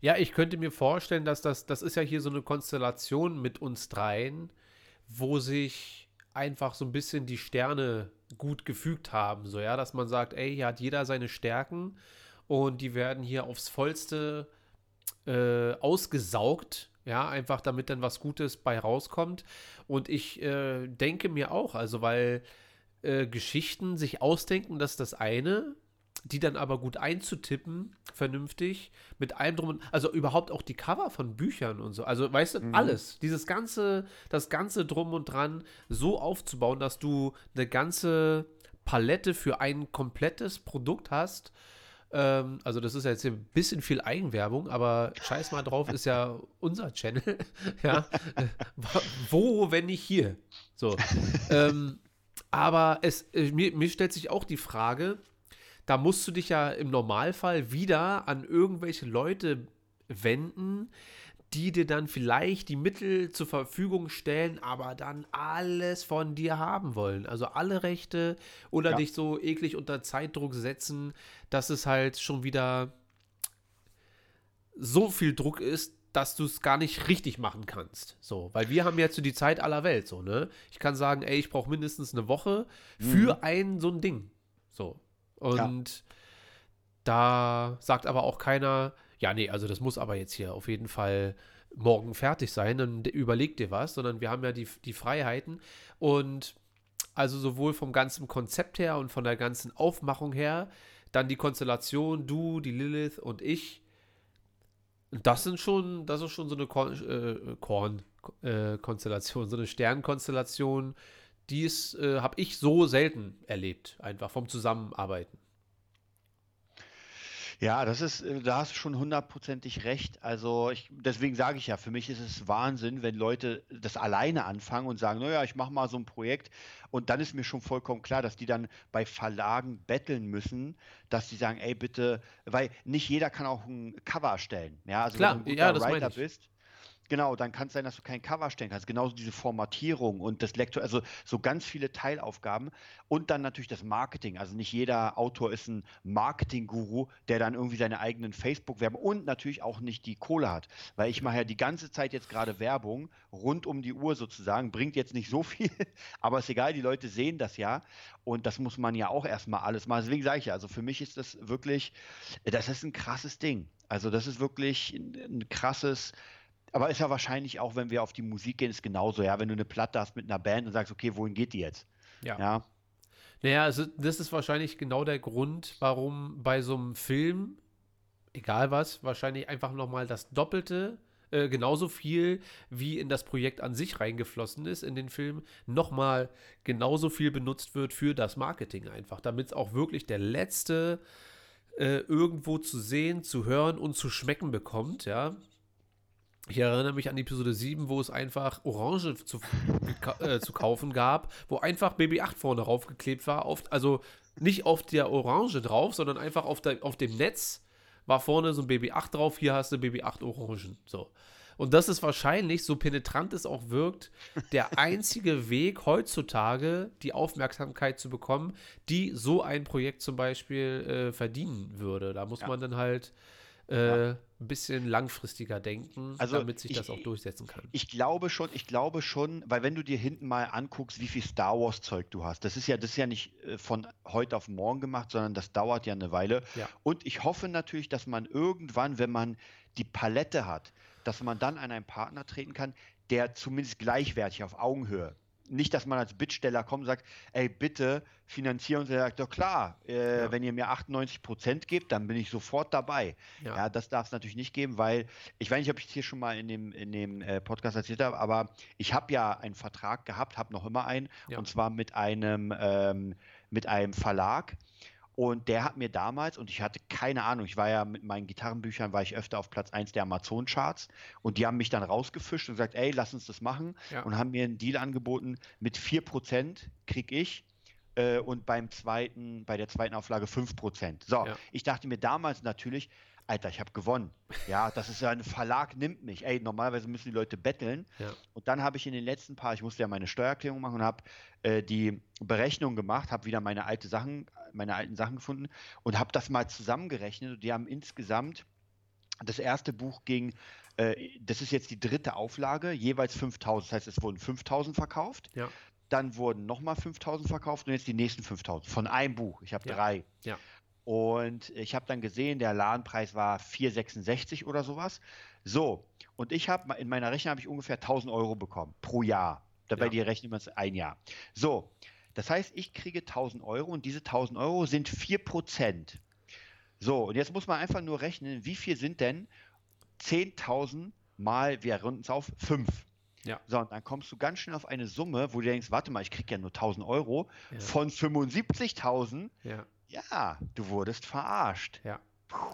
Ja, 0.00 0.16
ich 0.16 0.32
könnte 0.32 0.56
mir 0.58 0.70
vorstellen, 0.70 1.24
dass 1.24 1.42
das, 1.42 1.66
das 1.66 1.82
ist 1.82 1.96
ja 1.96 2.02
hier 2.02 2.20
so 2.20 2.30
eine 2.30 2.42
Konstellation 2.42 3.40
mit 3.40 3.60
uns 3.60 3.88
dreien, 3.88 4.50
wo 5.08 5.38
sich 5.38 6.08
einfach 6.34 6.74
so 6.74 6.84
ein 6.84 6.92
bisschen 6.92 7.26
die 7.26 7.38
Sterne 7.38 8.12
gut 8.36 8.64
gefügt 8.64 9.12
haben, 9.12 9.46
so 9.46 9.58
ja, 9.58 9.76
dass 9.76 9.94
man 9.94 10.06
sagt, 10.06 10.34
ey, 10.34 10.54
hier 10.54 10.66
hat 10.66 10.80
jeder 10.80 11.04
seine 11.06 11.28
Stärken 11.28 11.96
und 12.46 12.80
die 12.80 12.94
werden 12.94 13.24
hier 13.24 13.44
aufs 13.44 13.68
vollste 13.68 14.48
äh, 15.26 15.72
ausgesaugt 15.80 16.90
ja, 17.08 17.26
einfach 17.26 17.62
damit 17.62 17.88
dann 17.88 18.02
was 18.02 18.20
Gutes 18.20 18.58
bei 18.58 18.78
rauskommt. 18.78 19.44
Und 19.86 20.10
ich 20.10 20.42
äh, 20.42 20.86
denke 20.86 21.30
mir 21.30 21.50
auch, 21.50 21.74
also 21.74 22.02
weil 22.02 22.42
äh, 23.00 23.26
Geschichten 23.26 23.96
sich 23.96 24.20
ausdenken, 24.20 24.78
das 24.78 24.92
ist 24.92 25.00
das 25.00 25.14
eine, 25.14 25.74
die 26.24 26.38
dann 26.38 26.56
aber 26.56 26.78
gut 26.78 26.98
einzutippen, 26.98 27.96
vernünftig, 28.12 28.92
mit 29.18 29.36
allem 29.40 29.56
drum, 29.56 29.80
also 29.90 30.12
überhaupt 30.12 30.50
auch 30.50 30.60
die 30.60 30.74
Cover 30.74 31.08
von 31.08 31.34
Büchern 31.34 31.80
und 31.80 31.94
so, 31.94 32.04
also 32.04 32.30
weißt 32.30 32.56
du, 32.56 32.60
mhm. 32.60 32.74
alles, 32.74 33.18
dieses 33.20 33.46
ganze, 33.46 34.04
das 34.28 34.50
ganze 34.50 34.84
drum 34.84 35.14
und 35.14 35.26
dran 35.26 35.64
so 35.88 36.20
aufzubauen, 36.20 36.78
dass 36.78 36.98
du 36.98 37.32
eine 37.54 37.66
ganze 37.66 38.44
Palette 38.84 39.32
für 39.32 39.62
ein 39.62 39.90
komplettes 39.92 40.58
Produkt 40.58 41.10
hast, 41.10 41.52
ähm, 42.12 42.60
also 42.64 42.80
das 42.80 42.94
ist 42.94 43.04
jetzt 43.04 43.24
ein 43.26 43.44
bisschen 43.52 43.82
viel 43.82 44.00
Eigenwerbung, 44.00 44.68
aber 44.68 45.12
scheiß 45.22 45.52
mal 45.52 45.62
drauf, 45.62 45.90
ist 45.90 46.06
ja 46.06 46.38
unser 46.60 46.92
Channel. 46.92 47.38
ja. 47.82 48.06
Wo, 49.30 49.70
wenn 49.70 49.86
nicht 49.86 50.02
hier? 50.02 50.36
So. 50.74 50.96
ähm, 51.50 51.98
aber 52.50 53.00
es, 53.02 53.22
äh, 53.32 53.50
mir, 53.52 53.76
mir 53.76 53.88
stellt 53.90 54.12
sich 54.12 54.30
auch 54.30 54.44
die 54.44 54.56
Frage, 54.56 55.18
da 55.86 55.96
musst 55.96 56.26
du 56.26 56.32
dich 56.32 56.48
ja 56.50 56.70
im 56.70 56.90
Normalfall 56.90 57.72
wieder 57.72 58.28
an 58.28 58.44
irgendwelche 58.44 59.06
Leute 59.06 59.66
wenden, 60.08 60.90
die 61.54 61.72
dir 61.72 61.86
dann 61.86 62.08
vielleicht 62.08 62.68
die 62.68 62.76
Mittel 62.76 63.30
zur 63.30 63.46
Verfügung 63.46 64.08
stellen, 64.10 64.58
aber 64.58 64.94
dann 64.94 65.26
alles 65.32 66.04
von 66.04 66.34
dir 66.34 66.58
haben 66.58 66.94
wollen. 66.94 67.26
Also 67.26 67.46
alle 67.46 67.82
Rechte 67.82 68.36
oder 68.70 68.90
ja. 68.90 68.96
dich 68.96 69.12
so 69.14 69.40
eklig 69.40 69.74
unter 69.76 70.02
Zeitdruck 70.02 70.54
setzen, 70.54 71.14
dass 71.48 71.70
es 71.70 71.86
halt 71.86 72.18
schon 72.18 72.42
wieder 72.42 72.92
so 74.76 75.10
viel 75.10 75.34
Druck 75.34 75.60
ist, 75.60 75.94
dass 76.12 76.36
du 76.36 76.44
es 76.44 76.60
gar 76.60 76.76
nicht 76.76 77.08
richtig 77.08 77.38
machen 77.38 77.66
kannst. 77.66 78.16
So, 78.20 78.50
weil 78.52 78.68
wir 78.68 78.84
haben 78.84 78.98
jetzt 78.98 79.16
so 79.16 79.22
die 79.22 79.34
Zeit 79.34 79.60
aller 79.60 79.84
Welt, 79.84 80.08
so, 80.08 80.22
ne? 80.22 80.48
Ich 80.70 80.78
kann 80.78 80.96
sagen, 80.96 81.22
ey, 81.22 81.38
ich 81.38 81.50
brauche 81.50 81.70
mindestens 81.70 82.12
eine 82.12 82.28
Woche 82.28 82.66
für 82.98 83.36
mhm. 83.36 83.42
ein 83.42 83.80
so 83.80 83.88
ein 83.88 84.00
Ding. 84.00 84.30
So. 84.70 85.00
Und 85.36 85.88
ja. 85.88 86.14
da 87.04 87.76
sagt 87.80 88.06
aber 88.06 88.22
auch 88.24 88.38
keiner, 88.38 88.92
ja, 89.18 89.34
nee, 89.34 89.50
also 89.50 89.66
das 89.66 89.80
muss 89.80 89.98
aber 89.98 90.14
jetzt 90.14 90.32
hier 90.32 90.54
auf 90.54 90.68
jeden 90.68 90.88
Fall 90.88 91.34
morgen 91.74 92.14
fertig 92.14 92.52
sein, 92.52 92.78
dann 92.78 93.04
überleg 93.04 93.56
dir 93.56 93.70
was, 93.70 93.94
sondern 93.94 94.20
wir 94.20 94.30
haben 94.30 94.44
ja 94.44 94.52
die, 94.52 94.68
die 94.84 94.92
Freiheiten 94.92 95.60
und 95.98 96.54
also 97.14 97.38
sowohl 97.38 97.74
vom 97.74 97.92
ganzen 97.92 98.28
Konzept 98.28 98.78
her 98.78 98.96
und 98.96 99.10
von 99.10 99.24
der 99.24 99.36
ganzen 99.36 99.76
Aufmachung 99.76 100.32
her, 100.32 100.70
dann 101.12 101.28
die 101.28 101.36
Konstellation, 101.36 102.26
du, 102.26 102.60
die 102.60 102.70
Lilith 102.70 103.18
und 103.18 103.42
ich, 103.42 103.82
das 105.10 105.44
sind 105.44 105.58
schon, 105.58 106.06
das 106.06 106.20
ist 106.20 106.30
schon 106.30 106.48
so 106.48 106.54
eine 106.54 106.66
Korn, 106.66 106.92
äh, 106.92 107.56
Korn 107.60 108.02
äh, 108.42 108.78
Konstellation, 108.78 109.48
so 109.48 109.56
eine 109.56 109.66
Sternkonstellation, 109.66 110.94
die 111.50 111.64
äh, 111.64 112.20
habe 112.20 112.40
ich 112.40 112.58
so 112.58 112.86
selten 112.86 113.38
erlebt, 113.46 113.96
einfach 114.00 114.30
vom 114.30 114.48
Zusammenarbeiten. 114.48 115.38
Ja, 117.60 117.84
das 117.84 118.00
ist, 118.00 118.20
äh, 118.20 118.40
da 118.40 118.58
hast 118.58 118.72
du 118.72 118.76
schon 118.76 118.96
hundertprozentig 118.96 119.84
recht. 119.84 120.22
Also 120.22 120.70
ich, 120.70 120.88
deswegen 120.90 121.34
sage 121.34 121.58
ich 121.58 121.66
ja, 121.66 121.76
für 121.76 121.90
mich 121.90 122.08
ist 122.08 122.20
es 122.20 122.46
Wahnsinn, 122.46 123.02
wenn 123.02 123.16
Leute 123.16 123.64
das 123.68 123.96
alleine 123.96 124.44
anfangen 124.44 124.86
und 124.86 124.98
sagen, 124.98 125.18
naja, 125.18 125.42
ich 125.42 125.56
mache 125.56 125.72
mal 125.72 125.88
so 125.88 125.98
ein 125.98 126.04
Projekt 126.04 126.50
und 126.92 127.10
dann 127.10 127.18
ist 127.18 127.34
mir 127.34 127.42
schon 127.42 127.60
vollkommen 127.60 128.02
klar, 128.02 128.22
dass 128.22 128.36
die 128.36 128.46
dann 128.46 128.68
bei 128.92 129.04
Verlagen 129.04 129.82
betteln 129.86 130.26
müssen, 130.26 130.76
dass 131.08 131.28
die 131.28 131.36
sagen, 131.36 131.58
ey 131.58 131.74
bitte, 131.74 132.20
weil 132.44 132.70
nicht 132.84 133.08
jeder 133.08 133.28
kann 133.28 133.46
auch 133.46 133.64
ein 133.66 133.96
Cover 134.04 134.30
erstellen. 134.30 134.80
Ja, 134.84 135.02
also 135.02 135.16
Klar, 135.16 135.34
wenn 135.34 135.44
du 135.44 135.50
ein 135.50 135.56
guter 135.56 135.74
ja, 135.74 135.80
Writer 135.80 136.10
bist, 136.10 136.48
Genau, 137.08 137.36
dann 137.36 137.52
kann 137.52 137.68
es 137.68 137.72
sein, 137.72 137.84
dass 137.84 137.96
du 137.96 138.02
kein 138.02 138.20
Cover 138.20 138.50
stellen 138.50 138.70
kannst. 138.70 138.86
Genauso 138.86 139.14
diese 139.14 139.32
Formatierung 139.32 140.20
und 140.20 140.42
das 140.42 140.56
Lektor, 140.56 140.82
also 140.82 141.00
so 141.24 141.38
ganz 141.38 141.64
viele 141.64 141.90
Teilaufgaben. 141.90 142.70
Und 143.08 143.30
dann 143.30 143.40
natürlich 143.40 143.68
das 143.68 143.82
Marketing. 143.82 144.36
Also 144.36 144.54
nicht 144.54 144.72
jeder 144.72 145.16
Autor 145.16 145.50
ist 145.50 145.68
ein 145.68 145.84
Marketing-Guru, 146.04 147.06
der 147.28 147.38
dann 147.38 147.54
irgendwie 147.54 147.76
seine 147.76 148.00
eigenen 148.00 148.34
Facebook-Werbung 148.34 149.00
und 149.00 149.24
natürlich 149.24 149.62
auch 149.62 149.80
nicht 149.80 150.04
die 150.04 150.16
Kohle 150.16 150.50
hat. 150.50 150.68
Weil 150.96 151.10
ich 151.10 151.22
mache 151.22 151.36
ja 151.36 151.44
die 151.44 151.56
ganze 151.56 151.90
Zeit 151.90 152.12
jetzt 152.12 152.28
gerade 152.28 152.60
Werbung, 152.60 153.08
rund 153.32 153.66
um 153.66 153.80
die 153.80 153.94
Uhr 153.94 154.14
sozusagen. 154.14 154.70
Bringt 154.70 154.94
jetzt 154.94 155.14
nicht 155.14 155.30
so 155.30 155.42
viel, 155.42 155.70
aber 156.20 156.40
ist 156.40 156.50
egal, 156.50 156.74
die 156.74 156.82
Leute 156.82 157.08
sehen 157.08 157.38
das 157.38 157.56
ja. 157.56 157.82
Und 158.24 158.44
das 158.44 158.58
muss 158.58 158.76
man 158.76 158.94
ja 158.94 159.08
auch 159.08 159.24
erstmal 159.24 159.60
alles 159.60 159.86
machen. 159.86 160.04
Deswegen 160.04 160.22
sage 160.22 160.40
ich 160.40 160.44
ja, 160.46 160.52
also 160.52 160.68
für 160.68 160.82
mich 160.82 161.00
ist 161.00 161.16
das 161.16 161.38
wirklich, 161.40 161.94
das 162.44 162.68
ist 162.68 162.82
ein 162.82 162.92
krasses 162.92 163.38
Ding. 163.38 163.66
Also 163.88 164.10
das 164.10 164.26
ist 164.26 164.38
wirklich 164.38 164.92
ein, 164.92 165.14
ein 165.16 165.48
krasses 165.48 166.12
aber 166.72 166.90
ist 166.90 167.00
ja 167.00 167.10
wahrscheinlich 167.10 167.60
auch, 167.60 167.76
wenn 167.76 167.90
wir 167.90 168.02
auf 168.02 168.12
die 168.12 168.22
Musik 168.22 168.58
gehen, 168.58 168.70
ist 168.70 168.82
genauso, 168.82 169.22
ja, 169.22 169.38
wenn 169.38 169.48
du 169.48 169.54
eine 169.54 169.64
Platte 169.64 170.00
hast 170.00 170.16
mit 170.16 170.26
einer 170.26 170.38
Band 170.38 170.66
und 170.66 170.72
sagst, 170.72 170.92
okay, 170.92 171.16
wohin 171.16 171.34
geht 171.34 171.52
die 171.52 171.60
jetzt? 171.60 171.86
Ja. 172.22 172.38
ja. 172.38 172.64
Naja, 173.42 173.64
also 173.64 173.86
das 173.96 174.20
ist 174.20 174.32
wahrscheinlich 174.32 174.78
genau 174.78 175.04
der 175.04 175.18
Grund, 175.18 175.76
warum 175.78 176.42
bei 176.42 176.60
so 176.60 176.74
einem 176.74 176.94
Film, 176.94 177.58
egal 178.32 178.70
was, 178.70 179.02
wahrscheinlich 179.04 179.48
einfach 179.48 179.72
nochmal 179.72 180.06
das 180.06 180.28
Doppelte, 180.30 180.98
äh, 181.30 181.48
genauso 181.48 181.88
viel 181.88 182.40
wie 182.70 182.98
in 182.98 183.08
das 183.08 183.24
Projekt 183.24 183.60
an 183.60 183.74
sich 183.74 184.00
reingeflossen 184.00 184.66
ist, 184.66 184.82
in 184.82 184.94
den 184.94 185.08
Film, 185.08 185.42
nochmal 185.66 186.30
genauso 186.64 187.10
viel 187.10 187.30
benutzt 187.30 187.74
wird 187.74 187.92
für 187.92 188.14
das 188.14 188.36
Marketing 188.36 188.88
einfach, 188.88 189.20
damit 189.20 189.48
es 189.48 189.52
auch 189.52 189.72
wirklich 189.72 190.06
der 190.06 190.18
letzte 190.18 191.00
äh, 191.76 191.98
irgendwo 191.98 192.58
zu 192.58 192.80
sehen, 192.80 193.22
zu 193.22 193.44
hören 193.44 193.78
und 193.78 193.94
zu 193.94 194.10
schmecken 194.10 194.50
bekommt, 194.50 195.04
ja. 195.04 195.36
Ich 196.48 196.58
erinnere 196.58 196.94
mich 196.94 197.08
an 197.08 197.18
Episode 197.18 197.52
7, 197.52 197.88
wo 197.88 198.00
es 198.00 198.10
einfach 198.10 198.64
Orange 198.64 199.14
zu, 199.24 199.40
äh, 200.20 200.40
zu 200.40 200.52
kaufen 200.52 200.92
gab, 200.92 201.32
wo 201.48 201.58
einfach 201.58 201.92
Baby 201.94 202.20
8 202.20 202.38
vorne 202.38 202.62
draufgeklebt 202.62 203.26
war. 203.26 203.44
Auf, 203.44 203.64
also 203.70 204.00
nicht 204.38 204.64
auf 204.64 204.82
der 204.82 205.10
Orange 205.10 205.60
drauf, 205.60 205.94
sondern 205.94 206.16
einfach 206.16 206.44
auf, 206.44 206.60
der, 206.60 206.82
auf 206.82 206.96
dem 206.96 207.16
Netz 207.16 207.62
war 208.06 208.20
vorne 208.20 208.54
so 208.54 208.62
ein 208.62 208.66
Baby 208.66 208.92
8 208.92 209.14
drauf. 209.14 209.38
Hier 209.38 209.54
hast 209.54 209.72
du 209.72 209.78
Baby 209.78 210.02
8 210.02 210.22
Orangen. 210.22 210.78
So. 210.86 211.10
Und 211.58 211.74
das 211.74 211.88
ist 211.88 212.02
wahrscheinlich, 212.02 212.64
so 212.64 212.76
penetrant 212.76 213.32
es 213.32 213.44
auch 213.44 213.68
wirkt, 213.68 214.10
der 214.52 214.78
einzige 214.78 215.50
Weg 215.50 215.84
heutzutage, 215.86 216.90
die 217.02 217.12
Aufmerksamkeit 217.12 217.98
zu 217.98 218.08
bekommen, 218.08 218.54
die 218.88 219.10
so 219.12 219.42
ein 219.42 219.64
Projekt 219.64 220.00
zum 220.00 220.16
Beispiel 220.16 221.08
äh, 221.08 221.12
verdienen 221.12 221.74
würde. 221.74 222.14
Da 222.14 222.24
muss 222.24 222.40
ja. 222.40 222.46
man 222.46 222.60
dann 222.60 222.76
halt 222.76 223.12
äh, 223.68 224.10
ein 224.40 224.46
bisschen 224.46 224.86
langfristiger 224.86 225.60
denken, 225.60 226.14
also 226.18 226.38
damit 226.38 226.60
sich 226.60 226.70
ich, 226.70 226.76
das 226.76 226.90
auch 226.90 227.02
durchsetzen 227.02 227.46
kann. 227.46 227.68
Ich 227.72 227.88
glaube 227.88 228.30
schon, 228.30 228.50
ich 228.52 228.66
glaube 228.66 229.02
schon, 229.02 229.42
weil 229.46 229.62
wenn 229.62 229.74
du 229.74 229.82
dir 229.82 229.98
hinten 229.98 230.26
mal 230.26 230.44
anguckst, 230.44 231.00
wie 231.00 231.08
viel 231.08 231.22
Star 231.22 231.58
Wars 231.58 231.80
Zeug 231.80 232.10
du 232.10 232.24
hast, 232.24 232.44
das 232.44 232.56
ist 232.56 232.66
ja, 232.66 232.76
das 232.76 232.90
ist 232.90 232.96
ja 232.96 233.06
nicht 233.06 233.32
äh, 233.44 233.58
von 233.58 233.86
heute 234.06 234.36
auf 234.36 234.48
morgen 234.48 234.80
gemacht, 234.80 235.10
sondern 235.10 235.34
das 235.34 235.52
dauert 235.52 235.86
ja 235.86 235.92
eine 235.92 236.12
Weile. 236.12 236.42
Ja. 236.54 236.68
Und 236.82 237.04
ich 237.04 237.24
hoffe 237.24 237.48
natürlich, 237.48 237.88
dass 237.88 238.06
man 238.06 238.26
irgendwann, 238.26 238.98
wenn 238.98 239.10
man 239.10 239.36
die 239.76 239.84
Palette 239.84 240.46
hat, 240.46 240.72
dass 241.04 241.22
man 241.22 241.38
dann 241.38 241.58
an 241.58 241.70
einen 241.70 241.84
Partner 241.84 242.24
treten 242.24 242.54
kann, 242.54 242.74
der 243.10 243.34
zumindest 243.34 243.78
gleichwertig 243.78 244.44
auf 244.44 244.58
Augenhöhe 244.58 245.14
nicht, 245.50 245.74
dass 245.74 245.86
man 245.86 245.98
als 245.98 246.14
Bittsteller 246.14 246.62
kommt 246.62 246.82
und 246.82 246.86
sagt, 246.86 247.04
ey, 247.32 247.48
bitte 247.48 248.02
finanzieren 248.26 248.82
und 248.82 248.90
er 248.90 249.00
sagt, 249.00 249.20
doch 249.20 249.28
klar, 249.28 249.76
äh, 249.88 250.20
ja. 250.20 250.32
wenn 250.32 250.42
ihr 250.42 250.52
mir 250.52 250.68
98 250.68 251.22
Prozent 251.22 251.66
gebt, 251.66 251.92
dann 251.92 252.06
bin 252.06 252.16
ich 252.16 252.30
sofort 252.30 252.74
dabei. 252.74 253.16
Ja, 253.42 253.56
ja 253.56 253.68
das 253.68 253.88
darf 253.88 254.06
es 254.06 254.12
natürlich 254.12 254.36
nicht 254.36 254.52
geben, 254.52 254.76
weil 254.76 255.06
ich 255.38 255.50
weiß 255.50 255.60
nicht, 255.60 255.70
ob 255.70 255.78
ich 255.78 255.86
es 255.86 255.92
hier 255.92 256.02
schon 256.02 256.18
mal 256.18 256.38
in 256.38 256.48
dem, 256.48 256.72
in 256.72 256.92
dem 256.92 257.22
äh, 257.22 257.40
Podcast 257.40 257.76
erzählt 257.76 258.02
habe, 258.02 258.18
aber 258.18 258.50
ich 258.76 258.92
habe 258.92 259.12
ja 259.12 259.32
einen 259.32 259.54
Vertrag 259.54 260.04
gehabt, 260.04 260.36
habe 260.36 260.52
noch 260.52 260.66
immer 260.66 260.86
einen, 260.86 261.08
ja. 261.28 261.38
und 261.38 261.48
zwar 261.48 261.70
mit 261.70 261.94
einem, 261.94 262.54
ähm, 262.58 263.14
mit 263.50 263.66
einem 263.66 263.94
Verlag. 263.94 264.56
Und 265.18 265.48
der 265.48 265.64
hat 265.64 265.76
mir 265.76 265.88
damals, 265.88 266.38
und 266.38 266.48
ich 266.48 266.62
hatte 266.62 266.78
keine 266.88 267.24
Ahnung, 267.24 267.44
ich 267.44 267.56
war 267.56 267.68
ja 267.68 267.84
mit 267.84 268.04
meinen 268.04 268.28
Gitarrenbüchern, 268.28 268.92
war 268.92 269.02
ich 269.02 269.16
öfter 269.16 269.40
auf 269.40 269.50
Platz 269.50 269.70
1 269.72 269.90
der 269.90 270.04
Amazon-Charts 270.04 270.86
und 271.22 271.38
die 271.38 271.46
haben 271.46 271.56
mich 271.56 271.70
dann 271.70 271.82
rausgefischt 271.82 272.48
und 272.48 272.54
gesagt, 272.54 272.76
ey, 272.76 272.92
lass 272.92 273.14
uns 273.14 273.26
das 273.26 273.40
machen 273.40 273.74
Ja. 273.90 274.02
und 274.02 274.16
haben 274.16 274.30
mir 274.30 274.44
einen 274.44 274.58
Deal 274.58 274.76
angeboten, 274.76 275.36
mit 275.58 275.76
4% 275.76 276.70
krieg 276.86 277.10
ich 277.10 277.42
äh, 277.96 278.18
und 278.18 278.46
beim 278.46 278.70
zweiten, 278.70 279.44
bei 279.44 279.56
der 279.56 279.66
zweiten 279.66 279.96
Auflage 279.96 280.26
5%. 280.26 281.02
So, 281.04 281.26
Ja. 281.26 281.36
ich 281.50 281.64
dachte 281.64 281.88
mir 281.88 281.98
damals 281.98 282.44
natürlich, 282.44 282.88
Alter, 283.28 283.50
ich 283.50 283.60
habe 283.60 283.70
gewonnen. 283.72 284.10
Ja, 284.46 284.70
das 284.70 284.88
ist 284.88 285.02
ja 285.02 285.10
ein 285.10 285.22
Verlag, 285.22 285.76
nimmt 285.76 286.02
mich. 286.02 286.24
Ey, 286.24 286.40
normalerweise 286.40 286.88
müssen 286.88 287.10
die 287.10 287.14
Leute 287.14 287.36
betteln. 287.36 287.86
Ja. 287.98 288.10
Und 288.32 288.48
dann 288.48 288.62
habe 288.62 288.78
ich 288.78 288.86
in 288.86 288.94
den 288.94 289.04
letzten 289.04 289.36
paar, 289.36 289.52
ich 289.52 289.62
musste 289.62 289.82
ja 289.82 289.88
meine 289.88 290.06
Steuererklärung 290.06 290.60
machen 290.60 290.76
und 290.76 290.82
habe 290.82 291.04
äh, 291.42 291.62
die 291.62 292.00
Berechnung 292.20 292.74
gemacht, 292.74 293.12
habe 293.12 293.26
wieder 293.26 293.40
meine 293.40 293.66
alte 293.66 293.86
Sachen, 293.86 294.26
meine 294.54 294.74
alten 294.74 294.96
Sachen 294.96 295.16
gefunden 295.16 295.48
und 295.82 295.98
habe 295.98 296.10
das 296.12 296.30
mal 296.30 296.48
zusammengerechnet. 296.48 297.32
Und 297.34 297.44
die 297.44 297.52
haben 297.52 297.66
insgesamt 297.66 298.46
das 299.22 299.38
erste 299.38 299.74
Buch 299.74 300.06
ging, 300.06 300.32
äh, 300.78 301.10
das 301.20 301.42
ist 301.42 301.50
jetzt 301.50 301.70
die 301.70 301.78
dritte 301.78 302.16
Auflage, 302.16 302.70
jeweils 302.72 303.14
5000. 303.14 303.70
Das 303.70 303.76
heißt, 303.76 303.88
es 303.88 304.02
wurden 304.02 304.16
5000 304.16 304.74
verkauft. 304.74 305.28
Ja. 305.34 305.50
Dann 305.90 306.16
wurden 306.16 306.46
nochmal 306.46 306.76
5000 306.76 307.28
verkauft 307.28 307.66
und 307.66 307.72
jetzt 307.74 307.86
die 307.86 307.94
nächsten 307.94 308.22
5000 308.22 308.70
von 308.72 308.86
einem 308.86 309.14
Buch. 309.14 309.42
Ich 309.42 309.52
habe 309.54 309.68
Ja. 309.68 309.74
drei. 309.74 310.04
Ja. 310.22 310.38
Und 310.88 311.50
ich 311.50 311.74
habe 311.74 311.84
dann 311.86 312.00
gesehen, 312.00 312.38
der 312.38 312.54
Ladenpreis 312.54 313.12
war 313.14 313.38
4,66 313.40 314.46
oder 314.46 314.64
sowas. 314.64 315.02
So, 315.44 315.86
und 316.16 316.32
ich 316.32 316.48
habe 316.48 316.72
in 316.76 316.88
meiner 316.88 317.12
Rechnung 317.12 317.28
habe 317.32 317.42
ich 317.42 317.46
ungefähr 317.46 317.76
1000 317.76 318.10
Euro 318.10 318.34
bekommen 318.36 318.74
pro 318.80 319.02
Jahr. 319.02 319.46
Dabei 319.68 319.84
Ja. 319.84 319.90
die 319.90 320.00
rechnen 320.00 320.32
wir 320.32 320.38
es 320.38 320.48
ein 320.48 320.74
Jahr. 320.74 320.96
So, 321.34 321.70
das 322.14 322.30
heißt, 322.30 322.52
ich 322.54 322.72
kriege 322.72 323.00
1000 323.00 323.44
Euro 323.44 323.70
und 323.70 323.84
diese 323.84 323.98
1000 323.98 324.38
Euro 324.38 324.64
sind 324.64 324.88
4%. 324.88 325.98
So, 326.80 327.04
und 327.04 327.16
jetzt 327.16 327.34
muss 327.34 327.46
man 327.46 327.60
einfach 327.60 327.82
nur 327.82 328.00
rechnen, 328.00 328.46
wie 328.46 328.56
viel 328.56 328.78
sind 328.78 329.00
denn 329.00 329.28
10.000 330.00 330.92
mal, 331.18 331.62
wir 331.62 331.82
runden 331.82 332.00
es 332.00 332.08
auf, 332.08 332.32
5. 332.38 332.66
Ja. 333.24 333.38
So, 333.46 333.58
und 333.58 333.70
dann 333.72 333.84
kommst 333.84 334.10
du 334.10 334.16
ganz 334.16 334.38
schnell 334.38 334.56
auf 334.56 334.64
eine 334.66 334.86
Summe, 334.86 335.34
wo 335.34 335.42
du 335.42 335.48
denkst, 335.48 335.70
warte 335.70 335.90
mal, 335.90 336.00
ich 336.00 336.10
kriege 336.10 336.32
ja 336.32 336.38
nur 336.38 336.48
1000 336.48 336.86
Euro 336.86 337.28
Ja. 337.50 337.60
von 337.60 337.90
75.000. 337.90 339.28
Ja. 339.42 339.66
Ja, 339.88 340.38
du 340.54 340.68
wurdest 340.68 341.06
verarscht. 341.06 341.80
Ja, 341.84 342.00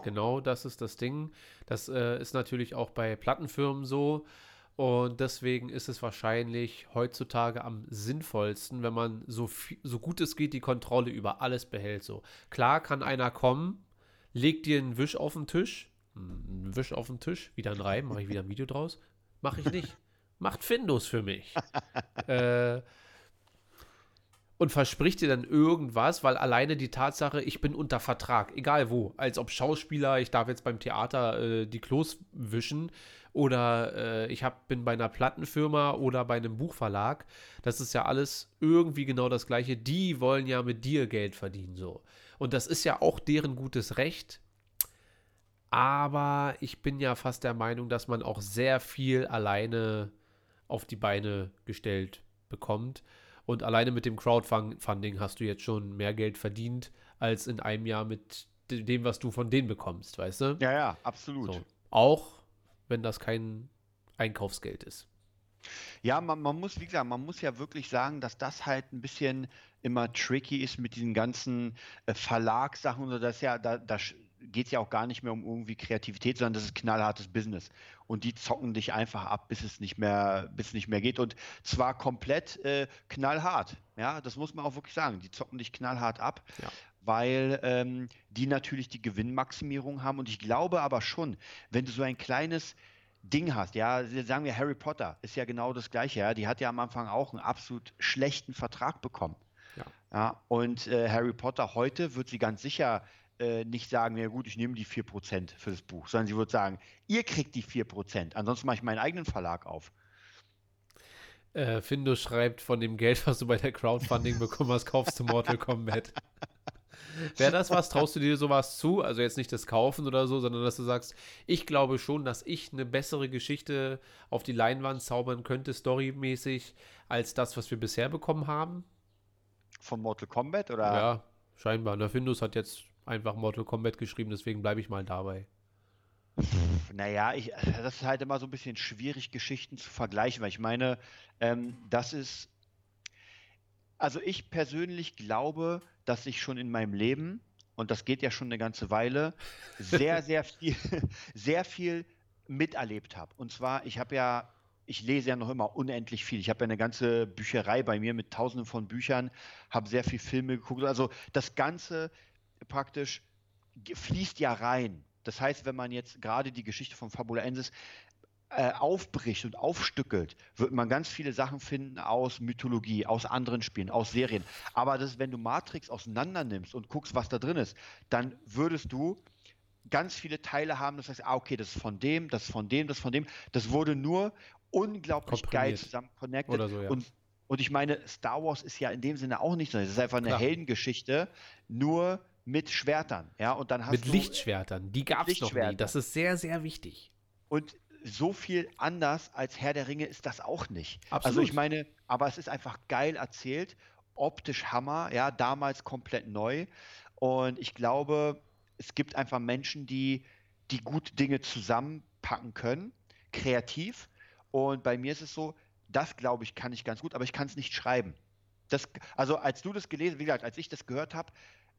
genau 0.03 0.41
das 0.41 0.65
ist 0.65 0.81
das 0.81 0.97
Ding. 0.97 1.33
Das 1.67 1.89
äh, 1.89 2.21
ist 2.21 2.33
natürlich 2.33 2.75
auch 2.75 2.91
bei 2.91 3.17
Plattenfirmen 3.17 3.85
so. 3.85 4.25
Und 4.77 5.21
deswegen 5.21 5.69
ist 5.69 5.89
es 5.89 6.03
wahrscheinlich 6.03 6.89
heutzutage 6.95 7.65
am 7.65 7.85
sinnvollsten, 7.89 8.83
wenn 8.83 8.93
man 8.93 9.23
so, 9.29 9.47
viel, 9.47 9.79
so 9.85 10.01
gut 10.01 10.21
es 10.21 10.35
geht 10.35 10.53
die 10.53 10.61
Kontrolle 10.61 11.11
über 11.11 11.41
alles 11.41 11.67
behält. 11.67 12.03
So 12.03 12.23
klar 12.51 12.81
kann 12.81 13.03
einer 13.03 13.31
kommen, 13.31 13.85
legt 14.33 14.67
dir 14.67 14.79
einen 14.79 14.99
Wisch 14.99 15.15
auf 15.15 15.35
den 15.35 15.47
Tisch, 15.47 15.93
einen 16.17 16.75
Wisch 16.75 16.93
auf 16.93 17.07
den 17.07 17.21
Tisch, 17.21 17.53
wieder 17.55 17.71
ein 17.71 17.81
Reim, 17.81 18.07
mache 18.07 18.23
ich 18.23 18.29
wieder 18.29 18.41
ein 18.41 18.49
Video 18.49 18.67
draus. 18.67 18.99
Mache 19.43 19.61
ich 19.61 19.71
nicht. 19.71 19.97
Macht 20.41 20.65
Findus 20.65 21.07
für 21.07 21.23
mich. 21.23 21.55
äh, 22.27 22.83
und 24.59 24.71
verspricht 24.71 25.21
dir 25.21 25.29
dann 25.29 25.45
irgendwas, 25.45 26.23
weil 26.23 26.37
alleine 26.37 26.77
die 26.77 26.91
Tatsache, 26.91 27.43
ich 27.43 27.61
bin 27.61 27.75
unter 27.75 28.01
Vertrag, 28.01 28.57
egal 28.57 28.91
wo, 28.91 29.15
als 29.17 29.39
ob 29.39 29.51
Schauspieler, 29.51 30.21
ich 30.21 30.31
darf 30.31 30.49
jetzt 30.49 30.65
beim 30.65 30.79
Theater 30.79 31.41
äh, 31.41 31.67
die 31.67 31.81
Klos 31.81 32.19
wischen 32.33 32.93
oder 33.33 33.93
äh, 33.97 34.33
ich 34.33 34.45
hab, 34.45 34.69
bin 34.69 34.85
bei 34.85 34.93
einer 34.93 35.09
Plattenfirma 35.09 35.93
oder 35.93 36.25
bei 36.25 36.37
einem 36.37 36.57
Buchverlag, 36.57 37.27
das 37.63 37.81
ist 37.81 37.93
ja 37.93 38.05
alles 38.05 38.49
irgendwie 38.61 39.05
genau 39.05 39.29
das 39.29 39.47
gleiche. 39.47 39.77
Die 39.77 40.21
wollen 40.21 40.47
ja 40.47 40.63
mit 40.63 40.85
dir 40.85 41.09
Geld 41.09 41.35
verdienen, 41.35 41.77
so. 41.77 42.03
Und 42.39 42.53
das 42.53 42.67
ist 42.69 42.85
ja 42.85 43.03
auch 43.03 43.19
deren 43.19 43.57
gutes 43.57 43.97
Recht. 43.97 44.41
Aber 45.71 46.55
ich 46.61 46.83
bin 46.83 47.01
ja 47.01 47.17
fast 47.17 47.43
der 47.43 47.55
Meinung, 47.55 47.89
dass 47.89 48.07
man 48.07 48.23
auch 48.23 48.41
sehr 48.41 48.79
viel 48.79 49.27
alleine 49.27 50.13
auf 50.69 50.85
die 50.85 50.95
Beine 50.95 51.51
gestellt 51.65 52.23
bekommt. 52.49 53.03
Und 53.47 53.63
alleine 53.63 53.91
mit 53.91 54.07
dem 54.07 54.17
Crowdfunding 54.17 55.21
hast 55.21 55.41
du 55.41 55.45
jetzt 55.45 55.63
schon 55.63 55.97
mehr 55.97 56.15
Geld 56.15 56.39
verdient, 56.39 56.91
als 57.19 57.47
in 57.47 57.61
einem 57.61 57.87
Jahr 57.87 58.05
mit 58.05 58.47
de- 58.71 58.83
dem, 58.83 59.05
was 59.05 59.19
du 59.19 59.31
von 59.31 59.51
denen 59.51 59.69
bekommst, 59.69 60.19
weißt 60.19 60.41
du? 60.41 60.57
Ja, 60.61 60.73
ja, 60.73 60.97
absolut. 61.03 61.53
So. 61.53 61.63
Auch 61.91 62.43
wenn 62.89 63.03
das 63.03 63.21
kein 63.21 63.69
Einkaufsgeld 64.17 64.83
ist. 64.85 65.07
Ja, 66.03 66.21
man, 66.21 66.43
man 66.43 66.61
muss, 66.61 66.79
wie 66.81 66.85
gesagt, 66.87 67.07
man 67.09 67.25
muss 67.25 67.41
ja 67.41 67.59
wirklich 67.59 67.89
sagen, 67.89 68.21
dass 68.21 68.37
das 68.37 68.67
halt 68.67 68.93
ein 68.93 69.01
bisschen 69.01 69.47
immer 69.83 70.13
tricky 70.13 70.59
ist 70.59 70.79
mit 70.79 70.95
diesen 70.97 71.15
ganzen 71.15 71.75
äh, 72.07 72.15
Verlagssachen. 72.15 73.05
oder 73.05 73.19
das 73.19 73.41
ja, 73.41 73.59
da, 73.59 73.79
da 73.79 73.99
geht 74.53 74.67
es 74.67 74.73
ja 74.73 74.79
auch 74.81 74.91
gar 74.91 75.07
nicht 75.07 75.23
mehr 75.23 75.33
um 75.33 75.45
irgendwie 75.45 75.77
Kreativität, 75.77 76.39
sondern 76.39 76.55
das 76.55 76.65
ist 76.65 76.75
knallhartes 76.75 77.29
Business. 77.29 77.69
Und 78.07 78.25
die 78.25 78.35
zocken 78.35 78.75
dich 78.75 78.93
einfach 78.93 79.25
ab, 79.27 79.49
bis 79.49 79.63
es 79.63 79.81
nicht 79.81 79.99
mehr, 79.99 80.51
bis 80.55 80.69
es 80.69 80.75
nicht 80.75 80.89
mehr 80.89 81.01
geht. 81.01 81.19
Und 81.19 81.37
zwar 81.63 81.97
komplett 81.97 82.63
äh, 82.65 82.87
knallhart. 83.09 83.77
Ja, 83.97 84.21
das 84.21 84.37
muss 84.37 84.55
man 84.55 84.65
auch 84.65 84.75
wirklich 84.75 84.95
sagen. 84.95 85.21
Die 85.21 85.31
zocken 85.31 85.59
dich 85.59 85.73
knallhart 85.73 86.21
ab. 86.21 86.43
Ja. 86.63 86.69
Weil 87.01 87.61
ähm, 87.63 88.09
die 88.31 88.47
natürlich 88.47 88.89
die 88.89 89.03
Gewinnmaximierung 89.03 90.03
haben. 90.03 90.19
Und 90.19 90.29
ich 90.29 90.39
glaube 90.39 90.81
aber 90.81 91.01
schon, 91.01 91.37
wenn 91.71 91.85
du 91.85 91.93
so 91.93 92.03
ein 92.03 92.17
kleines 92.17 92.77
Ding 93.23 93.55
hast, 93.55 93.75
ja, 93.75 94.05
sagen 94.25 94.45
wir 94.45 94.57
Harry 94.57 94.75
Potter, 94.75 95.19
ist 95.23 95.37
ja 95.37 95.45
genau 95.45 95.73
das 95.73 95.91
gleiche, 95.91 96.21
ja. 96.21 96.35
Die 96.35 96.47
hat 96.47 96.61
ja 96.61 96.69
am 96.69 96.79
Anfang 96.79 97.09
auch 97.09 97.33
einen 97.33 97.41
absolut 97.41 97.95
schlechten 97.99 98.53
Vertrag 98.53 99.01
bekommen. 99.01 99.37
Ja. 99.77 99.85
Ja, 100.13 100.41
und 100.49 100.87
äh, 100.87 101.09
Harry 101.09 101.33
Potter 101.33 101.75
heute 101.75 102.15
wird 102.15 102.29
sie 102.29 102.39
ganz 102.39 102.63
sicher 102.63 103.03
äh, 103.39 103.65
nicht 103.65 103.91
sagen, 103.91 104.17
ja 104.17 104.29
gut, 104.29 104.47
ich 104.47 104.57
nehme 104.57 104.75
die 104.75 104.87
4% 104.87 105.51
für 105.57 105.71
das 105.71 105.83
Buch, 105.83 106.09
sondern 106.09 106.27
sie 106.27 106.37
wird 106.37 106.51
sagen, 106.51 106.79
ihr 107.07 107.25
kriegt 107.25 107.55
die 107.55 107.65
4%, 107.65 108.35
ansonsten 108.35 108.67
mache 108.67 108.77
ich 108.77 108.83
meinen 108.83 108.99
eigenen 108.99 109.25
Verlag 109.25 109.67
auf. 109.67 109.93
Äh, 111.53 111.83
Findo 111.83 112.17
schreibt, 112.17 112.61
von 112.61 112.81
dem 112.81 112.97
Geld, 112.97 113.27
was 113.27 113.39
du 113.39 113.47
bei 113.47 113.57
der 113.57 113.73
Crowdfunding 113.73 114.39
bekommen 114.39 114.73
hast, 114.73 114.87
kaufst 114.87 115.19
du 115.21 115.25
Mortal 115.25 115.57
Kombat. 115.57 116.13
Wäre 117.37 117.53
das 117.53 117.71
was? 117.71 117.89
Traust 117.89 118.17
du 118.17 118.21
dir 118.21 118.37
sowas 118.37 118.79
zu? 118.79 119.01
Also 119.01 119.23
jetzt 119.23 119.37
nicht 119.37 119.53
das 119.53 119.67
Kaufen 119.67 120.07
oder 120.07 120.27
so, 120.27 120.41
sondern 120.41 120.65
dass 120.65 120.77
du 120.77 120.83
sagst, 120.83 121.15
ich 121.47 121.67
glaube 121.67 121.99
schon, 121.99 122.25
dass 122.25 122.43
ich 122.45 122.73
eine 122.73 122.85
bessere 122.85 123.29
Geschichte 123.29 124.01
auf 124.31 124.43
die 124.43 124.53
Leinwand 124.53 125.01
zaubern 125.01 125.45
könnte, 125.45 125.73
storymäßig, 125.73 126.75
als 127.09 127.35
das, 127.35 127.57
was 127.57 127.71
wir 127.71 127.79
bisher 127.79 128.09
bekommen 128.09 128.47
haben? 128.49 128.85
Von 129.81 130.01
Mortal 130.01 130.29
Kombat 130.29 130.71
oder? 130.71 130.83
Ja, 130.83 131.25
scheinbar. 131.57 131.97
Der 131.97 132.09
Findus 132.09 132.43
hat 132.43 132.55
jetzt 132.55 132.85
einfach 133.07 133.35
Mortal 133.35 133.65
Kombat 133.65 133.99
geschrieben, 133.99 134.31
deswegen 134.31 134.63
bleibe 134.63 134.81
ich 134.81 134.89
mal 134.89 135.05
dabei. 135.05 135.47
Naja, 136.93 137.35
ich, 137.35 137.53
das 137.65 137.97
ist 137.97 138.03
halt 138.03 138.23
immer 138.23 138.39
so 138.39 138.47
ein 138.47 138.51
bisschen 138.51 138.77
schwierig, 138.77 139.31
Geschichten 139.31 139.79
zu 139.79 139.89
vergleichen, 139.89 140.43
weil 140.43 140.49
ich 140.49 140.59
meine, 140.59 140.99
ähm, 141.41 141.77
das 141.91 142.13
ist, 142.13 142.49
also 143.99 144.21
ich 144.21 144.51
persönlich 144.51 145.17
glaube, 145.17 145.81
dass 146.05 146.27
ich 146.27 146.41
schon 146.41 146.59
in 146.59 146.71
meinem 146.71 146.93
Leben, 146.93 147.41
und 147.77 147.91
das 147.91 148.05
geht 148.05 148.23
ja 148.23 148.31
schon 148.31 148.49
eine 148.49 148.59
ganze 148.59 148.91
Weile, 148.91 149.35
sehr, 149.79 150.23
sehr 150.23 150.45
viel, 150.45 150.77
sehr 151.35 151.65
viel 151.65 152.05
miterlebt 152.47 153.17
habe. 153.17 153.33
Und 153.37 153.53
zwar, 153.53 153.87
ich 153.87 153.99
habe 153.99 154.15
ja, 154.15 154.49
ich 154.87 155.03
lese 155.03 155.31
ja 155.31 155.37
noch 155.37 155.51
immer 155.51 155.77
unendlich 155.77 156.25
viel. 156.25 156.39
Ich 156.39 156.51
habe 156.51 156.61
ja 156.61 156.65
eine 156.65 156.77
ganze 156.77 157.27
Bücherei 157.27 157.83
bei 157.83 157.99
mir 157.99 158.13
mit 158.13 158.31
tausenden 158.31 158.67
von 158.67 158.87
Büchern, 158.87 159.31
habe 159.71 159.89
sehr 159.89 160.05
viel 160.05 160.19
Filme 160.19 160.57
geguckt. 160.57 160.85
Also 160.85 161.11
das 161.33 161.55
Ganze 161.55 162.11
praktisch 162.69 163.23
fließt 163.95 164.39
ja 164.41 164.53
rein. 164.53 165.05
Das 165.25 165.41
heißt, 165.41 165.65
wenn 165.65 165.77
man 165.77 165.91
jetzt 165.91 166.21
gerade 166.21 166.53
die 166.53 166.65
Geschichte 166.65 166.97
von 166.97 167.11
Fabulaensis 167.11 167.73
äh, 168.51 168.73
aufbricht 168.73 169.45
und 169.45 169.57
aufstückelt, 169.57 170.37
wird 170.57 170.71
man 170.71 170.89
ganz 170.89 171.09
viele 171.09 171.33
Sachen 171.33 171.61
finden 171.61 171.99
aus 171.99 172.41
Mythologie, 172.41 173.07
aus 173.07 173.27
anderen 173.27 173.63
Spielen, 173.63 173.91
aus 173.91 174.13
Serien. 174.13 174.45
Aber 174.75 174.99
das, 174.99 175.19
wenn 175.19 175.31
du 175.31 175.39
Matrix 175.39 175.91
auseinander 175.91 176.45
nimmst 176.45 176.75
und 176.75 176.89
guckst, 176.89 177.15
was 177.15 177.29
da 177.29 177.39
drin 177.39 177.57
ist, 177.57 177.77
dann 178.11 178.37
würdest 178.47 178.93
du 178.93 179.21
ganz 179.91 180.15
viele 180.15 180.41
Teile 180.41 180.79
haben, 180.79 180.97
das 180.97 181.09
heißt, 181.09 181.25
ah, 181.25 181.35
okay, 181.35 181.57
das 181.57 181.75
ist 181.75 181.83
von 181.83 181.99
dem, 181.99 182.29
das 182.29 182.45
ist 182.45 182.53
von 182.53 182.69
dem, 182.69 182.87
das 182.87 182.99
ist 182.99 183.03
von 183.03 183.13
dem. 183.13 183.27
Das 183.53 183.71
wurde 183.71 183.97
nur 183.97 184.33
unglaublich 184.71 185.43
geil 185.51 185.77
zusammen 185.77 186.11
connected. 186.17 186.55
Oder 186.55 186.69
so, 186.69 186.83
ja. 186.83 186.91
Und, 186.91 187.13
und 187.47 187.61
ich 187.61 187.71
meine, 187.71 188.07
Star 188.07 188.43
Wars 188.43 188.63
ist 188.63 188.79
ja 188.79 188.91
in 188.91 189.01
dem 189.01 189.17
Sinne 189.17 189.41
auch 189.41 189.57
nicht 189.57 189.73
so. 189.73 189.79
Es 189.79 189.91
ist 189.91 189.99
einfach 189.99 190.19
eine 190.19 190.29
Klar. 190.29 190.41
Heldengeschichte, 190.41 191.29
nur 191.69 192.25
mit 192.45 192.71
Schwertern. 192.71 193.31
Ja, 193.39 193.53
und 193.53 193.71
dann 193.71 193.87
hast 193.87 193.93
Mit 193.93 194.07
du 194.07 194.13
Lichtschwertern. 194.13 194.93
Die 194.93 195.05
gab 195.05 195.29
es 195.29 195.41
noch 195.41 195.53
nie. 195.53 195.77
Das 195.77 195.95
ist 195.95 196.13
sehr, 196.13 196.37
sehr 196.37 196.63
wichtig. 196.63 197.13
Und 197.49 197.77
so 198.05 198.33
viel 198.33 198.69
anders 198.77 199.31
als 199.33 199.61
Herr 199.61 199.73
der 199.73 199.89
Ringe 199.89 200.05
ist 200.05 200.27
das 200.27 200.41
auch 200.41 200.69
nicht. 200.69 201.01
Also 201.11 201.29
Absolut. 201.29 201.49
ich 201.49 201.55
meine, 201.55 201.87
aber 202.07 202.27
es 202.27 202.37
ist 202.37 202.49
einfach 202.49 202.79
geil 202.89 203.17
erzählt, 203.17 203.77
optisch 204.15 204.67
Hammer, 204.67 205.11
ja, 205.13 205.31
damals 205.31 205.85
komplett 205.85 206.29
neu. 206.29 206.67
Und 207.15 207.59
ich 207.59 207.75
glaube, 207.75 208.43
es 208.77 208.95
gibt 208.95 209.17
einfach 209.17 209.39
Menschen, 209.39 209.87
die, 209.87 210.25
die 210.71 210.79
gut 210.79 211.19
Dinge 211.19 211.41
zusammenpacken 211.41 212.53
können, 212.53 212.93
kreativ. 213.33 214.09
Und 214.51 214.83
bei 214.83 214.99
mir 214.99 215.13
ist 215.13 215.23
es 215.23 215.33
so, 215.33 215.55
das 215.89 216.17
glaube 216.17 216.45
ich, 216.45 216.55
kann 216.55 216.73
ich 216.73 216.85
ganz 216.85 217.01
gut, 217.01 217.15
aber 217.15 217.25
ich 217.25 217.33
kann 217.33 217.47
es 217.47 217.57
nicht 217.57 217.73
schreiben. 217.73 218.15
Das, 218.69 218.89
also 219.17 219.37
als 219.37 219.63
du 219.63 219.73
das 219.73 219.89
gelesen, 219.89 220.19
wie 220.19 220.25
gesagt, 220.25 220.45
als 220.45 220.59
ich 220.59 220.69
das 220.69 220.87
gehört 220.87 221.15
habe, 221.15 221.33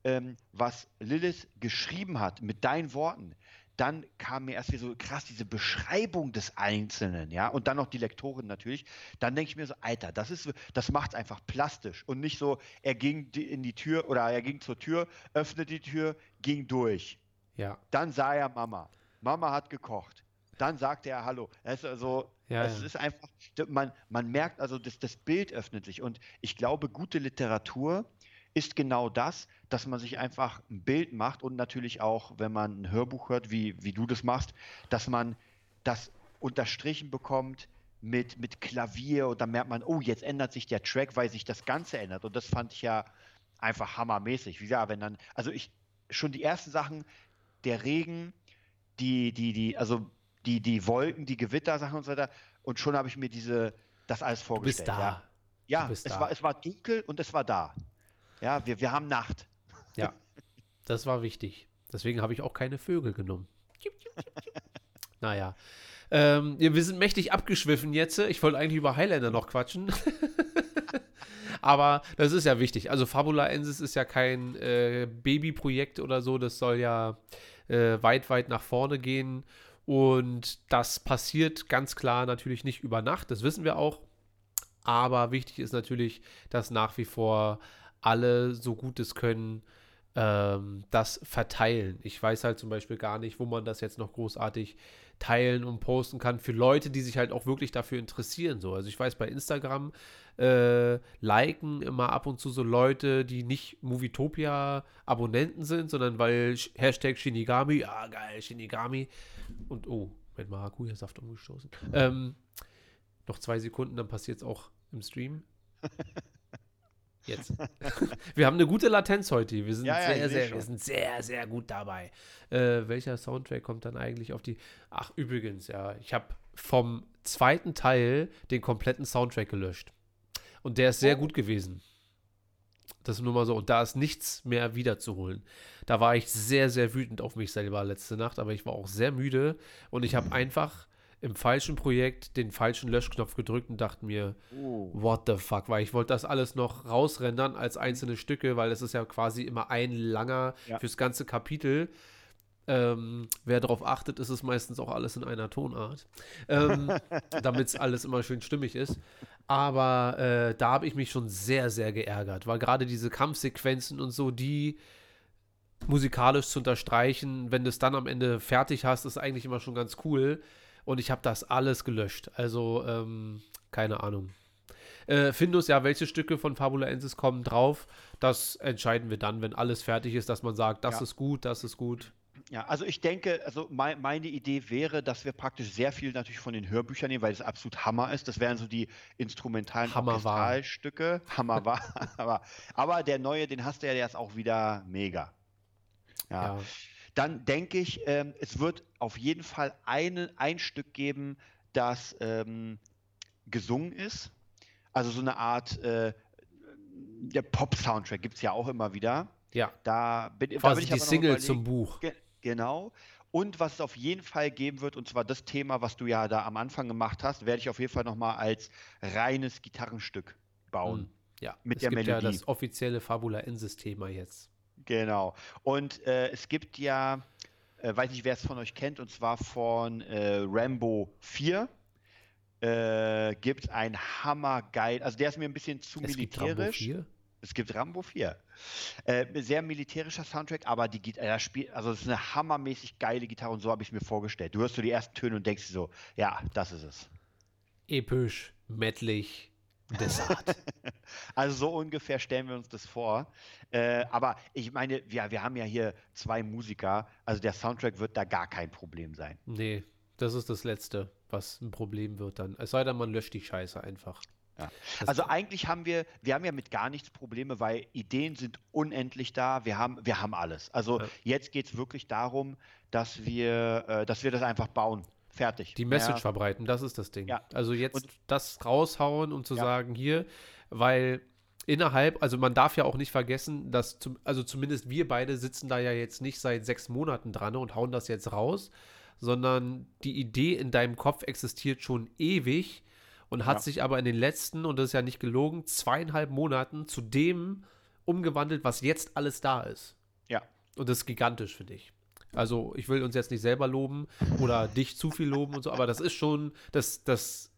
ähm, 0.06 0.38
was 0.54 0.88
Lilith 1.00 1.48
geschrieben 1.60 2.20
hat 2.20 2.42
mit 2.42 2.64
deinen 2.64 2.94
Worten, 2.94 3.36
dann 3.76 4.06
kam 4.18 4.46
mir 4.46 4.54
erst 4.54 4.72
wieder 4.72 4.88
so 4.88 4.96
krass 4.98 5.26
diese 5.26 5.44
Beschreibung 5.44 6.32
des 6.32 6.56
Einzelnen, 6.56 7.30
ja, 7.32 7.50
und 7.50 7.68
dann 7.68 7.76
noch 7.76 7.88
die 7.88 7.98
Lektorin 7.98 8.48
natürlich. 8.48 8.86
Dann 9.20 9.36
denke 9.36 9.50
ich 9.50 9.58
mir 9.58 9.68
so, 9.68 9.74
Alter, 9.82 10.14
das 10.14 10.32
ist, 10.32 10.50
das 10.74 10.92
macht 10.92 11.12
es 11.12 11.16
einfach 11.16 11.42
plastisch 11.46 12.04
und 12.08 12.22
nicht 12.22 12.38
so, 12.38 12.60
er 12.84 12.96
ging 12.96 13.30
in 13.32 13.64
die 13.64 13.74
Tür 13.74 14.10
oder 14.10 14.22
er 14.22 14.42
ging 14.42 14.62
zur 14.62 14.80
Tür, 14.80 15.08
öffnet 15.34 15.70
die 15.70 15.82
Tür, 15.82 16.16
ging 16.42 16.68
durch. 16.68 17.20
Ja. 17.58 17.78
Dann 17.92 18.14
sah 18.14 18.34
er 18.34 18.48
Mama. 18.48 18.90
Mama 19.20 19.52
hat 19.52 19.70
gekocht. 19.70 20.24
Dann 20.58 20.78
sagte 20.78 21.10
er 21.10 21.26
Hallo. 21.26 21.50
Es 21.64 21.80
ist 21.84 21.86
also, 21.86 22.32
Ja, 22.48 22.64
es 22.64 22.80
ja. 22.80 22.86
ist 22.86 22.96
einfach, 22.96 23.28
man, 23.68 23.92
man 24.08 24.30
merkt 24.32 24.62
also, 24.62 24.80
das, 24.80 25.00
das 25.00 25.18
Bild 25.18 25.52
öffnet 25.52 25.84
sich. 25.86 26.02
Und 26.02 26.20
ich 26.42 26.56
glaube, 26.56 26.88
gute 26.88 27.20
Literatur 27.20 28.06
ist 28.56 28.76
genau 28.76 29.10
das, 29.10 29.48
dass 29.70 29.86
man 29.86 30.00
sich 30.00 30.18
einfach 30.18 30.62
ein 30.72 30.82
Bild 30.82 31.14
macht 31.14 31.44
und 31.44 31.56
natürlich 31.56 32.02
auch, 32.02 32.34
wenn 32.38 32.52
man 32.54 32.82
ein 32.82 32.92
Hörbuch 32.92 33.30
hört, 33.30 33.52
wie, 33.52 33.76
wie 33.84 33.92
du 33.92 34.08
das 34.08 34.24
machst, 34.24 34.54
dass 34.90 35.08
man 35.08 35.36
das 35.84 36.12
unterstrichen 36.40 37.12
bekommt 37.12 37.68
mit, 38.02 38.40
mit 38.40 38.62
Klavier 38.62 39.28
und 39.28 39.42
dann 39.42 39.52
merkt 39.52 39.70
man, 39.70 39.84
oh, 39.84 40.00
jetzt 40.00 40.24
ändert 40.24 40.54
sich 40.54 40.66
der 40.66 40.82
Track, 40.82 41.16
weil 41.18 41.30
sich 41.30 41.44
das 41.44 41.66
Ganze 41.66 41.98
ändert. 41.98 42.24
Und 42.24 42.36
das 42.36 42.46
fand 42.46 42.72
ich 42.72 42.82
ja 42.82 43.04
einfach 43.60 43.98
hammermäßig. 43.98 44.62
Wie 44.62 44.66
gesagt, 44.66 44.90
wenn 44.90 45.02
dann, 45.02 45.18
also 45.34 45.52
ich, 45.52 45.70
schon 46.10 46.32
die 46.32 46.44
ersten 46.44 46.72
Sachen, 46.72 47.04
der 47.66 47.84
Regen, 47.84 48.32
die, 49.00 49.34
die, 49.34 49.52
die, 49.52 49.78
also 49.78 50.10
die, 50.46 50.62
die 50.62 50.88
Wolken, 50.88 51.26
die 51.26 51.36
Gewittersachen 51.36 51.98
und 51.98 52.04
so 52.04 52.12
weiter, 52.12 52.30
und 52.64 52.80
schon 52.80 52.96
habe 52.96 53.10
ich 53.10 53.18
mir 53.18 53.30
diese, 53.30 53.74
das 54.08 54.24
alles 54.24 54.40
Du 54.42 54.46
vorgestellt. 54.46 54.86
bist 54.86 54.88
da. 54.88 55.00
Ja, 55.68 55.82
ja 55.82 55.88
Du 55.88 55.94
es, 55.94 56.04
da. 56.04 56.20
war, 56.20 56.32
es 56.32 56.42
war 56.42 56.54
dunkel 56.54 57.02
und 57.02 57.20
es 57.20 57.34
war 57.34 57.44
da. 57.44 57.76
Ja, 58.46 58.64
wir, 58.64 58.80
wir 58.80 58.92
haben 58.92 59.08
Nacht. 59.08 59.48
Ja. 59.98 60.14
Das 60.84 61.06
war 61.06 61.22
wichtig. 61.22 61.70
Deswegen 61.94 62.22
habe 62.22 62.34
ich 62.34 62.42
auch 62.42 62.52
keine 62.52 62.78
Vögel 62.78 63.14
genommen. 63.14 63.48
Naja. 65.22 65.56
Ähm, 66.12 66.58
wir 66.60 66.84
sind 66.84 67.00
mächtig 67.00 67.32
abgeschwiffen 67.32 67.94
jetzt. 67.94 68.20
Ich 68.20 68.44
wollte 68.44 68.58
eigentlich 68.58 68.76
über 68.76 68.98
Highlander 68.98 69.32
noch 69.32 69.48
quatschen. 69.48 69.94
Aber 71.62 72.02
das 72.18 72.34
ist 72.34 72.44
ja 72.44 72.60
wichtig. 72.60 72.92
Also 72.92 73.06
Fabula 73.06 73.48
Ensis 73.48 73.80
ist 73.80 73.96
ja 73.96 74.04
kein 74.04 74.58
äh, 74.58 75.08
Babyprojekt 75.10 76.02
oder 76.02 76.22
so. 76.22 76.38
Das 76.38 76.60
soll 76.60 76.76
ja 76.76 77.18
äh, 77.70 77.98
weit, 78.04 78.30
weit 78.30 78.50
nach 78.50 78.62
vorne 78.62 79.00
gehen. 79.00 79.46
Und 79.86 80.60
das 80.72 81.00
passiert 81.00 81.70
ganz 81.70 81.96
klar 81.96 82.26
natürlich 82.26 82.66
nicht 82.66 82.84
über 82.84 83.02
Nacht. 83.02 83.32
Das 83.32 83.44
wissen 83.44 83.64
wir 83.64 83.78
auch. 83.78 84.02
Aber 84.84 85.32
wichtig 85.32 85.60
ist 85.60 85.72
natürlich, 85.72 86.22
dass 86.50 86.70
nach 86.70 86.98
wie 86.98 87.06
vor 87.06 87.60
alle 88.06 88.54
so 88.54 88.76
gut 88.76 89.00
es 89.00 89.16
können 89.16 89.64
ähm, 90.16 90.84
das 90.92 91.20
verteilen. 91.24 92.00
Ich 92.04 92.22
weiß 92.22 92.44
halt 92.44 92.58
zum 92.58 92.70
Beispiel 92.70 92.98
gar 92.98 93.20
nicht, 93.20 93.40
wo 93.40 93.46
man 93.46 93.66
das 93.66 93.82
jetzt 93.82 93.98
noch 93.98 94.14
großartig 94.14 94.78
teilen 95.20 95.64
und 95.64 95.80
posten 95.80 96.20
kann 96.20 96.40
für 96.40 96.52
Leute, 96.52 96.90
die 96.90 97.02
sich 97.02 97.18
halt 97.18 97.32
auch 97.32 97.46
wirklich 97.46 97.72
dafür 97.72 98.00
interessieren. 98.00 98.60
So. 98.60 98.74
Also 98.74 98.88
ich 98.88 99.00
weiß, 99.00 99.16
bei 99.16 99.28
Instagram 99.28 99.92
äh, 100.38 101.00
liken 101.20 101.82
immer 101.82 102.12
ab 102.12 102.28
und 102.28 102.40
zu 102.40 102.50
so 102.50 102.64
Leute, 102.64 103.26
die 103.26 103.44
nicht 103.44 103.82
Movietopia-Abonnenten 103.82 105.64
sind, 105.64 105.90
sondern 105.90 106.20
weil 106.20 106.56
Hashtag 106.76 107.18
Shinigami, 107.18 107.76
ja 107.76 108.08
geil, 108.08 108.42
Shinigami. 108.42 109.10
Und 109.70 109.88
oh, 109.88 110.12
Moment 110.34 110.50
mal, 110.50 110.62
Hakuya-Saft 110.62 111.20
umgestoßen. 111.20 111.70
Ähm, 111.94 112.36
noch 113.28 113.40
zwei 113.40 113.60
Sekunden, 113.60 113.96
dann 113.96 114.08
passiert 114.08 114.38
es 114.38 114.44
auch 114.44 114.70
im 114.92 115.02
Stream. 115.02 115.44
Jetzt. 117.26 117.54
wir 118.36 118.46
haben 118.46 118.56
eine 118.56 118.68
gute 118.68 118.88
Latenz 118.88 119.32
heute. 119.32 119.66
Wir 119.66 119.76
sind 119.76 119.86
Ja, 119.86 120.00
ja, 120.00 120.08
sehr, 120.16 120.30
seh 120.30 120.36
sehr, 120.36 120.54
wir 120.54 120.62
sind 120.62 120.84
sehr, 120.84 121.24
sehr 121.24 121.48
gut 121.48 121.70
dabei. 121.70 122.12
Äh, 122.50 122.88
welcher 122.88 123.18
Soundtrack 123.18 123.64
kommt 123.64 123.86
dann 123.86 123.98
eigentlich 123.98 124.34
auf 124.34 124.42
die? 124.42 124.58
Ach, 124.90 125.12
übrigens, 125.16 125.68
ja, 125.68 125.96
ich 126.02 126.14
habe 126.14 126.26
vom 126.56 127.06
zweiten 127.24 127.74
Teil 127.74 128.30
den 128.52 128.62
kompletten 128.62 129.06
Soundtrack 129.06 129.50
gelöscht. 129.50 129.92
Und 130.62 130.78
der 130.78 130.90
ist 130.90 131.00
sehr 131.00 131.16
Oh. 131.18 131.20
gut 131.22 131.34
gewesen. 131.34 131.82
Das 133.04 133.18
ist 133.18 133.24
nur 133.24 133.34
mal 133.34 133.46
so. 133.46 133.56
Und 133.56 133.70
da 133.70 133.82
ist 133.82 133.96
nichts 133.96 134.44
mehr 134.46 134.76
wiederzuholen. 134.76 135.44
Da 135.86 136.00
war 136.00 136.16
ich 136.16 136.32
sehr, 136.32 136.70
sehr 136.70 136.94
wütend 136.94 137.22
auf 137.22 137.36
mich 137.36 137.52
selber 137.52 137.84
letzte 137.84 138.18
Nacht, 138.18 138.40
aber 138.40 138.54
ich 138.54 138.66
war 138.66 138.74
auch 138.74 138.88
sehr 138.88 139.12
müde 139.12 139.58
und 139.92 140.04
ich 140.04 140.16
habe 140.16 140.32
einfach 140.32 140.88
im 141.26 141.36
falschen 141.36 141.76
Projekt 141.76 142.38
den 142.38 142.52
falschen 142.52 142.88
Löschknopf 142.88 143.34
gedrückt 143.36 143.70
und 143.72 143.82
dachte 143.82 144.06
mir, 144.06 144.36
Oh. 144.56 144.92
what 144.94 145.24
the 145.26 145.38
fuck, 145.38 145.68
weil 145.70 145.82
ich 145.82 145.92
wollte 145.94 146.14
das 146.14 146.24
alles 146.24 146.54
noch 146.54 146.86
rausrendern 146.86 147.56
als 147.56 147.78
einzelne 147.78 148.16
Stücke, 148.16 148.56
weil 148.58 148.72
es 148.72 148.84
ist 148.84 148.94
ja 148.94 149.04
quasi 149.06 149.42
immer 149.42 149.72
ein 149.72 149.92
langer 149.92 150.54
Ja. 150.68 150.78
fürs 150.80 150.98
ganze 150.98 151.26
Kapitel. 151.26 151.90
Ähm, 152.68 153.28
wer 153.44 153.60
darauf 153.60 153.86
achtet, 153.86 154.20
ist 154.20 154.30
es 154.30 154.42
meistens 154.44 154.80
auch 154.80 154.90
alles 154.90 155.16
in 155.18 155.24
einer 155.24 155.50
Tonart, 155.50 156.08
ähm, 156.48 156.92
damit 157.44 157.68
es 157.70 157.76
alles 157.76 158.06
immer 158.06 158.22
schön 158.24 158.42
stimmig 158.42 158.76
ist. 158.76 159.00
Aber 159.48 160.18
äh, 160.20 160.56
da 160.56 160.72
habe 160.72 160.86
ich 160.88 160.94
mich 160.96 161.10
schon 161.12 161.28
sehr, 161.30 161.70
sehr 161.72 161.92
geärgert, 161.92 162.46
weil 162.48 162.58
gerade 162.60 162.86
diese 162.86 163.10
Kampfsequenzen 163.10 164.00
und 164.00 164.12
so, 164.12 164.30
die 164.32 164.78
musikalisch 165.88 166.48
zu 166.48 166.60
unterstreichen, 166.60 167.52
wenn 167.52 167.64
du 167.64 167.70
es 167.70 167.80
dann 167.80 167.96
am 167.96 168.08
Ende 168.08 168.40
fertig 168.40 168.86
hast, 168.86 169.06
ist 169.06 169.18
eigentlich 169.18 169.46
immer 169.46 169.60
schon 169.60 169.76
ganz 169.76 169.98
cool. 170.04 170.42
Und 170.86 171.00
ich 171.00 171.12
habe 171.12 171.22
das 171.24 171.44
alles 171.44 171.84
gelöscht. 171.84 172.30
Also, 172.36 172.86
ähm, 172.88 173.42
keine 173.72 174.02
Ahnung. 174.04 174.30
Äh, 175.08 175.34
Findus, 175.34 175.68
ja, 175.68 175.84
welche 175.84 176.08
Stücke 176.08 176.38
von 176.38 176.56
Fabula 176.56 176.88
Ensis 176.88 177.16
kommen 177.16 177.44
drauf? 177.44 177.88
Das 178.20 178.56
entscheiden 178.56 179.10
wir 179.10 179.18
dann, 179.18 179.42
wenn 179.42 179.54
alles 179.54 179.84
fertig 179.84 180.16
ist, 180.16 180.30
dass 180.30 180.42
man 180.42 180.56
sagt, 180.56 180.84
das 180.84 180.96
Ja. 180.96 181.02
ist 181.02 181.16
gut, 181.16 181.46
das 181.46 181.64
ist 181.64 181.78
gut. 181.78 182.12
Ja, 182.52 182.66
also 182.68 182.86
ich 182.86 183.02
denke, 183.02 183.42
also 183.46 183.68
mei 183.72 183.96
meine 183.96 184.28
Idee 184.28 184.70
wäre, 184.70 185.02
dass 185.02 185.26
wir 185.26 185.32
praktisch 185.32 185.72
sehr 185.72 185.92
viel 185.92 186.12
natürlich 186.12 186.40
von 186.40 186.54
den 186.54 186.70
Hörbüchern 186.70 187.10
nehmen, 187.10 187.22
weil 187.24 187.32
es 187.34 187.42
absolut 187.42 187.86
Hammer 187.86 188.14
ist. 188.14 188.28
Das 188.28 188.40
wären 188.40 188.58
so 188.58 188.68
die 188.68 188.88
instrumentalen 189.18 189.94
Hammer. 189.96 190.14
Orchestralstücke. 190.14 191.22
Hammer 191.38 191.66
war. 191.66 191.82
aber, 192.18 192.42
aber 192.76 193.04
der 193.04 193.18
neue, 193.20 193.48
den 193.48 193.66
hast 193.66 193.82
du 193.82 193.88
ja, 193.88 193.94
der 193.94 194.06
ist 194.06 194.16
auch 194.16 194.36
wieder 194.36 194.84
mega. 194.88 195.34
Ja. 196.30 196.58
Ja. 196.58 196.60
Dann 197.16 197.46
denke 197.46 197.80
ich, 197.80 198.02
ähm, 198.06 198.34
es 198.40 198.60
wird 198.60 198.84
auf 199.00 199.18
jeden 199.18 199.44
Fall 199.44 199.74
eine, 199.86 200.32
ein 200.36 200.60
Stück 200.60 200.94
geben, 200.94 201.38
das 201.74 202.16
ähm, 202.20 202.78
gesungen 203.48 203.92
ist. 203.94 204.32
Also 204.94 205.12
so 205.12 205.22
eine 205.22 205.38
Art 205.38 205.82
äh, 205.84 206.14
der 207.22 207.42
Pop-Soundtrack 207.42 208.22
gibt 208.22 208.36
es 208.36 208.42
ja 208.42 208.52
auch 208.52 208.68
immer 208.68 208.94
wieder. 208.94 209.28
Ja, 209.54 209.74
Da 209.84 210.30
bin, 210.38 210.50
da 210.50 210.54
bin 210.54 210.60
quasi 210.60 210.84
ich 210.84 210.90
die 210.90 211.00
Single 211.00 211.40
zum 211.40 211.64
Buch. 211.64 212.00
Ge 212.02 212.14
genau. 212.42 212.92
Und 213.32 213.60
was 213.60 213.74
es 213.76 213.82
auf 213.82 213.98
jeden 213.98 214.22
Fall 214.22 214.52
geben 214.52 214.80
wird, 214.82 214.96
und 214.96 215.08
zwar 215.10 215.26
das 215.26 215.44
Thema, 215.44 215.82
was 215.82 215.98
du 215.98 216.06
ja 216.08 216.28
da 216.30 216.46
am 216.46 216.56
Anfang 216.58 216.88
gemacht 216.88 217.24
hast, 217.24 217.46
werde 217.46 217.60
ich 217.60 217.70
auf 217.70 217.80
jeden 217.80 217.92
Fall 217.92 218.04
nochmal 218.06 218.38
als 218.38 218.70
reines 219.02 219.62
Gitarrenstück 219.62 220.38
bauen. 220.72 221.02
Hm, 221.02 221.10
Ja, 221.42 221.58
Mit 221.64 221.78
es 221.78 221.82
der 221.82 221.90
gibt 221.92 222.08
ja 222.08 222.16
Melodie. 222.16 222.38
das 222.38 222.48
offizielle 222.48 223.02
Fabula 223.02 223.40
Ensis-Thema 223.42 224.08
jetzt. 224.10 224.50
Genau. 224.86 225.36
Und 225.64 226.06
äh, 226.06 226.30
es 226.30 226.48
gibt 226.48 226.78
ja, 226.78 227.26
äh, 227.78 227.96
weiß 227.96 228.12
nicht, 228.12 228.24
wer 228.24 228.34
es 228.34 228.46
von 228.46 228.58
euch 228.58 228.74
kennt, 228.74 229.00
und 229.00 229.10
zwar 229.12 229.38
von 229.38 230.02
äh, 230.02 230.42
Rambo 230.46 231.14
4. 231.20 231.68
Äh, 232.62 233.36
gibt 233.42 233.70
ein 233.70 233.98
hammergeil, 233.98 235.04
also 235.04 235.18
der 235.18 235.30
ist 235.30 235.38
mir 235.38 235.46
ein 235.46 235.54
bisschen 235.54 235.82
zu 235.82 236.02
Es 236.02 236.16
gibt 236.16 236.38
Rambo 236.38 236.56
militärisch. 236.56 236.78
4. 236.78 237.06
Es 237.42 237.54
gibt 237.54 237.76
Rambo 237.76 238.02
4. 238.02 238.36
Äh, 239.04 239.42
sehr 239.42 239.62
militärischer 239.62 240.24
Soundtrack, 240.24 240.66
aber 240.66 240.88
die 240.88 241.00
Gitarre, 241.00 241.40
spielt, 241.40 241.70
also 241.72 241.92
es 241.92 242.02
ist 242.02 242.08
eine 242.08 242.34
hammermäßig 242.34 242.98
geile 242.98 243.28
Gitarre 243.28 243.52
und 243.52 243.60
so 243.60 243.70
habe 243.70 243.84
ich 243.84 243.90
es 243.90 243.92
mir 243.92 244.00
vorgestellt. 244.00 244.56
Du 244.56 244.62
hörst 244.62 244.76
so 244.76 244.82
die 244.82 244.90
ersten 244.90 245.14
Töne 245.14 245.36
und 245.36 245.46
denkst 245.46 245.66
so, 245.66 245.92
ja, 246.16 246.42
das 246.54 246.72
ist 246.72 246.84
es. 246.84 247.10
Episch, 247.88 248.52
mettlich, 248.68 249.52
Desart. 250.00 250.56
Also 251.36 251.56
so 251.56 251.76
ungefähr 251.76 252.18
stellen 252.20 252.48
wir 252.48 252.56
uns 252.56 252.68
das 252.68 252.86
vor. 252.86 253.28
Äh, 253.72 254.06
aber 254.10 254.36
ich 254.54 254.72
meine, 254.74 255.04
wir, 255.08 255.30
wir 255.30 255.44
haben 255.44 255.56
ja 255.56 255.64
hier 255.64 255.94
zwei 256.14 256.42
Musiker, 256.44 257.08
also 257.26 257.42
der 257.42 257.54
Soundtrack 257.54 258.00
wird 258.00 258.18
da 258.18 258.24
gar 258.24 258.48
kein 258.48 258.72
Problem 258.72 259.14
sein. 259.14 259.38
nee, 259.46 259.84
das 260.18 260.34
ist 260.34 260.50
das 260.50 260.64
Letzte, 260.64 261.12
was 261.30 261.60
ein 261.62 261.72
Problem 261.72 262.18
wird 262.20 262.40
dann. 262.40 262.56
Es 262.58 262.72
sei 262.72 262.84
denn, 262.84 262.96
man 262.96 263.12
löscht 263.12 263.34
die 263.34 263.42
Scheiße 263.42 263.84
einfach. 263.84 264.22
Ja. 264.58 264.72
Also 265.06 265.26
eigentlich 265.26 265.68
haben 265.68 265.86
wir, 265.86 266.06
wir 266.22 266.34
haben 266.34 266.46
ja 266.46 266.54
mit 266.54 266.72
gar 266.72 266.90
nichts 266.90 267.10
Probleme, 267.10 267.60
weil 267.60 267.86
Ideen 267.92 268.36
sind 268.36 268.60
unendlich 268.72 269.34
da. 269.34 269.66
Wir 269.66 269.78
haben, 269.78 270.00
wir 270.06 270.22
haben 270.22 270.34
alles. 270.34 270.70
Also 270.72 271.02
Ja. 271.02 271.08
jetzt 271.24 271.52
geht 271.52 271.66
es 271.68 271.78
wirklich 271.78 272.08
darum, 272.08 272.56
dass 272.92 273.26
wir, 273.26 273.86
äh, 273.88 274.06
dass 274.06 274.24
wir 274.24 274.32
das 274.32 274.42
einfach 274.42 274.68
bauen. 274.68 275.04
Fertig. 275.36 275.76
Die 275.76 275.86
Message 275.86 276.14
Mehr- 276.16 276.22
verbreiten, 276.22 276.66
das 276.66 276.82
ist 276.82 276.98
das 276.98 277.12
Ding. 277.12 277.28
Ja. 277.28 277.42
Also 277.54 277.74
jetzt 277.74 277.96
Und- 277.96 278.08
das 278.28 278.58
raushauen 278.66 279.32
und 279.34 279.46
zu 279.46 279.56
Ja. 279.56 279.64
sagen, 279.64 279.94
hier, 279.96 280.26
weil 280.70 281.22
innerhalb, 281.68 282.22
also 282.24 282.38
man 282.38 282.54
darf 282.54 282.78
ja 282.78 282.86
auch 282.86 282.96
nicht 282.96 283.12
vergessen, 283.12 283.72
dass, 283.72 284.00
zum, 284.00 284.18
also 284.24 284.44
zumindest 284.44 284.90
wir 284.90 285.08
beide 285.08 285.36
sitzen 285.38 285.68
da 285.68 285.78
ja 285.80 285.92
jetzt 285.92 286.22
nicht 286.22 286.40
seit 286.40 286.66
sechs 286.66 286.90
Monaten 286.90 287.32
dran 287.34 287.56
und 287.56 287.76
hauen 287.76 287.92
das 287.92 288.08
jetzt 288.08 288.32
raus, 288.32 288.70
sondern 289.18 289.88
die 290.04 290.20
Idee 290.20 290.54
in 290.56 290.72
deinem 290.72 290.96
Kopf 290.96 291.24
existiert 291.24 291.82
schon 291.82 292.10
ewig 292.18 292.84
und 293.30 293.46
hat 293.46 293.58
Ja. 293.58 293.62
sich 293.64 293.82
aber 293.84 293.98
in 294.00 294.06
den 294.06 294.16
letzten, 294.16 294.66
und 294.66 294.78
das 294.78 294.86
ist 294.88 294.94
ja 294.94 295.02
nicht 295.02 295.20
gelogen, 295.20 295.66
zweieinhalb 295.66 296.30
Monaten 296.30 296.88
zu 296.88 297.02
dem 297.02 297.64
umgewandelt, 298.06 298.64
was 298.64 298.82
jetzt 298.82 299.18
alles 299.18 299.42
da 299.42 299.62
ist. 299.62 299.96
Und 300.78 300.90
das 300.90 300.98
ist 300.98 301.06
gigantisch, 301.06 301.56
finde 301.56 301.74
ich. 301.76 301.94
Also, 302.36 302.74
ich 302.76 302.90
will 302.90 303.04
uns 303.04 303.16
jetzt 303.16 303.32
nicht 303.32 303.42
selber 303.42 303.68
loben 303.68 304.08
oder 304.40 304.68
dich 304.68 304.98
zu 304.98 305.12
viel 305.12 305.28
loben 305.28 305.56
und 305.56 305.64
so, 305.64 305.72
aber 305.72 305.88
das 305.88 306.00
ist 306.00 306.14
schon, 306.14 306.52
das, 306.72 307.04
das 307.04 307.52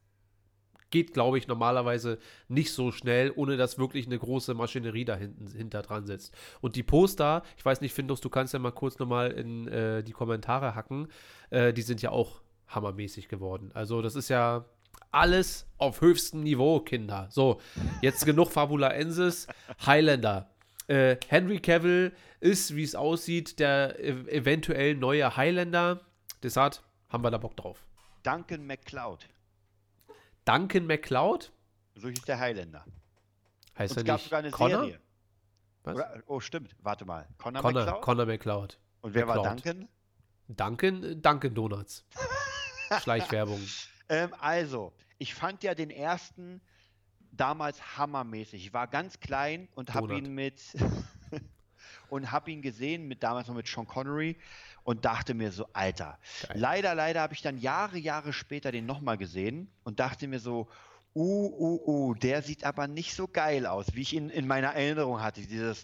geht, 0.90 1.14
glaube 1.14 1.38
ich, 1.38 1.48
normalerweise 1.48 2.18
nicht 2.48 2.72
so 2.72 2.92
schnell, 2.92 3.32
ohne 3.36 3.58
dass 3.58 3.78
wirklich 3.78 4.06
eine 4.06 4.18
große 4.18 4.54
Maschinerie 4.54 5.06
da 5.06 5.16
hinter 5.16 5.82
dran 5.82 6.06
sitzt. 6.06 6.34
Und 6.62 6.76
die 6.76 6.84
Poster, 6.84 7.44
ich 7.58 7.66
weiß 7.66 7.82
nicht, 7.82 7.94
Findus, 7.94 8.22
du 8.22 8.30
kannst 8.30 8.54
ja 8.54 8.60
mal 8.60 8.72
kurz 8.72 9.00
nochmal 9.00 9.32
in 9.32 9.68
äh, 9.68 10.04
die 10.04 10.14
Kommentare 10.14 10.76
hacken, 10.76 11.08
äh, 11.50 11.74
die 11.74 11.82
sind 11.82 12.02
ja 12.02 12.12
auch 12.12 12.42
hammermäßig 12.68 13.28
geworden. 13.28 13.72
Also, 13.74 14.02
das 14.02 14.16
ist 14.16 14.30
ja 14.30 14.66
alles 15.12 15.68
auf 15.78 16.02
höchstem 16.02 16.44
Niveau, 16.44 16.80
Kinder. 16.80 17.28
So, 17.32 17.60
jetzt 18.02 18.26
genug 18.26 18.52
Fabulaensis. 18.52 19.48
Highlander. 19.86 20.50
Äh, 20.88 21.18
Henry 21.28 21.60
Cavill 21.60 22.14
ist, 22.40 22.76
wie 22.76 22.84
es 22.84 22.96
aussieht, 22.96 23.60
der 23.60 24.00
ev 24.00 24.28
eventuell 24.28 24.96
neue 24.96 25.36
Highlander. 25.36 26.02
Deshalb 26.44 26.82
haben 27.10 27.24
wir 27.24 27.32
da 27.32 27.38
Bock 27.38 27.58
drauf. 27.58 27.86
Duncan 28.24 28.66
McCloud. 28.66 29.28
Duncan 30.46 30.88
McCloud? 30.88 31.52
So 31.96 32.08
hieß 32.10 32.22
der 32.22 32.40
Highlander. 32.40 32.86
Heißt 33.78 33.92
Und 33.92 33.98
er 33.98 34.02
es 34.02 34.06
gab 34.06 34.16
nicht 34.18 34.24
sogar 34.26 34.40
eine 34.40 34.52
Connor? 34.52 34.80
Serie. 34.84 35.00
Was? 35.84 35.96
Oder, 35.96 36.24
oh, 36.28 36.40
stimmt. 36.40 36.76
Warte 36.82 37.06
mal. 37.06 37.28
Connor, 37.38 37.62
Connor, 37.62 37.82
McCloud? 37.86 38.02
Connor 38.02 38.26
McCloud. 38.26 38.80
Und 39.02 39.14
wer 39.14 39.28
war 39.28 39.36
McCloud. 39.38 39.66
Duncan? 39.66 39.90
Duncan, 40.48 41.04
äh, 41.04 41.16
Duncan 41.16 41.54
Donuts. 41.54 42.06
Schleichwerbung. 43.02 43.62
Ähm, 44.10 44.34
also, 44.40 44.94
ich 45.18 45.34
fand 45.34 45.64
ja 45.64 45.76
den 45.76 45.90
ersten 45.90 46.62
damals 47.38 47.98
hammermäßig. 47.98 48.66
Ich 48.66 48.74
war 48.74 48.88
ganz 48.88 49.20
klein 49.20 49.68
und 49.76 49.94
habe 49.94 50.18
ihn 50.18 50.34
mit 50.34 50.62
und 52.10 52.32
habe 52.32 52.52
ihn 52.52 52.62
gesehen 52.62 53.08
mit 53.08 53.24
damals 53.24 53.48
noch 53.48 53.56
mit 53.56 53.68
Sean 53.68 53.88
Connery 53.88 54.38
und 54.84 55.06
dachte 55.06 55.34
mir 55.34 55.52
so, 55.52 55.68
Alter. 55.74 56.18
Geil. 56.48 56.58
Leider, 56.60 56.96
leider 56.96 57.22
habe 57.22 57.34
ich 57.34 57.42
dann 57.42 57.58
Jahre, 57.58 57.98
Jahre 57.98 58.34
später 58.34 58.72
den 58.72 58.86
nochmal 58.86 59.18
gesehen 59.18 59.70
und 59.84 60.00
dachte 60.00 60.28
mir 60.28 60.40
so, 60.40 60.68
uh, 61.16 61.48
uh, 61.48 61.82
uh, 61.86 62.14
der 62.14 62.42
sieht 62.42 62.64
aber 62.64 62.88
nicht 62.88 63.14
so 63.14 63.28
geil 63.28 63.66
aus, 63.66 63.88
wie 63.94 64.02
ich 64.02 64.14
ihn 64.14 64.30
in 64.30 64.48
meiner 64.48 64.70
Erinnerung 64.70 65.22
hatte. 65.22 65.42
Dieses 65.42 65.84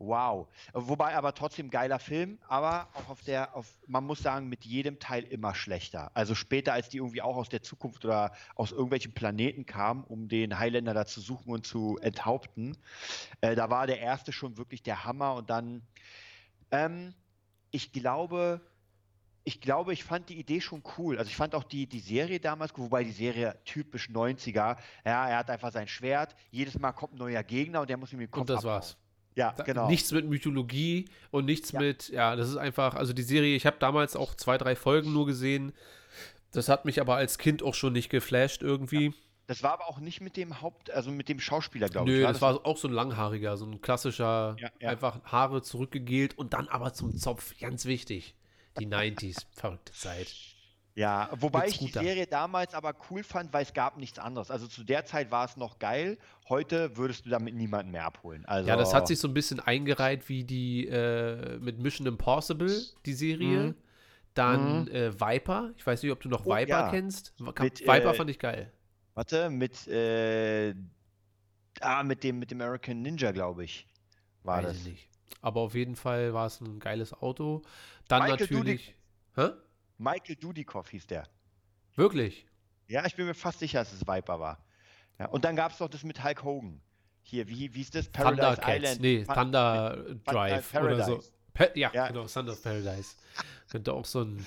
Wow. 0.00 0.48
Wobei 0.72 1.14
aber 1.14 1.34
trotzdem 1.34 1.68
geiler 1.68 1.98
Film, 1.98 2.38
aber 2.48 2.88
auch 2.94 3.10
auf 3.10 3.20
der, 3.20 3.54
auf, 3.54 3.66
man 3.86 4.02
muss 4.02 4.22
sagen, 4.22 4.48
mit 4.48 4.64
jedem 4.64 4.98
Teil 4.98 5.24
immer 5.24 5.54
schlechter. 5.54 6.10
Also 6.14 6.34
später, 6.34 6.72
als 6.72 6.88
die 6.88 6.96
irgendwie 6.96 7.20
auch 7.20 7.36
aus 7.36 7.50
der 7.50 7.62
Zukunft 7.62 8.06
oder 8.06 8.32
aus 8.54 8.72
irgendwelchen 8.72 9.12
Planeten 9.12 9.66
kamen, 9.66 10.02
um 10.04 10.28
den 10.28 10.58
Highlander 10.58 10.94
da 10.94 11.04
zu 11.04 11.20
suchen 11.20 11.52
und 11.52 11.66
zu 11.66 11.98
enthaupten, 12.00 12.78
äh, 13.42 13.54
da 13.54 13.68
war 13.68 13.86
der 13.86 14.00
erste 14.00 14.32
schon 14.32 14.56
wirklich 14.56 14.82
der 14.82 15.04
Hammer 15.04 15.34
und 15.34 15.50
dann, 15.50 15.82
ähm, 16.70 17.12
ich 17.70 17.92
glaube, 17.92 18.62
ich 19.44 19.60
glaube, 19.60 19.92
ich 19.92 20.02
fand 20.02 20.30
die 20.30 20.38
Idee 20.38 20.62
schon 20.62 20.82
cool. 20.96 21.18
Also 21.18 21.28
ich 21.28 21.36
fand 21.36 21.54
auch 21.54 21.64
die, 21.64 21.86
die 21.86 22.00
Serie 22.00 22.40
damals, 22.40 22.72
cool, 22.78 22.84
wobei 22.84 23.04
die 23.04 23.12
Serie 23.12 23.58
typisch 23.66 24.08
90er, 24.08 24.54
ja, 24.56 24.78
er 25.28 25.36
hat 25.36 25.50
einfach 25.50 25.72
sein 25.72 25.88
Schwert, 25.88 26.34
jedes 26.50 26.78
Mal 26.78 26.92
kommt 26.92 27.12
ein 27.14 27.18
neuer 27.18 27.42
Gegner 27.42 27.82
und 27.82 27.90
der 27.90 27.98
muss 27.98 28.14
ihm 28.14 28.18
den 28.18 28.30
Kopf 28.30 28.40
Und 28.40 28.48
das 28.48 28.58
abhauen. 28.60 28.72
war's. 28.76 28.96
Ja, 29.36 29.52
Da- 29.52 29.62
genau. 29.64 29.88
Nichts 29.88 30.10
mit 30.12 30.26
Mythologie 30.26 31.06
und 31.30 31.44
nichts 31.44 31.72
Ja. 31.72 31.80
mit, 31.80 32.08
ja, 32.08 32.36
das 32.36 32.48
ist 32.48 32.56
einfach, 32.56 32.94
also 32.94 33.12
die 33.12 33.22
Serie, 33.22 33.54
ich 33.56 33.64
habe 33.66 33.76
damals 33.78 34.16
auch 34.16 34.34
zwei, 34.34 34.58
drei 34.58 34.74
Folgen 34.76 35.12
nur 35.12 35.26
gesehen. 35.26 35.72
Das 36.52 36.68
hat 36.68 36.84
mich 36.84 37.00
aber 37.00 37.14
als 37.16 37.38
Kind 37.38 37.62
auch 37.62 37.74
schon 37.74 37.92
nicht 37.92 38.10
geflasht 38.10 38.62
irgendwie. 38.62 39.14
Das 39.46 39.62
war 39.62 39.72
aber 39.72 39.88
auch 39.88 39.98
nicht 40.00 40.20
mit 40.20 40.36
dem 40.36 40.60
Haupt, 40.62 40.90
also 40.90 41.10
mit 41.10 41.28
dem 41.28 41.40
Schauspieler, 41.40 41.88
glaube 41.88 42.10
ich. 42.10 42.16
Nö, 42.18 42.22
war 42.24 42.32
das 42.32 42.40
war 42.42 42.66
auch 42.66 42.76
so 42.76 42.86
ein 42.88 42.94
langhaariger, 42.94 43.56
so 43.56 43.66
ein 43.66 43.80
klassischer, 43.80 44.56
Ja, 44.60 44.70
ja. 44.80 44.90
einfach 44.90 45.22
Haare 45.24 45.62
zurückgegelt 45.62 46.36
und 46.38 46.52
dann 46.52 46.68
aber 46.68 46.92
zum 46.92 47.16
Zopf, 47.16 47.58
ganz 47.60 47.84
wichtig. 47.84 48.34
Die 48.78 48.86
90s, 48.86 49.46
verrückte 49.52 49.92
Zeit. 49.92 50.32
Ja, 50.94 51.30
wobei 51.38 51.68
ich 51.68 51.78
die. 51.78 51.88
Serie 51.88 52.26
damals 52.26 52.74
aber 52.74 52.94
cool 53.10 53.22
fand, 53.22 53.52
weil 53.52 53.62
es 53.62 53.72
gab 53.72 53.96
nichts 53.96 54.18
anderes. 54.18 54.50
Also 54.50 54.66
zu 54.66 54.84
der 54.84 55.04
Zeit 55.04 55.30
war 55.30 55.44
es 55.44 55.56
noch 55.56 55.78
geil. 55.78 56.18
Heute 56.48 56.96
würdest 56.96 57.26
du 57.26 57.30
damit 57.30 57.54
niemanden 57.54 57.92
mehr 57.92 58.04
abholen. 58.04 58.44
Also, 58.46 58.68
Ja, 58.68 58.76
das 58.76 58.92
hat 58.92 59.06
sich 59.06 59.18
so 59.18 59.28
ein 59.28 59.34
bisschen 59.34 59.60
eingereiht 59.60 60.28
wie 60.28 60.44
die 60.44 60.86
äh, 60.88 61.58
mit 61.58 61.78
Mission 61.78 62.06
Impossible, 62.06 62.82
die 63.06 63.12
Serie. 63.14 63.58
Mhm. 63.68 63.74
Dann 64.34 64.88
äh, 64.88 65.12
Viper. 65.18 65.70
Ich 65.76 65.86
weiß 65.86 66.02
nicht, 66.02 66.12
ob 66.12 66.20
du 66.20 66.28
noch 66.28 66.44
Oh, 66.44 66.50
Viper 66.54 66.68
ja. 66.68 66.90
kennst. 66.90 67.34
Mit, 67.40 67.80
Viper 67.80 68.10
äh, 68.10 68.14
fand 68.14 68.30
ich 68.30 68.38
geil. 68.38 68.72
Warte, 69.14 69.50
mit, 69.50 69.86
äh, 69.88 70.74
ah, 71.80 72.02
mit 72.02 72.22
dem, 72.24 72.38
mit 72.38 72.50
dem 72.50 72.60
American 72.60 73.02
Ninja, 73.02 73.32
glaube 73.32 73.64
ich, 73.64 73.86
war 74.42 74.58
Weiß 74.58 74.66
das. 74.66 74.76
ich 74.78 74.84
nicht. 74.86 75.08
Aber 75.42 75.60
auf 75.60 75.74
jeden 75.74 75.96
Fall 75.96 76.32
war 76.34 76.46
es 76.46 76.60
ein 76.60 76.78
geiles 76.78 77.12
Auto. 77.12 77.62
Dann 78.08 78.22
Michael 78.22 78.40
natürlich. 78.40 78.94
Hä? 79.36 79.50
Michael 80.00 80.36
Dudikoff 80.36 80.88
hieß 80.90 81.06
der. 81.08 81.28
Wirklich? 81.94 82.46
Ja, 82.88 83.04
ich 83.06 83.14
bin 83.16 83.26
mir 83.26 83.34
fast 83.34 83.58
sicher, 83.58 83.80
dass 83.80 83.92
es 83.92 84.00
Viper 84.06 84.40
war. 84.40 84.64
Ja, 85.18 85.26
und 85.28 85.44
dann 85.44 85.54
gab 85.56 85.72
es 85.72 85.78
noch 85.80 85.88
das 85.88 86.02
mit 86.04 86.24
Hulk 86.24 86.42
Hogan. 86.42 86.80
Hier, 87.22 87.46
wie, 87.48 87.72
wie 87.74 87.80
ist 87.82 87.94
das? 87.94 88.10
Thundercats. 88.10 88.98
Nee, 88.98 89.24
Thun- 89.24 89.34
Thunder 89.34 90.16
Drive 90.24 90.74
oder 90.74 91.04
so. 91.04 91.12
Paradise. 91.18 91.32
Pa 91.52 91.66
ja, 91.74 91.90
Ja. 91.92 92.08
genau, 92.08 92.26
Thunder 92.26 92.56
Paradise. 92.56 93.16
Könnte 93.70 93.92
auch 93.92 94.06
so 94.06 94.22
ein 94.22 94.46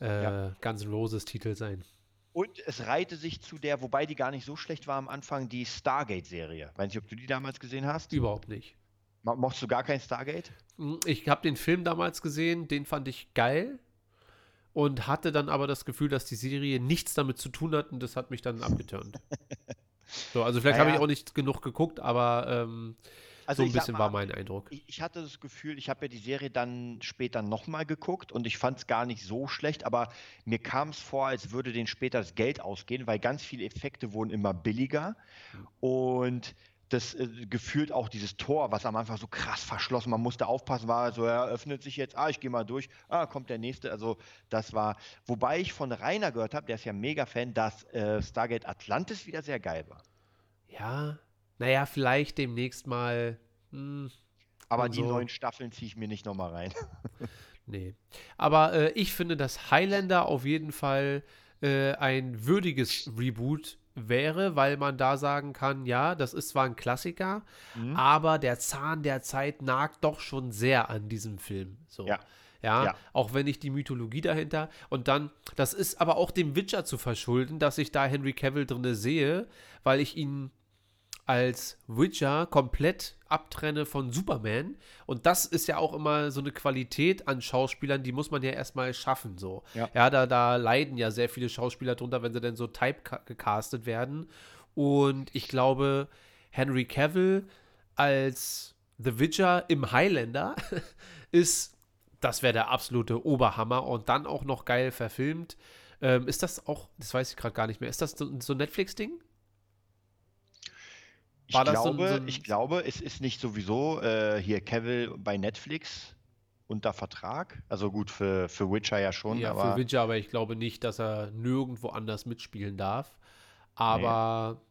äh, 0.00 0.22
Ja. 0.22 0.56
Guns 0.60 0.82
N' 0.84 0.90
Roses 0.92 1.24
Titel 1.24 1.56
sein. 1.56 1.84
Und 2.32 2.60
es 2.66 2.86
reihte 2.86 3.16
sich 3.16 3.42
zu 3.42 3.58
der, 3.58 3.82
wobei 3.82 4.06
die 4.06 4.14
gar 4.14 4.30
nicht 4.30 4.46
so 4.46 4.54
schlecht 4.56 4.86
war 4.86 4.96
am 4.96 5.08
Anfang, 5.08 5.48
die 5.48 5.66
Stargate-Serie. 5.66 6.70
Weiß 6.76 6.86
nicht, 6.88 6.98
ob 6.98 7.08
du 7.08 7.16
die 7.16 7.26
damals 7.26 7.58
gesehen 7.60 7.84
hast. 7.86 8.12
Überhaupt 8.12 8.48
nicht. 8.48 8.76
Mo- 9.24 9.34
Mochtest 9.36 9.62
du 9.64 9.66
gar 9.66 9.82
kein 9.82 10.00
Stargate? 10.00 10.52
Hm, 10.76 11.00
Ich 11.06 11.28
habe 11.28 11.42
den 11.42 11.56
Film 11.56 11.82
damals 11.84 12.22
gesehen, 12.22 12.68
den 12.68 12.86
fand 12.86 13.08
ich 13.08 13.34
geil 13.34 13.80
und 14.72 15.06
hatte 15.06 15.32
dann 15.32 15.48
aber 15.48 15.66
das 15.66 15.84
Gefühl, 15.84 16.08
dass 16.08 16.24
die 16.24 16.36
Serie 16.36 16.80
nichts 16.80 17.14
damit 17.14 17.38
zu 17.38 17.48
tun 17.48 17.74
hat 17.74 17.92
und 17.92 18.00
das 18.02 18.16
hat 18.16 18.30
mich 18.30 18.42
dann 18.42 18.62
abgeturnt. 18.62 19.16
So, 20.34 20.42
also 20.42 20.60
vielleicht 20.60 20.78
habe 20.78 20.90
ich 20.90 20.94
Naja. 20.96 21.04
auch 21.04 21.08
nicht 21.08 21.34
genug 21.34 21.62
geguckt, 21.62 21.98
aber 21.98 22.44
ähm, 22.46 22.96
so 23.54 23.62
ein 23.62 23.72
bisschen 23.72 23.94
mal, 23.94 24.00
war 24.00 24.10
mein 24.10 24.30
Eindruck. 24.30 24.66
Ich, 24.70 24.84
ich 24.86 25.00
hatte 25.00 25.22
das 25.22 25.40
Gefühl, 25.40 25.78
ich 25.78 25.88
habe 25.88 26.04
ja 26.04 26.08
die 26.08 26.18
Serie 26.18 26.50
dann 26.50 26.98
später 27.02 27.40
nochmal 27.40 27.86
geguckt 27.86 28.30
und 28.30 28.46
ich 28.46 28.58
fand 28.58 28.78
es 28.78 28.86
gar 28.86 29.06
nicht 29.06 29.24
so 29.24 29.48
schlecht, 29.48 29.84
aber 29.84 30.12
mir 30.44 30.58
kam 30.58 30.90
es 30.90 30.98
vor, 30.98 31.28
als 31.28 31.50
würde 31.50 31.72
denen 31.72 31.86
später 31.86 32.18
das 32.18 32.34
Geld 32.34 32.60
ausgehen, 32.60 33.06
weil 33.06 33.18
ganz 33.18 33.42
viele 33.42 33.64
Effekte 33.64 34.12
wurden 34.12 34.30
immer 34.30 34.52
billiger 34.52 35.16
und 35.80 36.54
das 36.92 37.14
äh, 37.14 37.46
gefühlt 37.48 37.92
auch 37.92 38.08
dieses 38.08 38.36
Tor, 38.36 38.72
was 38.72 38.86
am 38.86 38.96
Anfang 38.96 39.16
so 39.16 39.26
krass 39.26 39.62
verschlossen, 39.62 40.10
man 40.10 40.20
musste 40.20 40.46
aufpassen, 40.46 40.88
war 40.88 41.12
so, 41.12 41.24
er 41.24 41.46
öffnet 41.46 41.82
sich 41.82 41.96
jetzt, 41.96 42.16
ah, 42.16 42.28
ich 42.28 42.40
gehe 42.40 42.50
mal 42.50 42.64
durch, 42.64 42.88
ah, 43.08 43.26
kommt 43.26 43.50
der 43.50 43.58
nächste, 43.58 43.90
also 43.90 44.18
das 44.48 44.72
war, 44.72 44.96
wobei 45.26 45.60
ich 45.60 45.72
von 45.72 45.92
Rainer 45.92 46.32
gehört 46.32 46.54
habe, 46.54 46.66
der 46.66 46.76
ist 46.76 46.84
ja 46.84 46.92
mega 46.92 47.26
Fan, 47.26 47.54
dass 47.54 47.84
äh, 47.92 48.22
Stargate 48.22 48.66
Atlantis 48.66 49.26
wieder 49.26 49.42
sehr 49.42 49.60
geil 49.60 49.84
war. 49.88 50.02
Ja, 50.68 51.18
naja, 51.58 51.86
vielleicht 51.86 52.38
demnächst 52.38 52.86
mal. 52.86 53.38
Hm, 53.70 54.10
Aber 54.68 54.88
die 54.88 55.00
so. 55.00 55.08
neuen 55.08 55.28
Staffeln 55.28 55.70
ziehe 55.70 55.86
ich 55.86 55.96
mir 55.96 56.08
nicht 56.08 56.26
nochmal 56.26 56.50
rein. 56.50 56.72
Nee. 57.64 57.94
Aber 58.36 58.72
äh, 58.72 58.90
ich 58.92 59.12
finde, 59.12 59.36
dass 59.36 59.70
Highlander 59.70 60.26
auf 60.26 60.44
jeden 60.44 60.72
Fall 60.72 61.22
äh, 61.62 61.92
ein 61.92 62.44
würdiges 62.44 63.10
Reboot 63.16 63.78
wäre, 63.94 64.56
weil 64.56 64.76
man 64.76 64.96
da 64.96 65.16
sagen 65.16 65.52
kann, 65.52 65.84
ja, 65.86 66.14
das 66.14 66.34
ist 66.34 66.50
zwar 66.50 66.64
ein 66.64 66.76
Klassiker, 66.76 67.42
Mhm. 67.74 67.96
aber 67.96 68.38
der 68.38 68.58
Zahn 68.58 69.02
der 69.02 69.22
Zeit 69.22 69.62
nagt 69.62 70.02
doch 70.04 70.20
schon 70.20 70.50
sehr 70.52 70.90
an 70.90 71.08
diesem 71.08 71.38
Film. 71.38 71.76
So. 71.88 72.06
Ja. 72.06 72.18
Ja, 72.62 72.84
Ja. 72.84 72.94
auch 73.12 73.34
wenn 73.34 73.48
ich 73.48 73.58
die 73.58 73.70
Mythologie 73.70 74.20
dahinter 74.20 74.68
und 74.88 75.08
dann, 75.08 75.30
das 75.56 75.74
ist 75.74 76.00
aber 76.00 76.16
auch 76.16 76.30
dem 76.30 76.54
Witcher 76.54 76.84
zu 76.84 76.96
verschulden, 76.96 77.58
dass 77.58 77.76
ich 77.78 77.90
da 77.90 78.04
Henry 78.06 78.32
Cavill 78.32 78.66
drinne 78.66 78.94
sehe, 78.94 79.48
weil 79.82 79.98
ich 79.98 80.16
ihn 80.16 80.52
als 81.24 81.78
Witcher 81.86 82.46
komplett 82.46 83.16
abtrenne 83.28 83.86
von 83.86 84.12
Superman. 84.12 84.76
Und 85.06 85.26
das 85.26 85.46
ist 85.46 85.68
ja 85.68 85.78
auch 85.78 85.94
immer 85.94 86.30
so 86.30 86.40
eine 86.40 86.50
Qualität 86.50 87.28
an 87.28 87.40
Schauspielern, 87.40 88.02
die 88.02 88.12
muss 88.12 88.30
man 88.30 88.42
ja 88.42 88.50
erstmal 88.50 88.92
schaffen. 88.92 89.38
So. 89.38 89.62
Ja. 89.74 90.10
da, 90.10 90.26
da 90.26 90.56
leiden 90.56 90.98
ja 90.98 91.10
sehr 91.10 91.28
viele 91.28 91.48
Schauspieler 91.48 91.94
drunter, 91.94 92.22
wenn 92.22 92.32
sie 92.32 92.40
denn 92.40 92.56
so 92.56 92.66
typecastet 92.66 93.86
werden. 93.86 94.28
Und 94.74 95.34
ich 95.34 95.48
glaube, 95.48 96.08
Henry 96.50 96.84
Cavill 96.84 97.46
als 97.94 98.74
The 98.98 99.18
Witcher 99.18 99.64
im 99.68 99.92
Highlander 99.92 100.56
ist, 101.30 101.76
das 102.20 102.42
wäre 102.42 102.52
der 102.52 102.68
absolute 102.68 103.24
Oberhammer. 103.24 103.86
Und 103.86 104.08
dann 104.08 104.26
auch 104.26 104.44
noch 104.44 104.64
geil 104.64 104.90
verfilmt. 104.90 105.56
Ähm, 106.00 106.26
ist 106.26 106.42
das 106.42 106.66
auch, 106.66 106.88
das 106.98 107.14
weiß 107.14 107.30
ich 107.30 107.36
gerade 107.36 107.54
gar 107.54 107.68
nicht 107.68 107.80
mehr, 107.80 107.88
ist 107.88 108.02
das 108.02 108.12
so, 108.12 108.28
so 108.40 108.54
ein 108.54 108.56
Netflix-Ding? 108.56 109.12
Ich 111.52 111.54
War 111.54 111.66
das 111.66 111.82
so 111.82 111.90
ein- 111.90 111.96
glaube, 111.96 112.08
so 112.08 112.14
ein- 112.14 112.28
ich 112.28 112.42
glaube, 112.42 112.82
es 112.86 112.98
ist 113.02 113.20
nicht 113.20 113.38
sowieso 113.38 114.00
äh, 114.00 114.40
hier 114.40 114.62
Cavill 114.62 115.12
bei 115.18 115.36
Netflix 115.36 116.16
unter 116.66 116.94
Vertrag. 116.94 117.62
Also 117.68 117.90
gut, 117.90 118.10
für, 118.10 118.48
für 118.48 118.70
Witcher 118.72 118.98
ja 119.00 119.12
schon, 119.12 119.36
Ja, 119.36 119.50
aber 119.50 119.74
für 119.74 119.80
Witcher, 119.82 120.00
aber 120.00 120.16
ich 120.16 120.30
glaube 120.30 120.56
nicht, 120.56 120.82
dass 120.82 120.98
er 120.98 121.30
nirgendwo 121.32 121.90
anders 121.90 122.24
mitspielen 122.24 122.78
darf. 122.78 123.18
Aber 123.74 124.62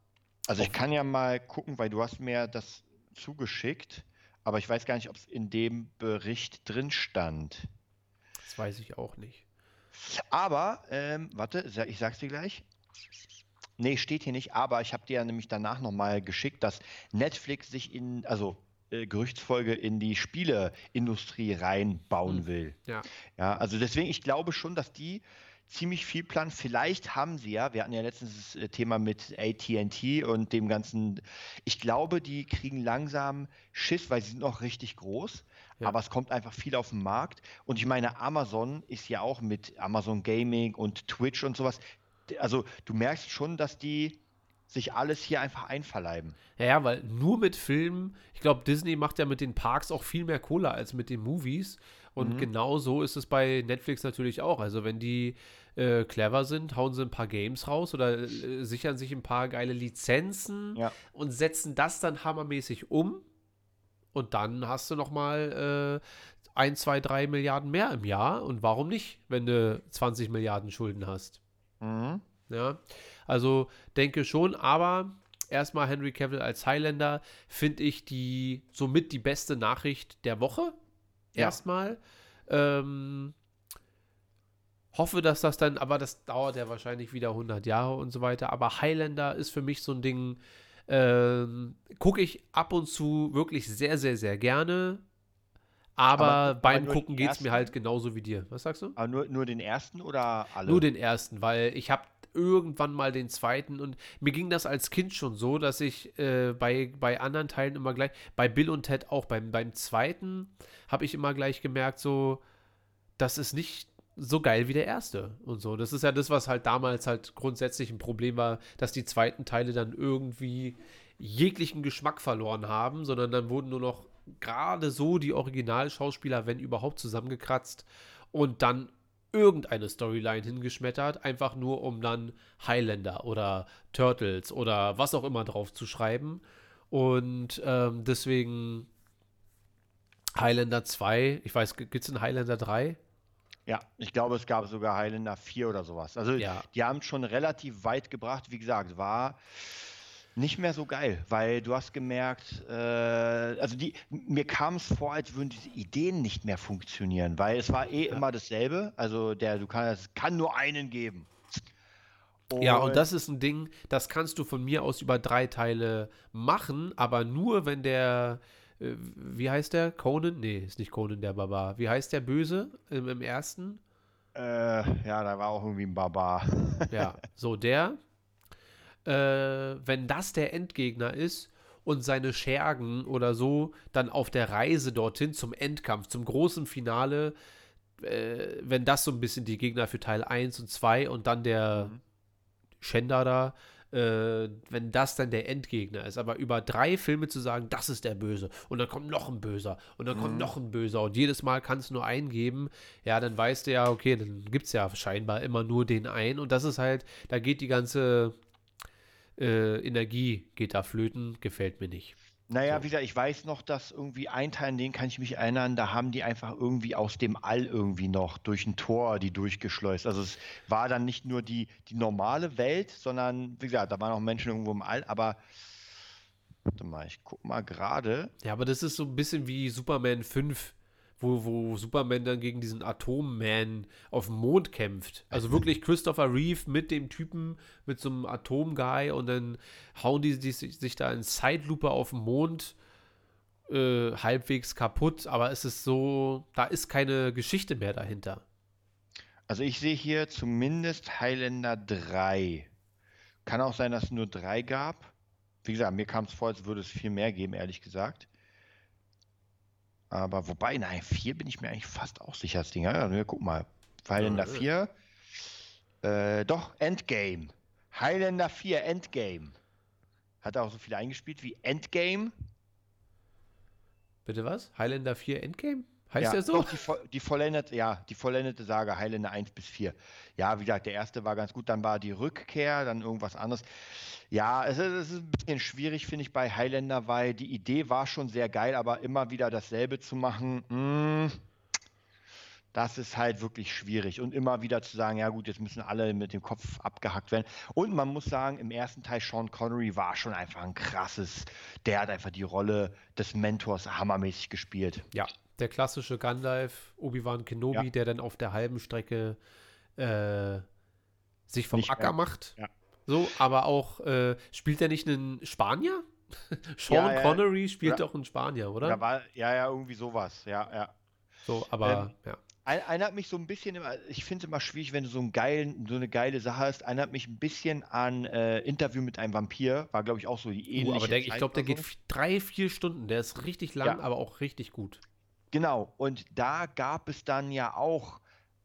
also 0.48 0.64
ich 0.64 0.72
kann 0.72 0.92
ja 0.92 1.04
mal 1.04 1.40
gucken, 1.40 1.78
weil 1.78 1.92
du 1.92 2.02
hast 2.02 2.20
mir 2.20 2.48
das 2.48 2.84
zugeschickt. 3.14 4.04
aber 4.44 4.58
ich 4.58 4.68
weiß 4.68 4.86
gar 4.86 4.96
nicht, 4.96 5.08
ob 5.08 5.18
es 5.18 5.28
in 5.28 5.52
dem 5.52 5.92
Bericht 6.00 6.68
drin 6.68 6.90
stand. 6.90 7.68
Das 8.44 8.58
weiß 8.58 8.80
ich 8.80 8.98
auch 8.98 9.18
nicht. 9.18 9.46
Aber, 10.32 10.84
ähm, 10.90 11.30
warte, 11.36 11.60
ich 11.88 12.00
sag's 12.00 12.18
dir 12.18 12.30
gleich. 12.30 12.64
Nee, 13.82 13.98
steht 13.98 14.24
hier 14.24 14.34
nicht, 14.34 14.54
aber 14.54 14.82
ich 14.82 14.94
habe 14.94 15.06
dir 15.06 15.16
ja 15.16 15.24
nämlich 15.26 15.48
danach 15.48 15.80
nochmal 15.82 16.22
geschickt, 16.22 16.64
dass 16.64 16.80
Netflix 17.12 17.70
sich 17.70 17.94
in, 17.94 18.26
also 18.26 18.58
äh, 18.92 19.08
Gerüchtsfolge 19.08 19.74
in 19.74 20.00
die 20.00 20.16
Spieleindustrie 20.16 21.54
reinbauen 21.54 22.40
Hm. 22.40 22.46
will. 22.46 22.76
Ja. 22.86 23.02
Ja, 23.38 23.58
also 23.58 23.80
deswegen, 23.80 24.08
ich 24.08 24.22
glaube 24.22 24.52
schon, 24.54 24.76
dass 24.76 24.92
die 24.92 25.22
ziemlich 25.68 26.06
viel 26.06 26.24
planen. 26.24 26.52
Vielleicht 26.52 27.16
haben 27.16 27.38
sie 27.38 27.52
ja, 27.52 27.74
wir 27.74 27.84
hatten 27.84 27.94
ja 27.94 28.02
letztens 28.02 28.36
das 28.54 28.56
äh, 28.62 28.68
Thema 28.68 29.00
mit 29.00 29.34
AT&T 29.40 30.24
und 30.26 30.52
dem 30.52 30.68
ganzen, 30.68 31.22
ich 31.64 31.80
glaube, 31.80 32.20
die 32.22 32.46
kriegen 32.46 32.84
langsam 32.84 33.48
Schiss, 33.72 34.10
weil 34.10 34.22
sie 34.22 34.32
sind 34.32 34.42
noch 34.42 34.60
richtig 34.62 34.98
groß, 34.98 35.46
Ja. 35.80 35.88
aber 35.88 36.00
es 36.00 36.10
kommt 36.10 36.30
einfach 36.30 36.52
viel 36.54 36.76
auf 36.76 36.90
den 36.90 37.02
Markt. 37.02 37.42
Und 37.64 37.80
ich 37.80 37.86
meine, 37.86 38.18
Amazon 38.20 38.84
ist 38.88 39.08
ja 39.08 39.22
auch 39.22 39.40
mit 39.40 39.80
Amazon 39.80 40.24
Gaming 40.24 40.76
und 40.76 41.08
Twitch 41.08 41.44
und 41.46 41.56
sowas. 41.56 41.80
Also 42.40 42.66
du 42.86 42.94
merkst 42.94 43.30
schon, 43.30 43.58
dass 43.58 43.78
die 43.78 44.20
sich 44.68 44.94
alles 44.94 45.22
hier 45.22 45.42
einfach 45.42 45.66
einverleiben. 45.66 46.34
Ja, 46.58 46.66
ja, 46.66 46.84
weil 46.84 47.04
nur 47.04 47.38
mit 47.38 47.56
Filmen, 47.56 48.16
ich 48.34 48.40
glaube, 48.42 48.64
Disney 48.66 48.96
macht 48.96 49.20
ja 49.20 49.26
mit 49.26 49.42
den 49.42 49.54
Parks 49.54 49.92
auch 49.92 50.04
viel 50.04 50.24
mehr 50.24 50.40
Kohle 50.40 50.72
als 50.72 50.94
mit 50.94 51.10
den 51.10 51.20
Movies. 51.22 51.78
Und 52.14 52.38
genau 52.38 52.78
so 52.78 53.04
ist 53.04 53.16
es 53.16 53.26
bei 53.26 53.64
Netflix 53.66 54.04
natürlich 54.04 54.42
auch. 54.42 54.60
Also 54.60 54.84
wenn 54.84 55.00
die 55.00 55.36
äh, 55.76 56.04
clever 56.04 56.44
sind, 56.44 56.76
hauen 56.76 56.94
sie 56.94 57.02
ein 57.02 57.10
paar 57.10 57.28
Games 57.28 57.68
raus 57.70 57.94
oder 57.94 58.18
äh, 58.20 58.64
sichern 58.66 58.98
sich 58.98 59.14
ein 59.14 59.24
paar 59.24 59.48
geile 59.48 59.72
Lizenzen 59.74 60.76
Ja. 60.76 60.92
und 61.14 61.32
setzen 61.32 61.74
das 61.74 62.02
dann 62.02 62.24
hammermäßig 62.26 62.92
um. 62.92 63.22
Und 64.14 64.34
dann 64.34 64.68
hast 64.68 64.92
du 64.92 64.96
noch 64.98 65.10
mal 65.10 66.02
äh, 66.02 66.08
1, 66.60 66.82
2, 66.82 67.00
3 67.00 67.28
Milliarden 67.28 67.72
mehr 67.72 67.92
im 67.92 68.04
Jahr. 68.04 68.44
Und 68.44 68.62
warum 68.62 68.90
nicht, 68.90 69.20
wenn 69.30 69.46
du 69.46 69.82
20 69.92 70.30
Milliarden 70.30 70.70
Schulden 70.70 71.08
hast? 71.08 71.40
Mhm. 71.82 72.22
Ja, 72.50 72.80
also 73.28 73.70
denke 73.96 74.26
schon, 74.26 74.56
aber 74.56 75.12
erstmal 75.50 75.88
Henry 75.88 76.12
Cavill 76.12 76.42
als 76.42 76.66
Highlander 76.66 77.22
finde 77.48 77.84
ich 77.84 78.06
die 78.06 78.64
somit 78.72 79.12
die 79.12 79.20
beste 79.20 79.56
Nachricht 79.56 80.24
der 80.26 80.40
Woche. 80.40 80.74
Ja. 81.34 81.44
Erstmal. 81.44 81.98
Ähm, 82.48 83.34
hoffe, 84.98 85.22
dass 85.22 85.42
das 85.42 85.58
dann, 85.58 85.78
aber 85.78 85.98
das 85.98 86.26
dauert 86.26 86.56
ja 86.56 86.68
wahrscheinlich 86.68 87.14
wieder 87.14 87.30
100 87.30 87.66
Jahre 87.66 87.96
und 87.96 88.12
so 88.12 88.22
weiter. 88.22 88.52
Aber 88.52 88.82
Highlander 88.82 89.36
ist 89.36 89.50
für 89.50 89.62
mich 89.62 89.82
so 89.84 89.94
ein 89.94 90.02
Ding, 90.02 90.38
ähm, 90.88 91.76
gucke 92.00 92.22
ich 92.22 92.44
ab 92.52 92.74
und 92.74 92.88
zu 92.88 93.34
wirklich 93.34 93.68
sehr, 93.68 93.98
sehr, 93.98 94.18
sehr 94.18 94.38
gerne. 94.38 95.00
Aber, 95.96 96.24
Aber- 96.24 96.32
aber 96.32 96.60
beim 96.62 96.86
nur 96.86 96.94
Gucken 96.94 97.16
geht 97.16 97.32
es 97.32 97.42
mir 97.42 97.52
halt 97.52 97.72
genauso 97.72 98.16
wie 98.16 98.22
dir. 98.22 98.46
Was 98.50 98.64
sagst 98.64 98.82
du? 98.82 98.92
Aber 98.96 99.08
nur, 99.08 99.26
nur 99.28 99.46
den 99.46 99.60
ersten 99.60 100.02
oder 100.02 100.48
alle? 100.56 100.70
Nur 100.70 100.80
den 100.82 100.96
ersten, 100.96 101.42
weil 101.42 101.76
ich 101.76 101.92
habe 101.92 102.04
irgendwann 102.34 102.94
mal 102.94 103.12
den 103.12 103.28
zweiten 103.30 103.82
und 103.82 103.98
mir 104.22 104.32
ging 104.32 104.50
das 104.50 104.66
als 104.66 104.90
Kind 104.90 105.14
schon 105.14 105.36
so, 105.36 105.58
dass 105.58 105.82
ich 105.82 106.18
äh, 106.18 106.54
bei, 106.58 106.94
bei 106.98 107.20
anderen 107.20 107.50
Teilen 107.50 107.76
immer 107.76 107.94
gleich, 107.94 108.12
bei 108.38 108.48
Bill 108.48 108.70
und 108.70 108.84
Ted 108.84 109.12
auch, 109.12 109.26
beim, 109.26 109.52
beim 109.52 109.74
zweiten 109.74 110.50
habe 110.88 111.04
ich 111.04 111.14
immer 111.14 111.34
gleich 111.34 111.62
gemerkt, 111.62 112.00
so, 112.00 112.42
das 113.18 113.38
ist 113.38 113.54
nicht 113.54 113.90
so 114.16 114.40
geil 114.40 114.70
wie 114.70 114.74
der 114.74 114.86
erste 114.86 115.32
und 115.44 115.62
so. 115.62 115.76
Das 115.76 115.92
ist 115.92 116.04
ja 116.04 116.14
das, 116.14 116.30
was 116.30 116.48
halt 116.48 116.66
damals 116.66 117.06
halt 117.06 117.36
grundsätzlich 117.36 117.90
ein 117.92 117.98
Problem 117.98 118.38
war, 118.38 118.60
dass 118.78 118.94
die 118.94 119.04
zweiten 119.04 119.44
Teile 119.44 119.74
dann 119.74 119.92
irgendwie 119.92 120.78
jeglichen 121.18 121.84
Geschmack 121.84 122.22
verloren 122.22 122.68
haben, 122.68 123.06
sondern 123.06 123.32
dann 123.32 123.50
wurden 123.50 123.70
nur 123.70 123.80
noch 123.82 124.06
gerade 124.40 124.92
so 124.92 125.18
die 125.18 125.34
Originalschauspieler, 125.34 126.46
wenn 126.46 126.60
überhaupt, 126.60 127.00
zusammengekratzt 127.00 127.86
und 128.32 128.62
dann 128.62 128.92
irgendeine 129.34 129.88
Storyline 129.88 130.44
hingeschmettert, 130.44 131.24
einfach 131.24 131.56
nur 131.56 131.82
um 131.82 132.02
dann 132.02 132.34
Highlander 132.68 133.24
oder 133.26 133.66
Turtles 133.94 134.52
oder 134.52 134.98
was 134.98 135.14
auch 135.16 135.24
immer 135.24 135.44
drauf 135.46 135.74
zu 135.74 135.86
schreiben. 135.86 136.42
Und 136.90 137.62
ähm, 137.64 138.04
deswegen 138.04 138.88
Highlander 140.38 140.84
2, 140.84 141.42
ich 141.44 141.56
weiß, 141.56 141.76
gibt 141.76 141.96
es 141.96 142.10
einen 142.10 142.22
Highlander 142.22 142.58
3? 142.58 142.98
Ja, 143.66 143.80
ich 143.98 144.12
glaube, 144.12 144.36
es 144.36 144.46
gab 144.46 144.68
sogar 144.68 144.98
Highlander 144.98 145.38
4 145.38 145.70
oder 145.70 145.84
sowas. 145.84 146.18
Also 146.18 146.34
Ja. 146.34 146.64
die 146.76 146.84
haben 146.84 147.00
es 147.00 147.06
schon 147.06 147.24
relativ 147.24 147.84
weit 147.84 148.10
gebracht. 148.10 148.52
Wie 148.52 148.60
gesagt, 148.60 148.98
war 148.98 149.38
nicht 150.36 150.58
mehr 150.58 150.74
so 150.74 150.86
geil, 150.86 151.24
weil 151.30 151.62
du 151.62 151.76
hast 151.76 151.94
gemerkt, 151.94 152.64
äh, 152.70 152.74
also 152.74 153.76
die, 153.76 153.94
mir 154.10 154.46
kam 154.46 154.78
es 154.78 154.86
vor, 154.86 155.14
als 155.14 155.36
würden 155.36 155.50
diese 155.50 155.70
Ideen 155.70 156.22
nicht 156.22 156.46
mehr 156.46 156.58
funktionieren, 156.58 157.38
weil 157.38 157.60
es 157.60 157.72
war 157.72 157.90
eh 157.90 158.06
immer 158.06 158.32
dasselbe. 158.32 158.94
Also 158.96 159.36
der, 159.36 159.60
du 159.60 159.68
kannst, 159.68 160.04
es 160.04 160.14
kann 160.14 160.38
nur 160.38 160.56
einen 160.56 160.90
geben. 160.90 161.26
Ja, 162.60 162.78
und 162.78 162.96
das 162.96 163.14
ist 163.14 163.30
ein 163.30 163.40
Ding, 163.40 163.70
das 163.88 164.10
kannst 164.10 164.38
du 164.38 164.44
von 164.44 164.64
mir 164.64 164.84
aus 164.84 165.02
über 165.02 165.20
drei 165.20 165.48
Teile 165.48 166.10
machen, 166.34 166.92
aber 166.98 167.24
nur 167.24 167.66
wenn 167.66 167.82
der, 167.82 168.40
äh, 168.80 168.94
wie 169.16 169.50
heißt 169.50 169.74
der? 169.74 169.92
Conan? 169.92 170.40
Nee, 170.40 170.58
ist 170.60 170.80
nicht 170.80 170.92
Conan 170.92 171.22
der 171.22 171.34
Barbar. 171.34 171.78
Wie 171.78 171.88
heißt 171.88 172.12
der 172.12 172.20
Böse 172.20 172.70
im, 172.90 173.08
im 173.08 173.22
ersten? 173.22 173.80
Äh, 174.34 174.42
ja, 175.08 175.24
da 175.24 175.38
war 175.38 175.48
auch 175.48 175.64
irgendwie 175.64 175.84
ein 175.84 175.94
Barbar. 175.94 176.46
Ja, 176.92 177.16
so 177.36 177.56
der. 177.56 177.98
Äh, 179.06 179.76
wenn 179.86 180.08
das 180.08 180.34
der 180.34 180.54
Endgegner 180.54 181.14
ist 181.14 181.50
und 181.84 182.04
seine 182.04 182.34
Schergen 182.34 183.06
oder 183.06 183.34
so 183.34 183.74
dann 183.92 184.10
auf 184.10 184.30
der 184.30 184.50
Reise 184.50 184.92
dorthin 184.92 185.34
zum 185.34 185.54
Endkampf, 185.54 186.08
zum 186.08 186.26
großen 186.26 186.66
Finale, 186.66 187.34
äh, 188.04 188.58
wenn 188.62 188.86
das 188.86 189.04
so 189.04 189.12
ein 189.12 189.20
bisschen 189.20 189.46
die 189.46 189.58
Gegner 189.58 189.88
für 189.88 190.00
Teil 190.00 190.24
1 190.24 190.60
und 190.60 190.70
2 190.70 191.10
und 191.10 191.28
dann 191.28 191.44
der 191.44 191.90
Schender 192.80 193.24
da, 193.24 193.54
äh, 193.92 194.50
wenn 194.70 194.92
das 194.92 195.16
dann 195.16 195.32
der 195.32 195.50
Endgegner 195.50 196.06
ist. 196.06 196.18
Aber 196.18 196.38
über 196.38 196.62
drei 196.62 196.98
Filme 196.98 197.28
zu 197.28 197.40
sagen, 197.40 197.68
das 197.70 197.90
ist 197.90 198.06
der 198.06 198.16
Böse 198.16 198.50
und 198.70 198.80
dann 198.80 198.88
kommt 198.88 199.10
noch 199.10 199.28
ein 199.28 199.42
Böser 199.42 199.78
und 199.98 200.06
dann 200.06 200.18
kommt 200.20 200.38
noch 200.38 200.58
ein 200.58 200.72
Böser 200.72 201.02
und 201.02 201.18
jedes 201.18 201.44
Mal 201.44 201.62
kannst 201.62 201.90
du 201.90 201.96
nur 201.96 202.06
einen 202.06 202.30
geben, 202.30 202.70
ja, 203.04 203.20
dann 203.20 203.38
weißt 203.38 203.68
du 203.68 203.72
ja, 203.72 203.90
okay, 203.90 204.16
dann 204.16 204.46
gibt 204.46 204.66
es 204.66 204.74
ja 204.74 204.94
scheinbar 204.96 205.42
immer 205.42 205.64
nur 205.64 205.86
den 205.86 206.08
einen 206.08 206.40
und 206.40 206.52
das 206.52 206.64
ist 206.64 206.78
halt, 206.78 207.06
da 207.28 207.40
geht 207.40 207.62
die 207.62 207.68
ganze 207.68 208.34
äh, 209.42 209.78
Energie 209.86 210.48
geht 210.56 210.74
da 210.74 210.84
flöten, 210.84 211.38
gefällt 211.42 211.82
mir 211.82 211.88
nicht. 211.90 212.16
Naja, 212.48 212.78
So. 212.78 212.84
wie 212.84 212.88
gesagt, 212.88 213.04
ich 213.06 213.16
weiß 213.16 213.46
noch, 213.46 213.62
dass 213.62 213.92
irgendwie 213.92 214.28
ein 214.28 214.52
Teil, 214.52 214.70
an 214.70 214.78
den 214.78 214.92
kann 214.92 215.08
ich 215.08 215.20
mich 215.20 215.38
erinnern, 215.38 215.76
da 215.78 215.94
haben 215.94 216.12
die 216.12 216.22
einfach 216.24 216.52
irgendwie 216.52 216.96
aus 216.96 217.18
dem 217.18 217.38
All 217.42 217.66
irgendwie 217.66 218.10
noch 218.10 218.38
durch 218.38 218.68
ein 218.68 218.76
Tor 218.76 219.20
die 219.20 219.32
durchgeschleust. 219.32 220.06
Also 220.06 220.22
es 220.22 220.38
war 220.68 220.90
dann 220.90 221.06
nicht 221.06 221.26
nur 221.26 221.42
die, 221.42 221.68
die 221.88 221.96
normale 221.96 222.58
Welt, 222.58 222.92
sondern 222.92 223.56
wie 223.62 223.68
gesagt, 223.68 223.92
da 223.92 224.00
waren 224.02 224.12
auch 224.12 224.20
Menschen 224.20 224.50
irgendwo 224.50 224.72
im 224.72 224.82
All, 224.82 225.04
aber 225.06 225.38
warte 226.66 226.84
mal, 226.84 227.08
ich 227.08 227.24
guck 227.24 227.44
mal 227.46 227.62
gerade. 227.62 228.30
Ja, 228.44 228.52
aber 228.54 228.66
das 228.66 228.84
ist 228.84 228.98
so 228.98 229.04
ein 229.04 229.16
bisschen 229.16 229.48
wie 229.48 229.70
Superman 229.70 230.24
5, 230.24 230.74
wo, 231.22 231.46
wo 231.46 231.78
Superman 231.78 232.26
dann 232.26 232.40
gegen 232.40 232.60
diesen 232.60 232.84
Atomman 232.84 233.88
auf 234.10 234.26
dem 234.26 234.36
Mond 234.36 234.72
kämpft. 234.72 235.26
Also 235.30 235.52
wirklich 235.54 235.82
Christopher 235.82 236.34
Reeve 236.34 236.70
mit 236.70 236.92
dem 236.92 237.10
Typen, 237.10 237.58
mit 237.86 238.00
so 238.00 238.10
einem 238.10 238.26
Atomguy 238.26 239.12
und 239.12 239.28
dann 239.28 239.58
hauen 240.02 240.22
die, 240.22 240.38
die 240.38 240.52
sich, 240.52 240.78
sich 240.78 240.96
da 240.96 241.12
in 241.14 241.24
Zeitlupe 241.24 241.90
auf 241.90 242.10
dem 242.10 242.20
Mond 242.20 242.76
äh, 243.70 244.12
halbwegs 244.18 244.76
kaputt, 244.76 245.28
aber 245.28 245.52
es 245.52 245.64
ist 245.64 245.84
so, 245.84 246.48
da 246.56 246.66
ist 246.66 246.90
keine 246.90 247.32
Geschichte 247.32 247.76
mehr 247.76 247.94
dahinter. 247.94 248.46
Also 249.48 249.64
ich 249.64 249.80
sehe 249.80 249.96
hier 249.96 250.28
zumindest 250.30 251.20
Highlander 251.20 251.78
3. 251.78 252.68
Kann 253.46 253.62
auch 253.62 253.74
sein, 253.74 253.92
dass 253.92 254.04
es 254.04 254.12
nur 254.12 254.28
drei 254.28 254.62
gab. 254.62 255.12
Wie 255.64 255.74
gesagt, 255.74 255.96
mir 255.96 256.06
kam 256.06 256.26
es 256.26 256.34
vor, 256.34 256.48
als 256.48 256.66
würde 256.66 256.82
es 256.82 256.88
viel 256.88 257.10
mehr 257.10 257.32
geben, 257.32 257.54
ehrlich 257.54 257.82
gesagt. 257.82 258.28
Aber 260.12 260.46
wobei, 260.50 260.78
nein, 260.78 261.02
4 261.02 261.38
bin 261.38 261.48
ich 261.48 261.62
mir 261.62 261.70
eigentlich 261.70 261.86
fast 261.86 262.20
auch 262.20 262.36
sicher, 262.36 262.60
das 262.60 262.72
Ding. 262.72 262.84
Ja, 262.84 263.08
ja, 263.10 263.24
guck 263.24 263.42
mal. 263.42 263.66
Highlander 264.10 264.46
Ja, 264.46 264.88
4. 266.02 266.40
Äh, 266.40 266.46
doch, 266.46 266.76
Endgame. 266.80 267.48
Highlander 267.98 268.50
4, 268.50 268.84
Endgame. 268.84 269.54
Hat 270.42 270.58
er 270.58 270.64
auch 270.64 270.72
so 270.72 270.78
viele 270.78 270.98
eingespielt 270.98 271.44
wie 271.44 271.56
Endgame? 271.62 272.34
Bitte 274.26 274.44
was? 274.44 274.70
Highlander 274.78 275.16
4 275.16 275.44
Endgame? 275.44 275.86
Heißt 276.14 276.26
ja, 276.26 276.32
der 276.32 276.42
so? 276.44 276.54
Doch, 276.54 276.70
die, 276.70 277.10
die 277.10 277.20
vollendete, 277.20 277.76
ja, 277.76 278.04
die 278.10 278.16
vollendete 278.16 278.64
Sage 278.66 278.98
Highlander 278.98 279.32
1 279.32 279.52
bis 279.52 279.66
4. 279.66 279.94
Ja, 280.36 280.60
wie 280.60 280.66
gesagt, 280.66 280.86
der 280.86 280.94
erste 280.94 281.24
war 281.24 281.36
ganz 281.36 281.54
gut, 281.54 281.70
dann 281.70 281.84
war 281.84 282.00
die 282.00 282.12
Rückkehr, 282.12 282.84
dann 282.84 283.02
irgendwas 283.02 283.36
anderes. 283.36 283.64
Ja, 284.30 284.66
es 284.66 284.78
ist, 284.78 284.86
es 284.86 285.12
ist 285.12 285.18
ein 285.20 285.32
bisschen 285.32 285.60
schwierig, 285.60 286.08
finde 286.08 286.24
ich, 286.24 286.34
bei 286.34 286.50
Highlander, 286.50 287.08
weil 287.08 287.34
die 287.34 287.54
Idee 287.54 287.90
war 287.90 288.08
schon 288.08 288.30
sehr 288.30 288.50
geil, 288.50 288.76
aber 288.76 289.02
immer 289.02 289.30
wieder 289.30 289.50
dasselbe 289.50 290.00
zu 290.00 290.16
machen, 290.16 290.64
mm, 290.70 291.32
Das 292.74 292.98
ist 292.98 293.18
halt 293.18 293.42
wirklich 293.42 293.74
schwierig. 293.76 294.22
Und 294.22 294.34
immer 294.34 294.62
wieder 294.62 294.82
zu 294.82 294.96
sagen, 294.96 295.18
ja 295.18 295.28
gut, 295.30 295.48
jetzt 295.48 295.60
müssen 295.60 295.82
alle 295.82 296.14
mit 296.14 296.32
dem 296.34 296.42
Kopf 296.42 296.80
abgehackt 296.80 297.32
werden. 297.32 297.46
Und 297.74 297.94
man 297.94 298.08
muss 298.10 298.26
sagen, 298.26 298.60
im 298.60 298.72
ersten 298.72 299.04
Teil 299.04 299.20
Sean 299.20 299.52
Connery 299.52 299.96
war 299.96 300.16
schon 300.16 300.34
einfach 300.34 300.62
ein 300.62 300.74
krasses, 300.74 301.44
der 301.86 302.00
hat 302.02 302.10
einfach 302.10 302.30
die 302.30 302.44
Rolle 302.44 302.94
des 303.18 303.34
Mentors 303.36 303.88
hammermäßig 304.00 304.50
gespielt. 304.50 305.04
Ja, 305.14 305.28
der 305.62 305.70
klassische 305.70 306.18
Gandalf, 306.18 306.94
Obi-Wan 306.98 307.46
Kenobi, 307.46 307.86
Ja. 307.86 307.90
der 307.92 308.06
dann 308.06 308.20
auf 308.20 308.36
der 308.36 308.52
halben 308.52 308.80
Strecke 308.80 309.38
äh, 309.98 310.60
sich 311.48 311.68
vom 311.68 311.80
Nicht 311.80 311.90
Acker 311.90 312.04
mehr. 312.08 312.14
macht. 312.14 312.56
Ja. 312.58 312.68
So, 313.08 313.28
aber 313.40 313.66
auch, 313.66 314.00
äh, 314.02 314.36
spielt 314.52 314.82
er 314.82 314.88
nicht 314.88 315.08
einen 315.08 315.46
Spanier? 315.46 316.04
Sean 316.78 316.96
Ja, 317.08 317.14
ja. 317.14 317.22
Connery 317.24 317.68
spielt 317.68 318.00
doch 318.00 318.14
einen 318.14 318.24
Spanier, 318.26 318.72
oder? 318.72 319.00
War, 319.00 319.22
ja, 319.34 319.54
ja, 319.54 319.68
irgendwie 319.68 319.96
sowas. 319.96 320.46
Ja, 320.46 320.70
ja. 320.74 320.94
so, 321.46 321.66
aber 321.70 322.14
ja. 322.26 322.38
Ein- 322.64 322.80
Erinnert 322.88 323.16
mich 323.16 323.28
so 323.28 323.38
ein 323.38 323.48
bisschen, 323.48 323.76
immer, 323.76 323.96
ich 324.08 324.24
finde 324.24 324.44
es 324.46 324.48
immer 324.48 324.60
schwierig, 324.62 324.94
wenn 324.94 325.04
du 325.04 325.10
so, 325.10 325.18
einen 325.20 325.32
geilen, 325.32 325.88
so 325.90 325.96
eine 325.96 326.08
geile 326.08 326.40
Sache 326.40 326.60
hast, 326.60 326.84
erinnert 326.84 327.12
mich 327.12 327.28
ein 327.28 327.38
bisschen 327.38 327.84
an 327.84 328.24
äh, 328.26 328.60
Interview 328.60 329.02
mit 329.02 329.18
einem 329.18 329.34
Vampir, 329.34 329.90
war 329.92 330.04
glaube 330.04 330.20
ich 330.20 330.28
auch 330.28 330.38
so 330.38 330.52
die 330.52 330.72
ähnliche 330.72 330.92
Uh, 330.92 330.96
aber 330.98 331.08
der, 331.08 331.18
ich 331.18 331.32
glaube, 331.32 331.56
der 331.56 331.64
geht 331.64 331.84
drei, 332.08 332.40
vier 332.40 332.70
Stunden. 332.70 333.08
Der 333.08 333.20
ist 333.20 333.46
richtig 333.46 333.74
lang, 333.74 333.88
Ja. 333.98 334.00
aber 334.00 334.16
auch 334.18 334.40
richtig 334.42 334.72
gut. 334.72 335.02
Genau, 335.52 335.94
und 335.98 336.26
da 336.34 336.66
gab 336.66 337.10
es 337.10 337.24
dann 337.24 337.52
ja 337.52 337.76
auch 337.76 338.22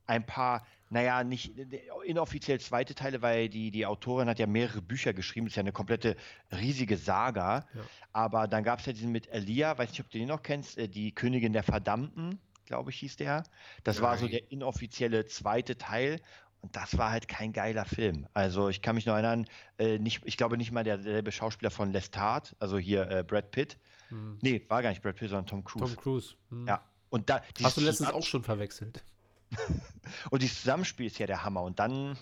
ein 0.06 0.24
paar, 0.24 0.64
naja, 0.88 1.24
nicht 1.24 1.58
inoffiziell 2.04 2.60
zweite 2.60 2.94
Teile, 2.94 3.22
weil 3.22 3.48
die, 3.48 3.72
die 3.72 3.86
Autorin 3.86 4.28
hat 4.28 4.38
ja 4.38 4.46
mehrere 4.46 4.80
Bücher 4.80 5.12
geschrieben, 5.12 5.48
ist 5.48 5.56
ja 5.56 5.60
eine 5.60 5.72
komplette 5.72 6.16
riesige 6.52 6.96
Saga. 6.96 7.66
Ja. 7.74 7.80
Aber 8.12 8.46
dann 8.46 8.62
gab 8.62 8.78
es 8.78 8.86
ja 8.86 8.92
diesen 8.92 9.10
mit 9.10 9.28
Elia, 9.28 9.76
weiß 9.76 9.90
nicht, 9.90 10.00
ob 10.00 10.10
du 10.10 10.18
den 10.18 10.28
noch 10.28 10.42
kennst, 10.42 10.78
äh, 10.78 10.88
die 10.88 11.12
Königin 11.12 11.52
der 11.52 11.64
Verdammten, 11.64 12.38
glaube 12.66 12.90
ich, 12.90 12.98
hieß 13.00 13.16
der. 13.16 13.42
Das 13.82 14.00
war 14.00 14.16
so 14.16 14.26
Nein. 14.26 14.32
der 14.32 14.52
inoffizielle 14.52 15.26
zweite 15.26 15.76
Teil. 15.76 16.20
Und 16.62 16.74
das 16.74 16.96
war 16.98 17.10
halt 17.10 17.28
kein 17.28 17.52
geiler 17.52 17.84
Film. 17.84 18.26
Also 18.32 18.68
ich 18.68 18.82
kann 18.82 18.96
mich 18.96 19.06
noch 19.06 19.14
erinnern, 19.14 19.46
äh, 19.78 19.98
nicht, 19.98 20.22
ich 20.24 20.36
glaube 20.36 20.56
nicht 20.56 20.72
mal 20.72 20.84
derselbe 20.84 21.30
Schauspieler 21.30 21.70
von 21.70 21.92
Lestat, 21.92 22.56
also 22.58 22.78
hier 22.78 23.08
äh, 23.10 23.22
Brad 23.22 23.50
Pitt. 23.50 23.76
Hm. 24.08 24.38
Nee, 24.40 24.64
war 24.68 24.82
gar 24.82 24.90
nicht 24.90 25.02
Brad 25.02 25.16
Pitt, 25.16 25.30
sondern 25.30 25.46
Tom 25.46 25.64
Cruise. 25.64 25.94
Tom 25.94 26.02
Cruise. 26.02 26.34
Hm. 26.50 26.66
Ja. 26.66 26.84
Und 27.10 27.30
da, 27.30 27.42
Hast 27.62 27.76
du 27.76 27.80
letztens 27.80 28.10
auch 28.10 28.24
schon 28.24 28.42
verwechselt? 28.42 29.02
Und 30.30 30.42
dieses 30.42 30.60
Zusammenspiel 30.60 31.06
ist 31.06 31.18
ja 31.18 31.26
der 31.26 31.44
Hammer. 31.44 31.62
Und 31.62 31.78
dann, 31.78 32.16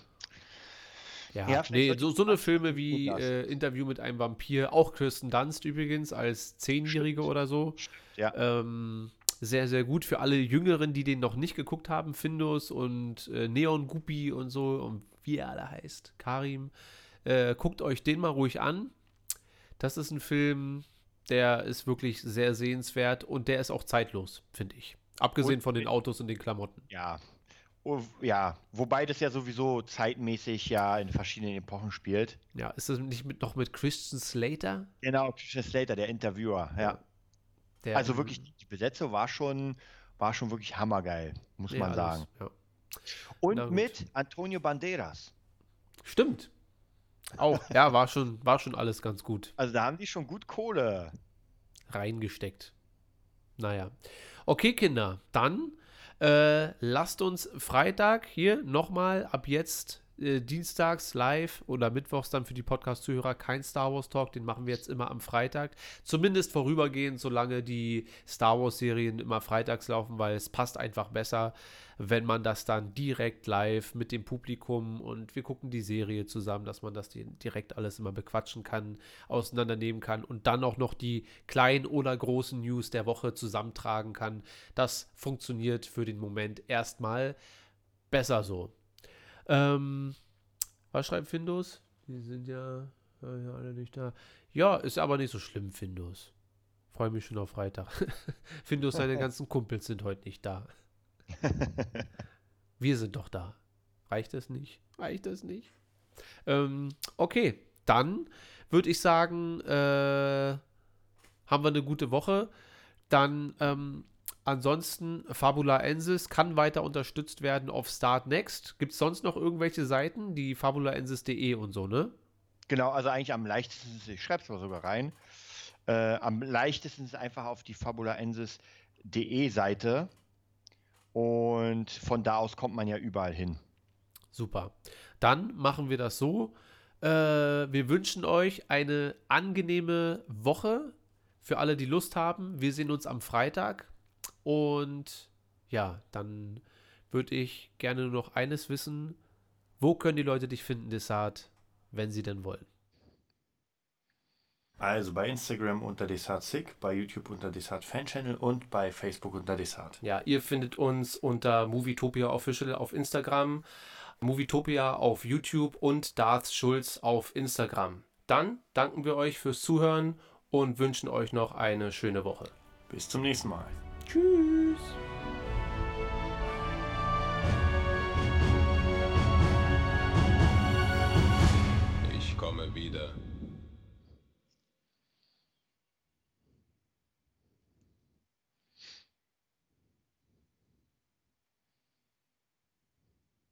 Ja, 1.33 1.49
Ja, 1.49 1.63
nee, 1.69 1.93
so, 1.97 2.11
so 2.11 2.23
eine 2.23 2.37
Filme 2.37 2.75
wie 2.75 3.07
äh, 3.07 3.43
Interview 3.51 3.85
mit 3.85 3.99
einem 3.99 4.19
Vampir, 4.19 4.73
auch 4.73 4.93
Kirsten 4.93 5.29
Dunst 5.29 5.65
übrigens 5.65 6.13
als 6.13 6.57
Zehnjährige 6.57 7.23
oder 7.23 7.47
so. 7.47 7.75
ja, 8.15 8.33
Ähm, 8.35 9.11
sehr, 9.41 9.67
sehr 9.67 9.83
gut 9.83 10.05
für 10.05 10.19
alle 10.19 10.37
Jüngeren, 10.37 10.93
die 10.93 11.03
den 11.03 11.19
noch 11.19 11.35
nicht 11.35 11.55
geguckt 11.55 11.89
haben. 11.89 12.13
Findus 12.13 12.71
und 12.71 13.27
äh, 13.27 13.47
Neon 13.47 13.87
Guppy 13.87 14.31
und 14.31 14.49
so 14.49 14.77
und 14.77 15.03
wie 15.23 15.37
er 15.37 15.49
alle 15.49 15.69
heißt. 15.69 16.13
Karim. 16.17 16.71
Äh, 17.25 17.55
guckt 17.55 17.81
euch 17.81 18.03
den 18.03 18.19
mal 18.19 18.29
ruhig 18.29 18.61
an. 18.61 18.91
Das 19.77 19.97
ist 19.97 20.11
ein 20.11 20.19
Film, 20.21 20.83
der 21.29 21.63
ist 21.63 21.87
wirklich 21.87 22.21
sehr 22.21 22.53
sehenswert 22.55 23.23
und 23.23 23.47
der 23.47 23.59
ist 23.59 23.71
auch 23.71 23.83
zeitlos, 23.83 24.43
finde 24.53 24.75
ich. 24.75 24.97
Abgesehen 25.19 25.55
Und- 25.55 25.61
von 25.61 25.75
den 25.75 25.87
Autos 25.87 26.19
und 26.21 26.27
den 26.27 26.37
Klamotten. 26.37 26.81
ja. 26.89 27.19
Oh, 27.87 28.01
ja, 28.19 28.57
wobei 28.71 29.05
das 29.05 29.19
ja 29.19 29.29
sowieso 29.29 29.83
zeitmäßig 29.83 30.69
ja 30.69 30.97
in 30.97 31.09
verschiedenen 31.09 31.53
Epochen 31.55 31.91
spielt. 31.91 32.39
Ja, 32.55 32.71
ist 32.71 32.89
das 32.89 32.97
nicht 32.97 33.25
mit, 33.25 33.43
noch 33.43 33.55
mit 33.55 33.73
Christian 33.73 34.19
Slater? 34.19 34.87
Genau, 35.01 35.31
Christian 35.33 35.63
Slater, 35.63 35.95
der 35.95 36.09
Interviewer, 36.09 36.71
ja. 36.79 36.97
Der, 37.83 37.95
Also 37.95 38.17
wirklich, 38.17 38.41
die 38.41 38.65
Besetzung 38.65 39.11
war 39.11 39.27
schon, 39.27 39.77
war 40.17 40.33
schon 40.33 40.49
wirklich 40.49 40.75
hammergeil, 40.75 41.35
muss 41.57 41.73
ja, 41.73 41.79
man 41.79 41.93
sagen. 41.93 42.25
Ja. 42.39 42.49
Und 43.39 43.69
mit 43.69 44.07
Antonio 44.13 44.59
Banderas. 44.59 45.31
Stimmt. 46.03 46.49
Auch, 47.37 47.59
ja, 47.73 47.93
war 47.93 48.07
schon, 48.07 48.43
war 48.45 48.59
schon 48.59 48.75
alles 48.75 49.01
ganz 49.01 49.23
gut 49.23 49.53
Also 49.57 49.73
da 49.73 49.85
haben 49.85 49.97
die 49.97 50.07
schon 50.07 50.27
gut 50.27 50.47
Kohle. 50.47 51.11
reingesteckt. 51.89 52.73
Naja. 53.57 53.91
Okay, 54.45 54.73
Kinder, 54.73 55.21
dann 55.31 55.71
äh, 56.19 56.73
lasst 56.79 57.21
uns 57.21 57.49
Freitag 57.57 58.25
hier 58.27 58.63
nochmal 58.63 59.25
ab 59.31 59.47
jetzt 59.47 60.03
äh, 60.19 60.41
dienstags 60.41 61.13
live 61.13 61.63
oder 61.67 61.91
mittwochs 61.91 62.29
dann 62.29 62.45
für 62.45 62.53
die 62.53 62.63
Podcast-Zuhörer 62.63 63.35
kein 63.35 63.63
Star 63.63 63.93
Wars 63.93 64.09
Talk, 64.09 64.31
den 64.31 64.45
machen 64.45 64.65
wir 64.65 64.73
jetzt 64.73 64.89
immer 64.89 65.11
am 65.11 65.19
Freitag. 65.19 65.75
Zumindest 66.03 66.51
vorübergehend, 66.51 67.19
solange 67.19 67.63
die 67.63 68.05
Star 68.27 68.59
Wars-Serien 68.59 69.19
immer 69.19 69.41
freitags 69.41 69.87
laufen, 69.87 70.19
weil 70.19 70.35
es 70.35 70.49
passt 70.49 70.77
einfach 70.77 71.09
besser, 71.09 71.53
wenn 71.97 72.25
man 72.25 72.43
das 72.43 72.65
dann 72.65 72.93
direkt 72.93 73.47
live 73.47 73.95
mit 73.95 74.11
dem 74.11 74.25
Publikum 74.25 74.99
und 74.99 75.33
wir 75.35 75.43
gucken 75.43 75.69
die 75.69 75.81
Serie 75.81 76.25
zusammen, 76.25 76.65
dass 76.65 76.81
man 76.81 76.93
das 76.93 77.07
di- 77.07 77.23
direkt 77.23 77.77
alles 77.77 77.99
immer 77.99 78.11
bequatschen 78.11 78.63
kann, 78.63 78.97
auseinandernehmen 79.29 80.01
kann 80.01 80.25
und 80.25 80.45
dann 80.45 80.65
auch 80.65 80.75
noch 80.75 80.93
die 80.93 81.25
kleinen 81.47 81.85
oder 81.85 82.15
großen 82.17 82.59
News 82.59 82.89
der 82.89 83.05
Woche 83.05 83.33
zusammentragen 83.33 84.11
kann. 84.11 84.43
Das 84.75 85.09
funktioniert 85.15 85.85
für 85.85 86.03
den 86.03 86.19
Moment 86.19 86.63
erstmal 86.67 87.37
besser 88.11 88.43
so. 88.43 88.73
Ähm, 89.47 90.15
was 90.91 91.07
schreibt 91.07 91.27
Findus? 91.27 91.81
Die 92.07 92.19
sind 92.19 92.47
ja, 92.47 92.87
ja 93.21 93.53
alle 93.53 93.73
nicht 93.73 93.97
da. 93.97 94.13
Ja, 94.53 94.77
ist 94.77 94.97
aber 94.97 95.17
nicht 95.17 95.31
so 95.31 95.39
schlimm, 95.39 95.71
Findus. 95.71 96.33
Freue 96.91 97.09
mich 97.09 97.25
schon 97.25 97.37
auf 97.37 97.49
Freitag. 97.49 97.87
Findus, 98.63 98.95
seine 98.95 99.17
ganzen 99.17 99.49
Kumpels 99.49 99.85
sind 99.85 100.03
heute 100.03 100.23
nicht 100.23 100.45
da. 100.45 100.65
Wir 102.79 102.97
sind 102.97 103.15
doch 103.15 103.27
da. 103.27 103.55
Reicht 104.09 104.33
das 104.33 104.49
nicht? 104.49 104.79
Reicht 104.97 105.25
das 105.25 105.43
nicht? 105.43 105.73
Ähm, 106.45 106.89
okay, 107.17 107.59
dann 107.85 108.29
würde 108.69 108.89
ich 108.89 108.99
sagen, 108.99 109.61
äh, 109.61 110.57
haben 111.47 111.63
wir 111.63 111.67
eine 111.67 111.83
gute 111.83 112.11
Woche. 112.11 112.49
Dann 113.09 113.53
ähm, 113.59 114.05
ansonsten 114.45 115.25
Fabula 115.31 115.79
Ensis 115.79 116.29
kann 116.29 116.55
weiter 116.55 116.83
unterstützt 116.83 117.41
werden 117.41 117.69
auf 117.69 117.89
Start 117.89 118.27
Next. 118.27 118.79
Gibt 118.79 118.93
es 118.93 118.97
sonst 118.97 119.23
noch 119.23 119.35
irgendwelche 119.35 119.85
Seiten? 119.85 120.35
Die 120.35 120.55
fabulaensis.de 120.55 121.55
und 121.55 121.73
so, 121.73 121.87
ne? 121.87 122.11
Genau, 122.67 122.91
also 122.91 123.09
eigentlich 123.09 123.33
am 123.33 123.45
leichtesten, 123.45 124.01
ich 124.07 124.23
schreibe 124.23 124.43
es 124.43 124.49
mal 124.49 124.59
sogar 124.59 124.83
rein, 124.83 125.11
äh, 125.87 126.15
am 126.15 126.41
leichtesten 126.41 127.05
ist 127.05 127.15
einfach 127.15 127.45
auf 127.45 127.63
die 127.63 127.75
fabulaensis.de 127.75 129.49
Seite 129.49 130.09
und 131.13 131.91
von 131.91 132.23
da 132.23 132.37
aus 132.37 132.57
kommt 132.57 132.75
man 132.75 132.87
ja 132.87 132.97
überall 132.97 133.33
hin. 133.33 133.59
Super. 134.31 134.71
Dann 135.19 135.55
machen 135.55 135.89
wir 135.89 135.97
das 135.97 136.17
so. 136.17 136.53
Äh, 137.01 137.07
wir 137.07 137.87
wünschen 137.87 138.25
euch 138.25 138.69
eine 138.69 139.15
angenehme 139.27 140.23
Woche 140.27 140.91
für 141.39 141.57
alle, 141.57 141.77
die 141.77 141.85
Lust 141.85 142.15
haben. 142.15 142.59
Wir 142.59 142.73
sehen 142.73 142.91
uns 142.91 143.05
am 143.05 143.21
Freitag. 143.21 143.87
Und 144.45 145.29
ja, 145.69 146.01
dann 146.11 146.61
würde 147.11 147.35
ich 147.35 147.71
gerne 147.79 148.03
nur 148.03 148.11
noch 148.11 148.35
eines 148.35 148.69
wissen. 148.69 149.15
Wo 149.79 149.95
können 149.95 150.17
die 150.17 150.23
Leute 150.23 150.47
dich 150.47 150.63
finden, 150.63 150.89
Desart, 150.89 151.49
wenn 151.91 152.11
sie 152.11 152.23
denn 152.23 152.45
wollen? 152.45 152.65
Also 154.77 155.13
bei 155.13 155.27
Instagram 155.27 155.81
unter 155.81 156.05
DesartSick, 156.05 156.79
bei 156.79 156.93
YouTube 156.93 157.29
unter 157.29 157.49
Desart 157.49 157.83
Fan 157.83 158.05
Channel 158.05 158.35
und 158.35 158.69
bei 158.69 158.91
Facebook 158.91 159.33
unter 159.33 159.55
Desart. 159.55 159.97
Ja, 160.01 160.21
ihr 160.25 160.41
findet 160.41 160.77
uns 160.77 161.15
unter 161.15 161.65
Movietopia 161.65 162.29
Official 162.29 162.75
auf 162.75 162.93
Instagram, 162.93 163.63
Movietopia 164.19 164.93
auf 164.93 165.25
YouTube 165.25 165.75
und 165.77 166.19
Darth 166.19 166.51
Schulz 166.51 166.99
auf 166.99 167.35
Instagram. 167.35 168.03
Dann 168.27 168.59
danken 168.73 169.05
wir 169.05 169.15
euch 169.15 169.39
fürs 169.39 169.61
Zuhören 169.61 170.19
und 170.51 170.77
wünschen 170.77 171.09
euch 171.09 171.33
noch 171.33 171.53
eine 171.55 171.91
schöne 171.91 172.25
Woche. 172.25 172.45
Bis 172.89 173.09
zum 173.09 173.21
nächsten 173.21 173.49
Mal. 173.49 173.84
Tschüss. 174.05 175.04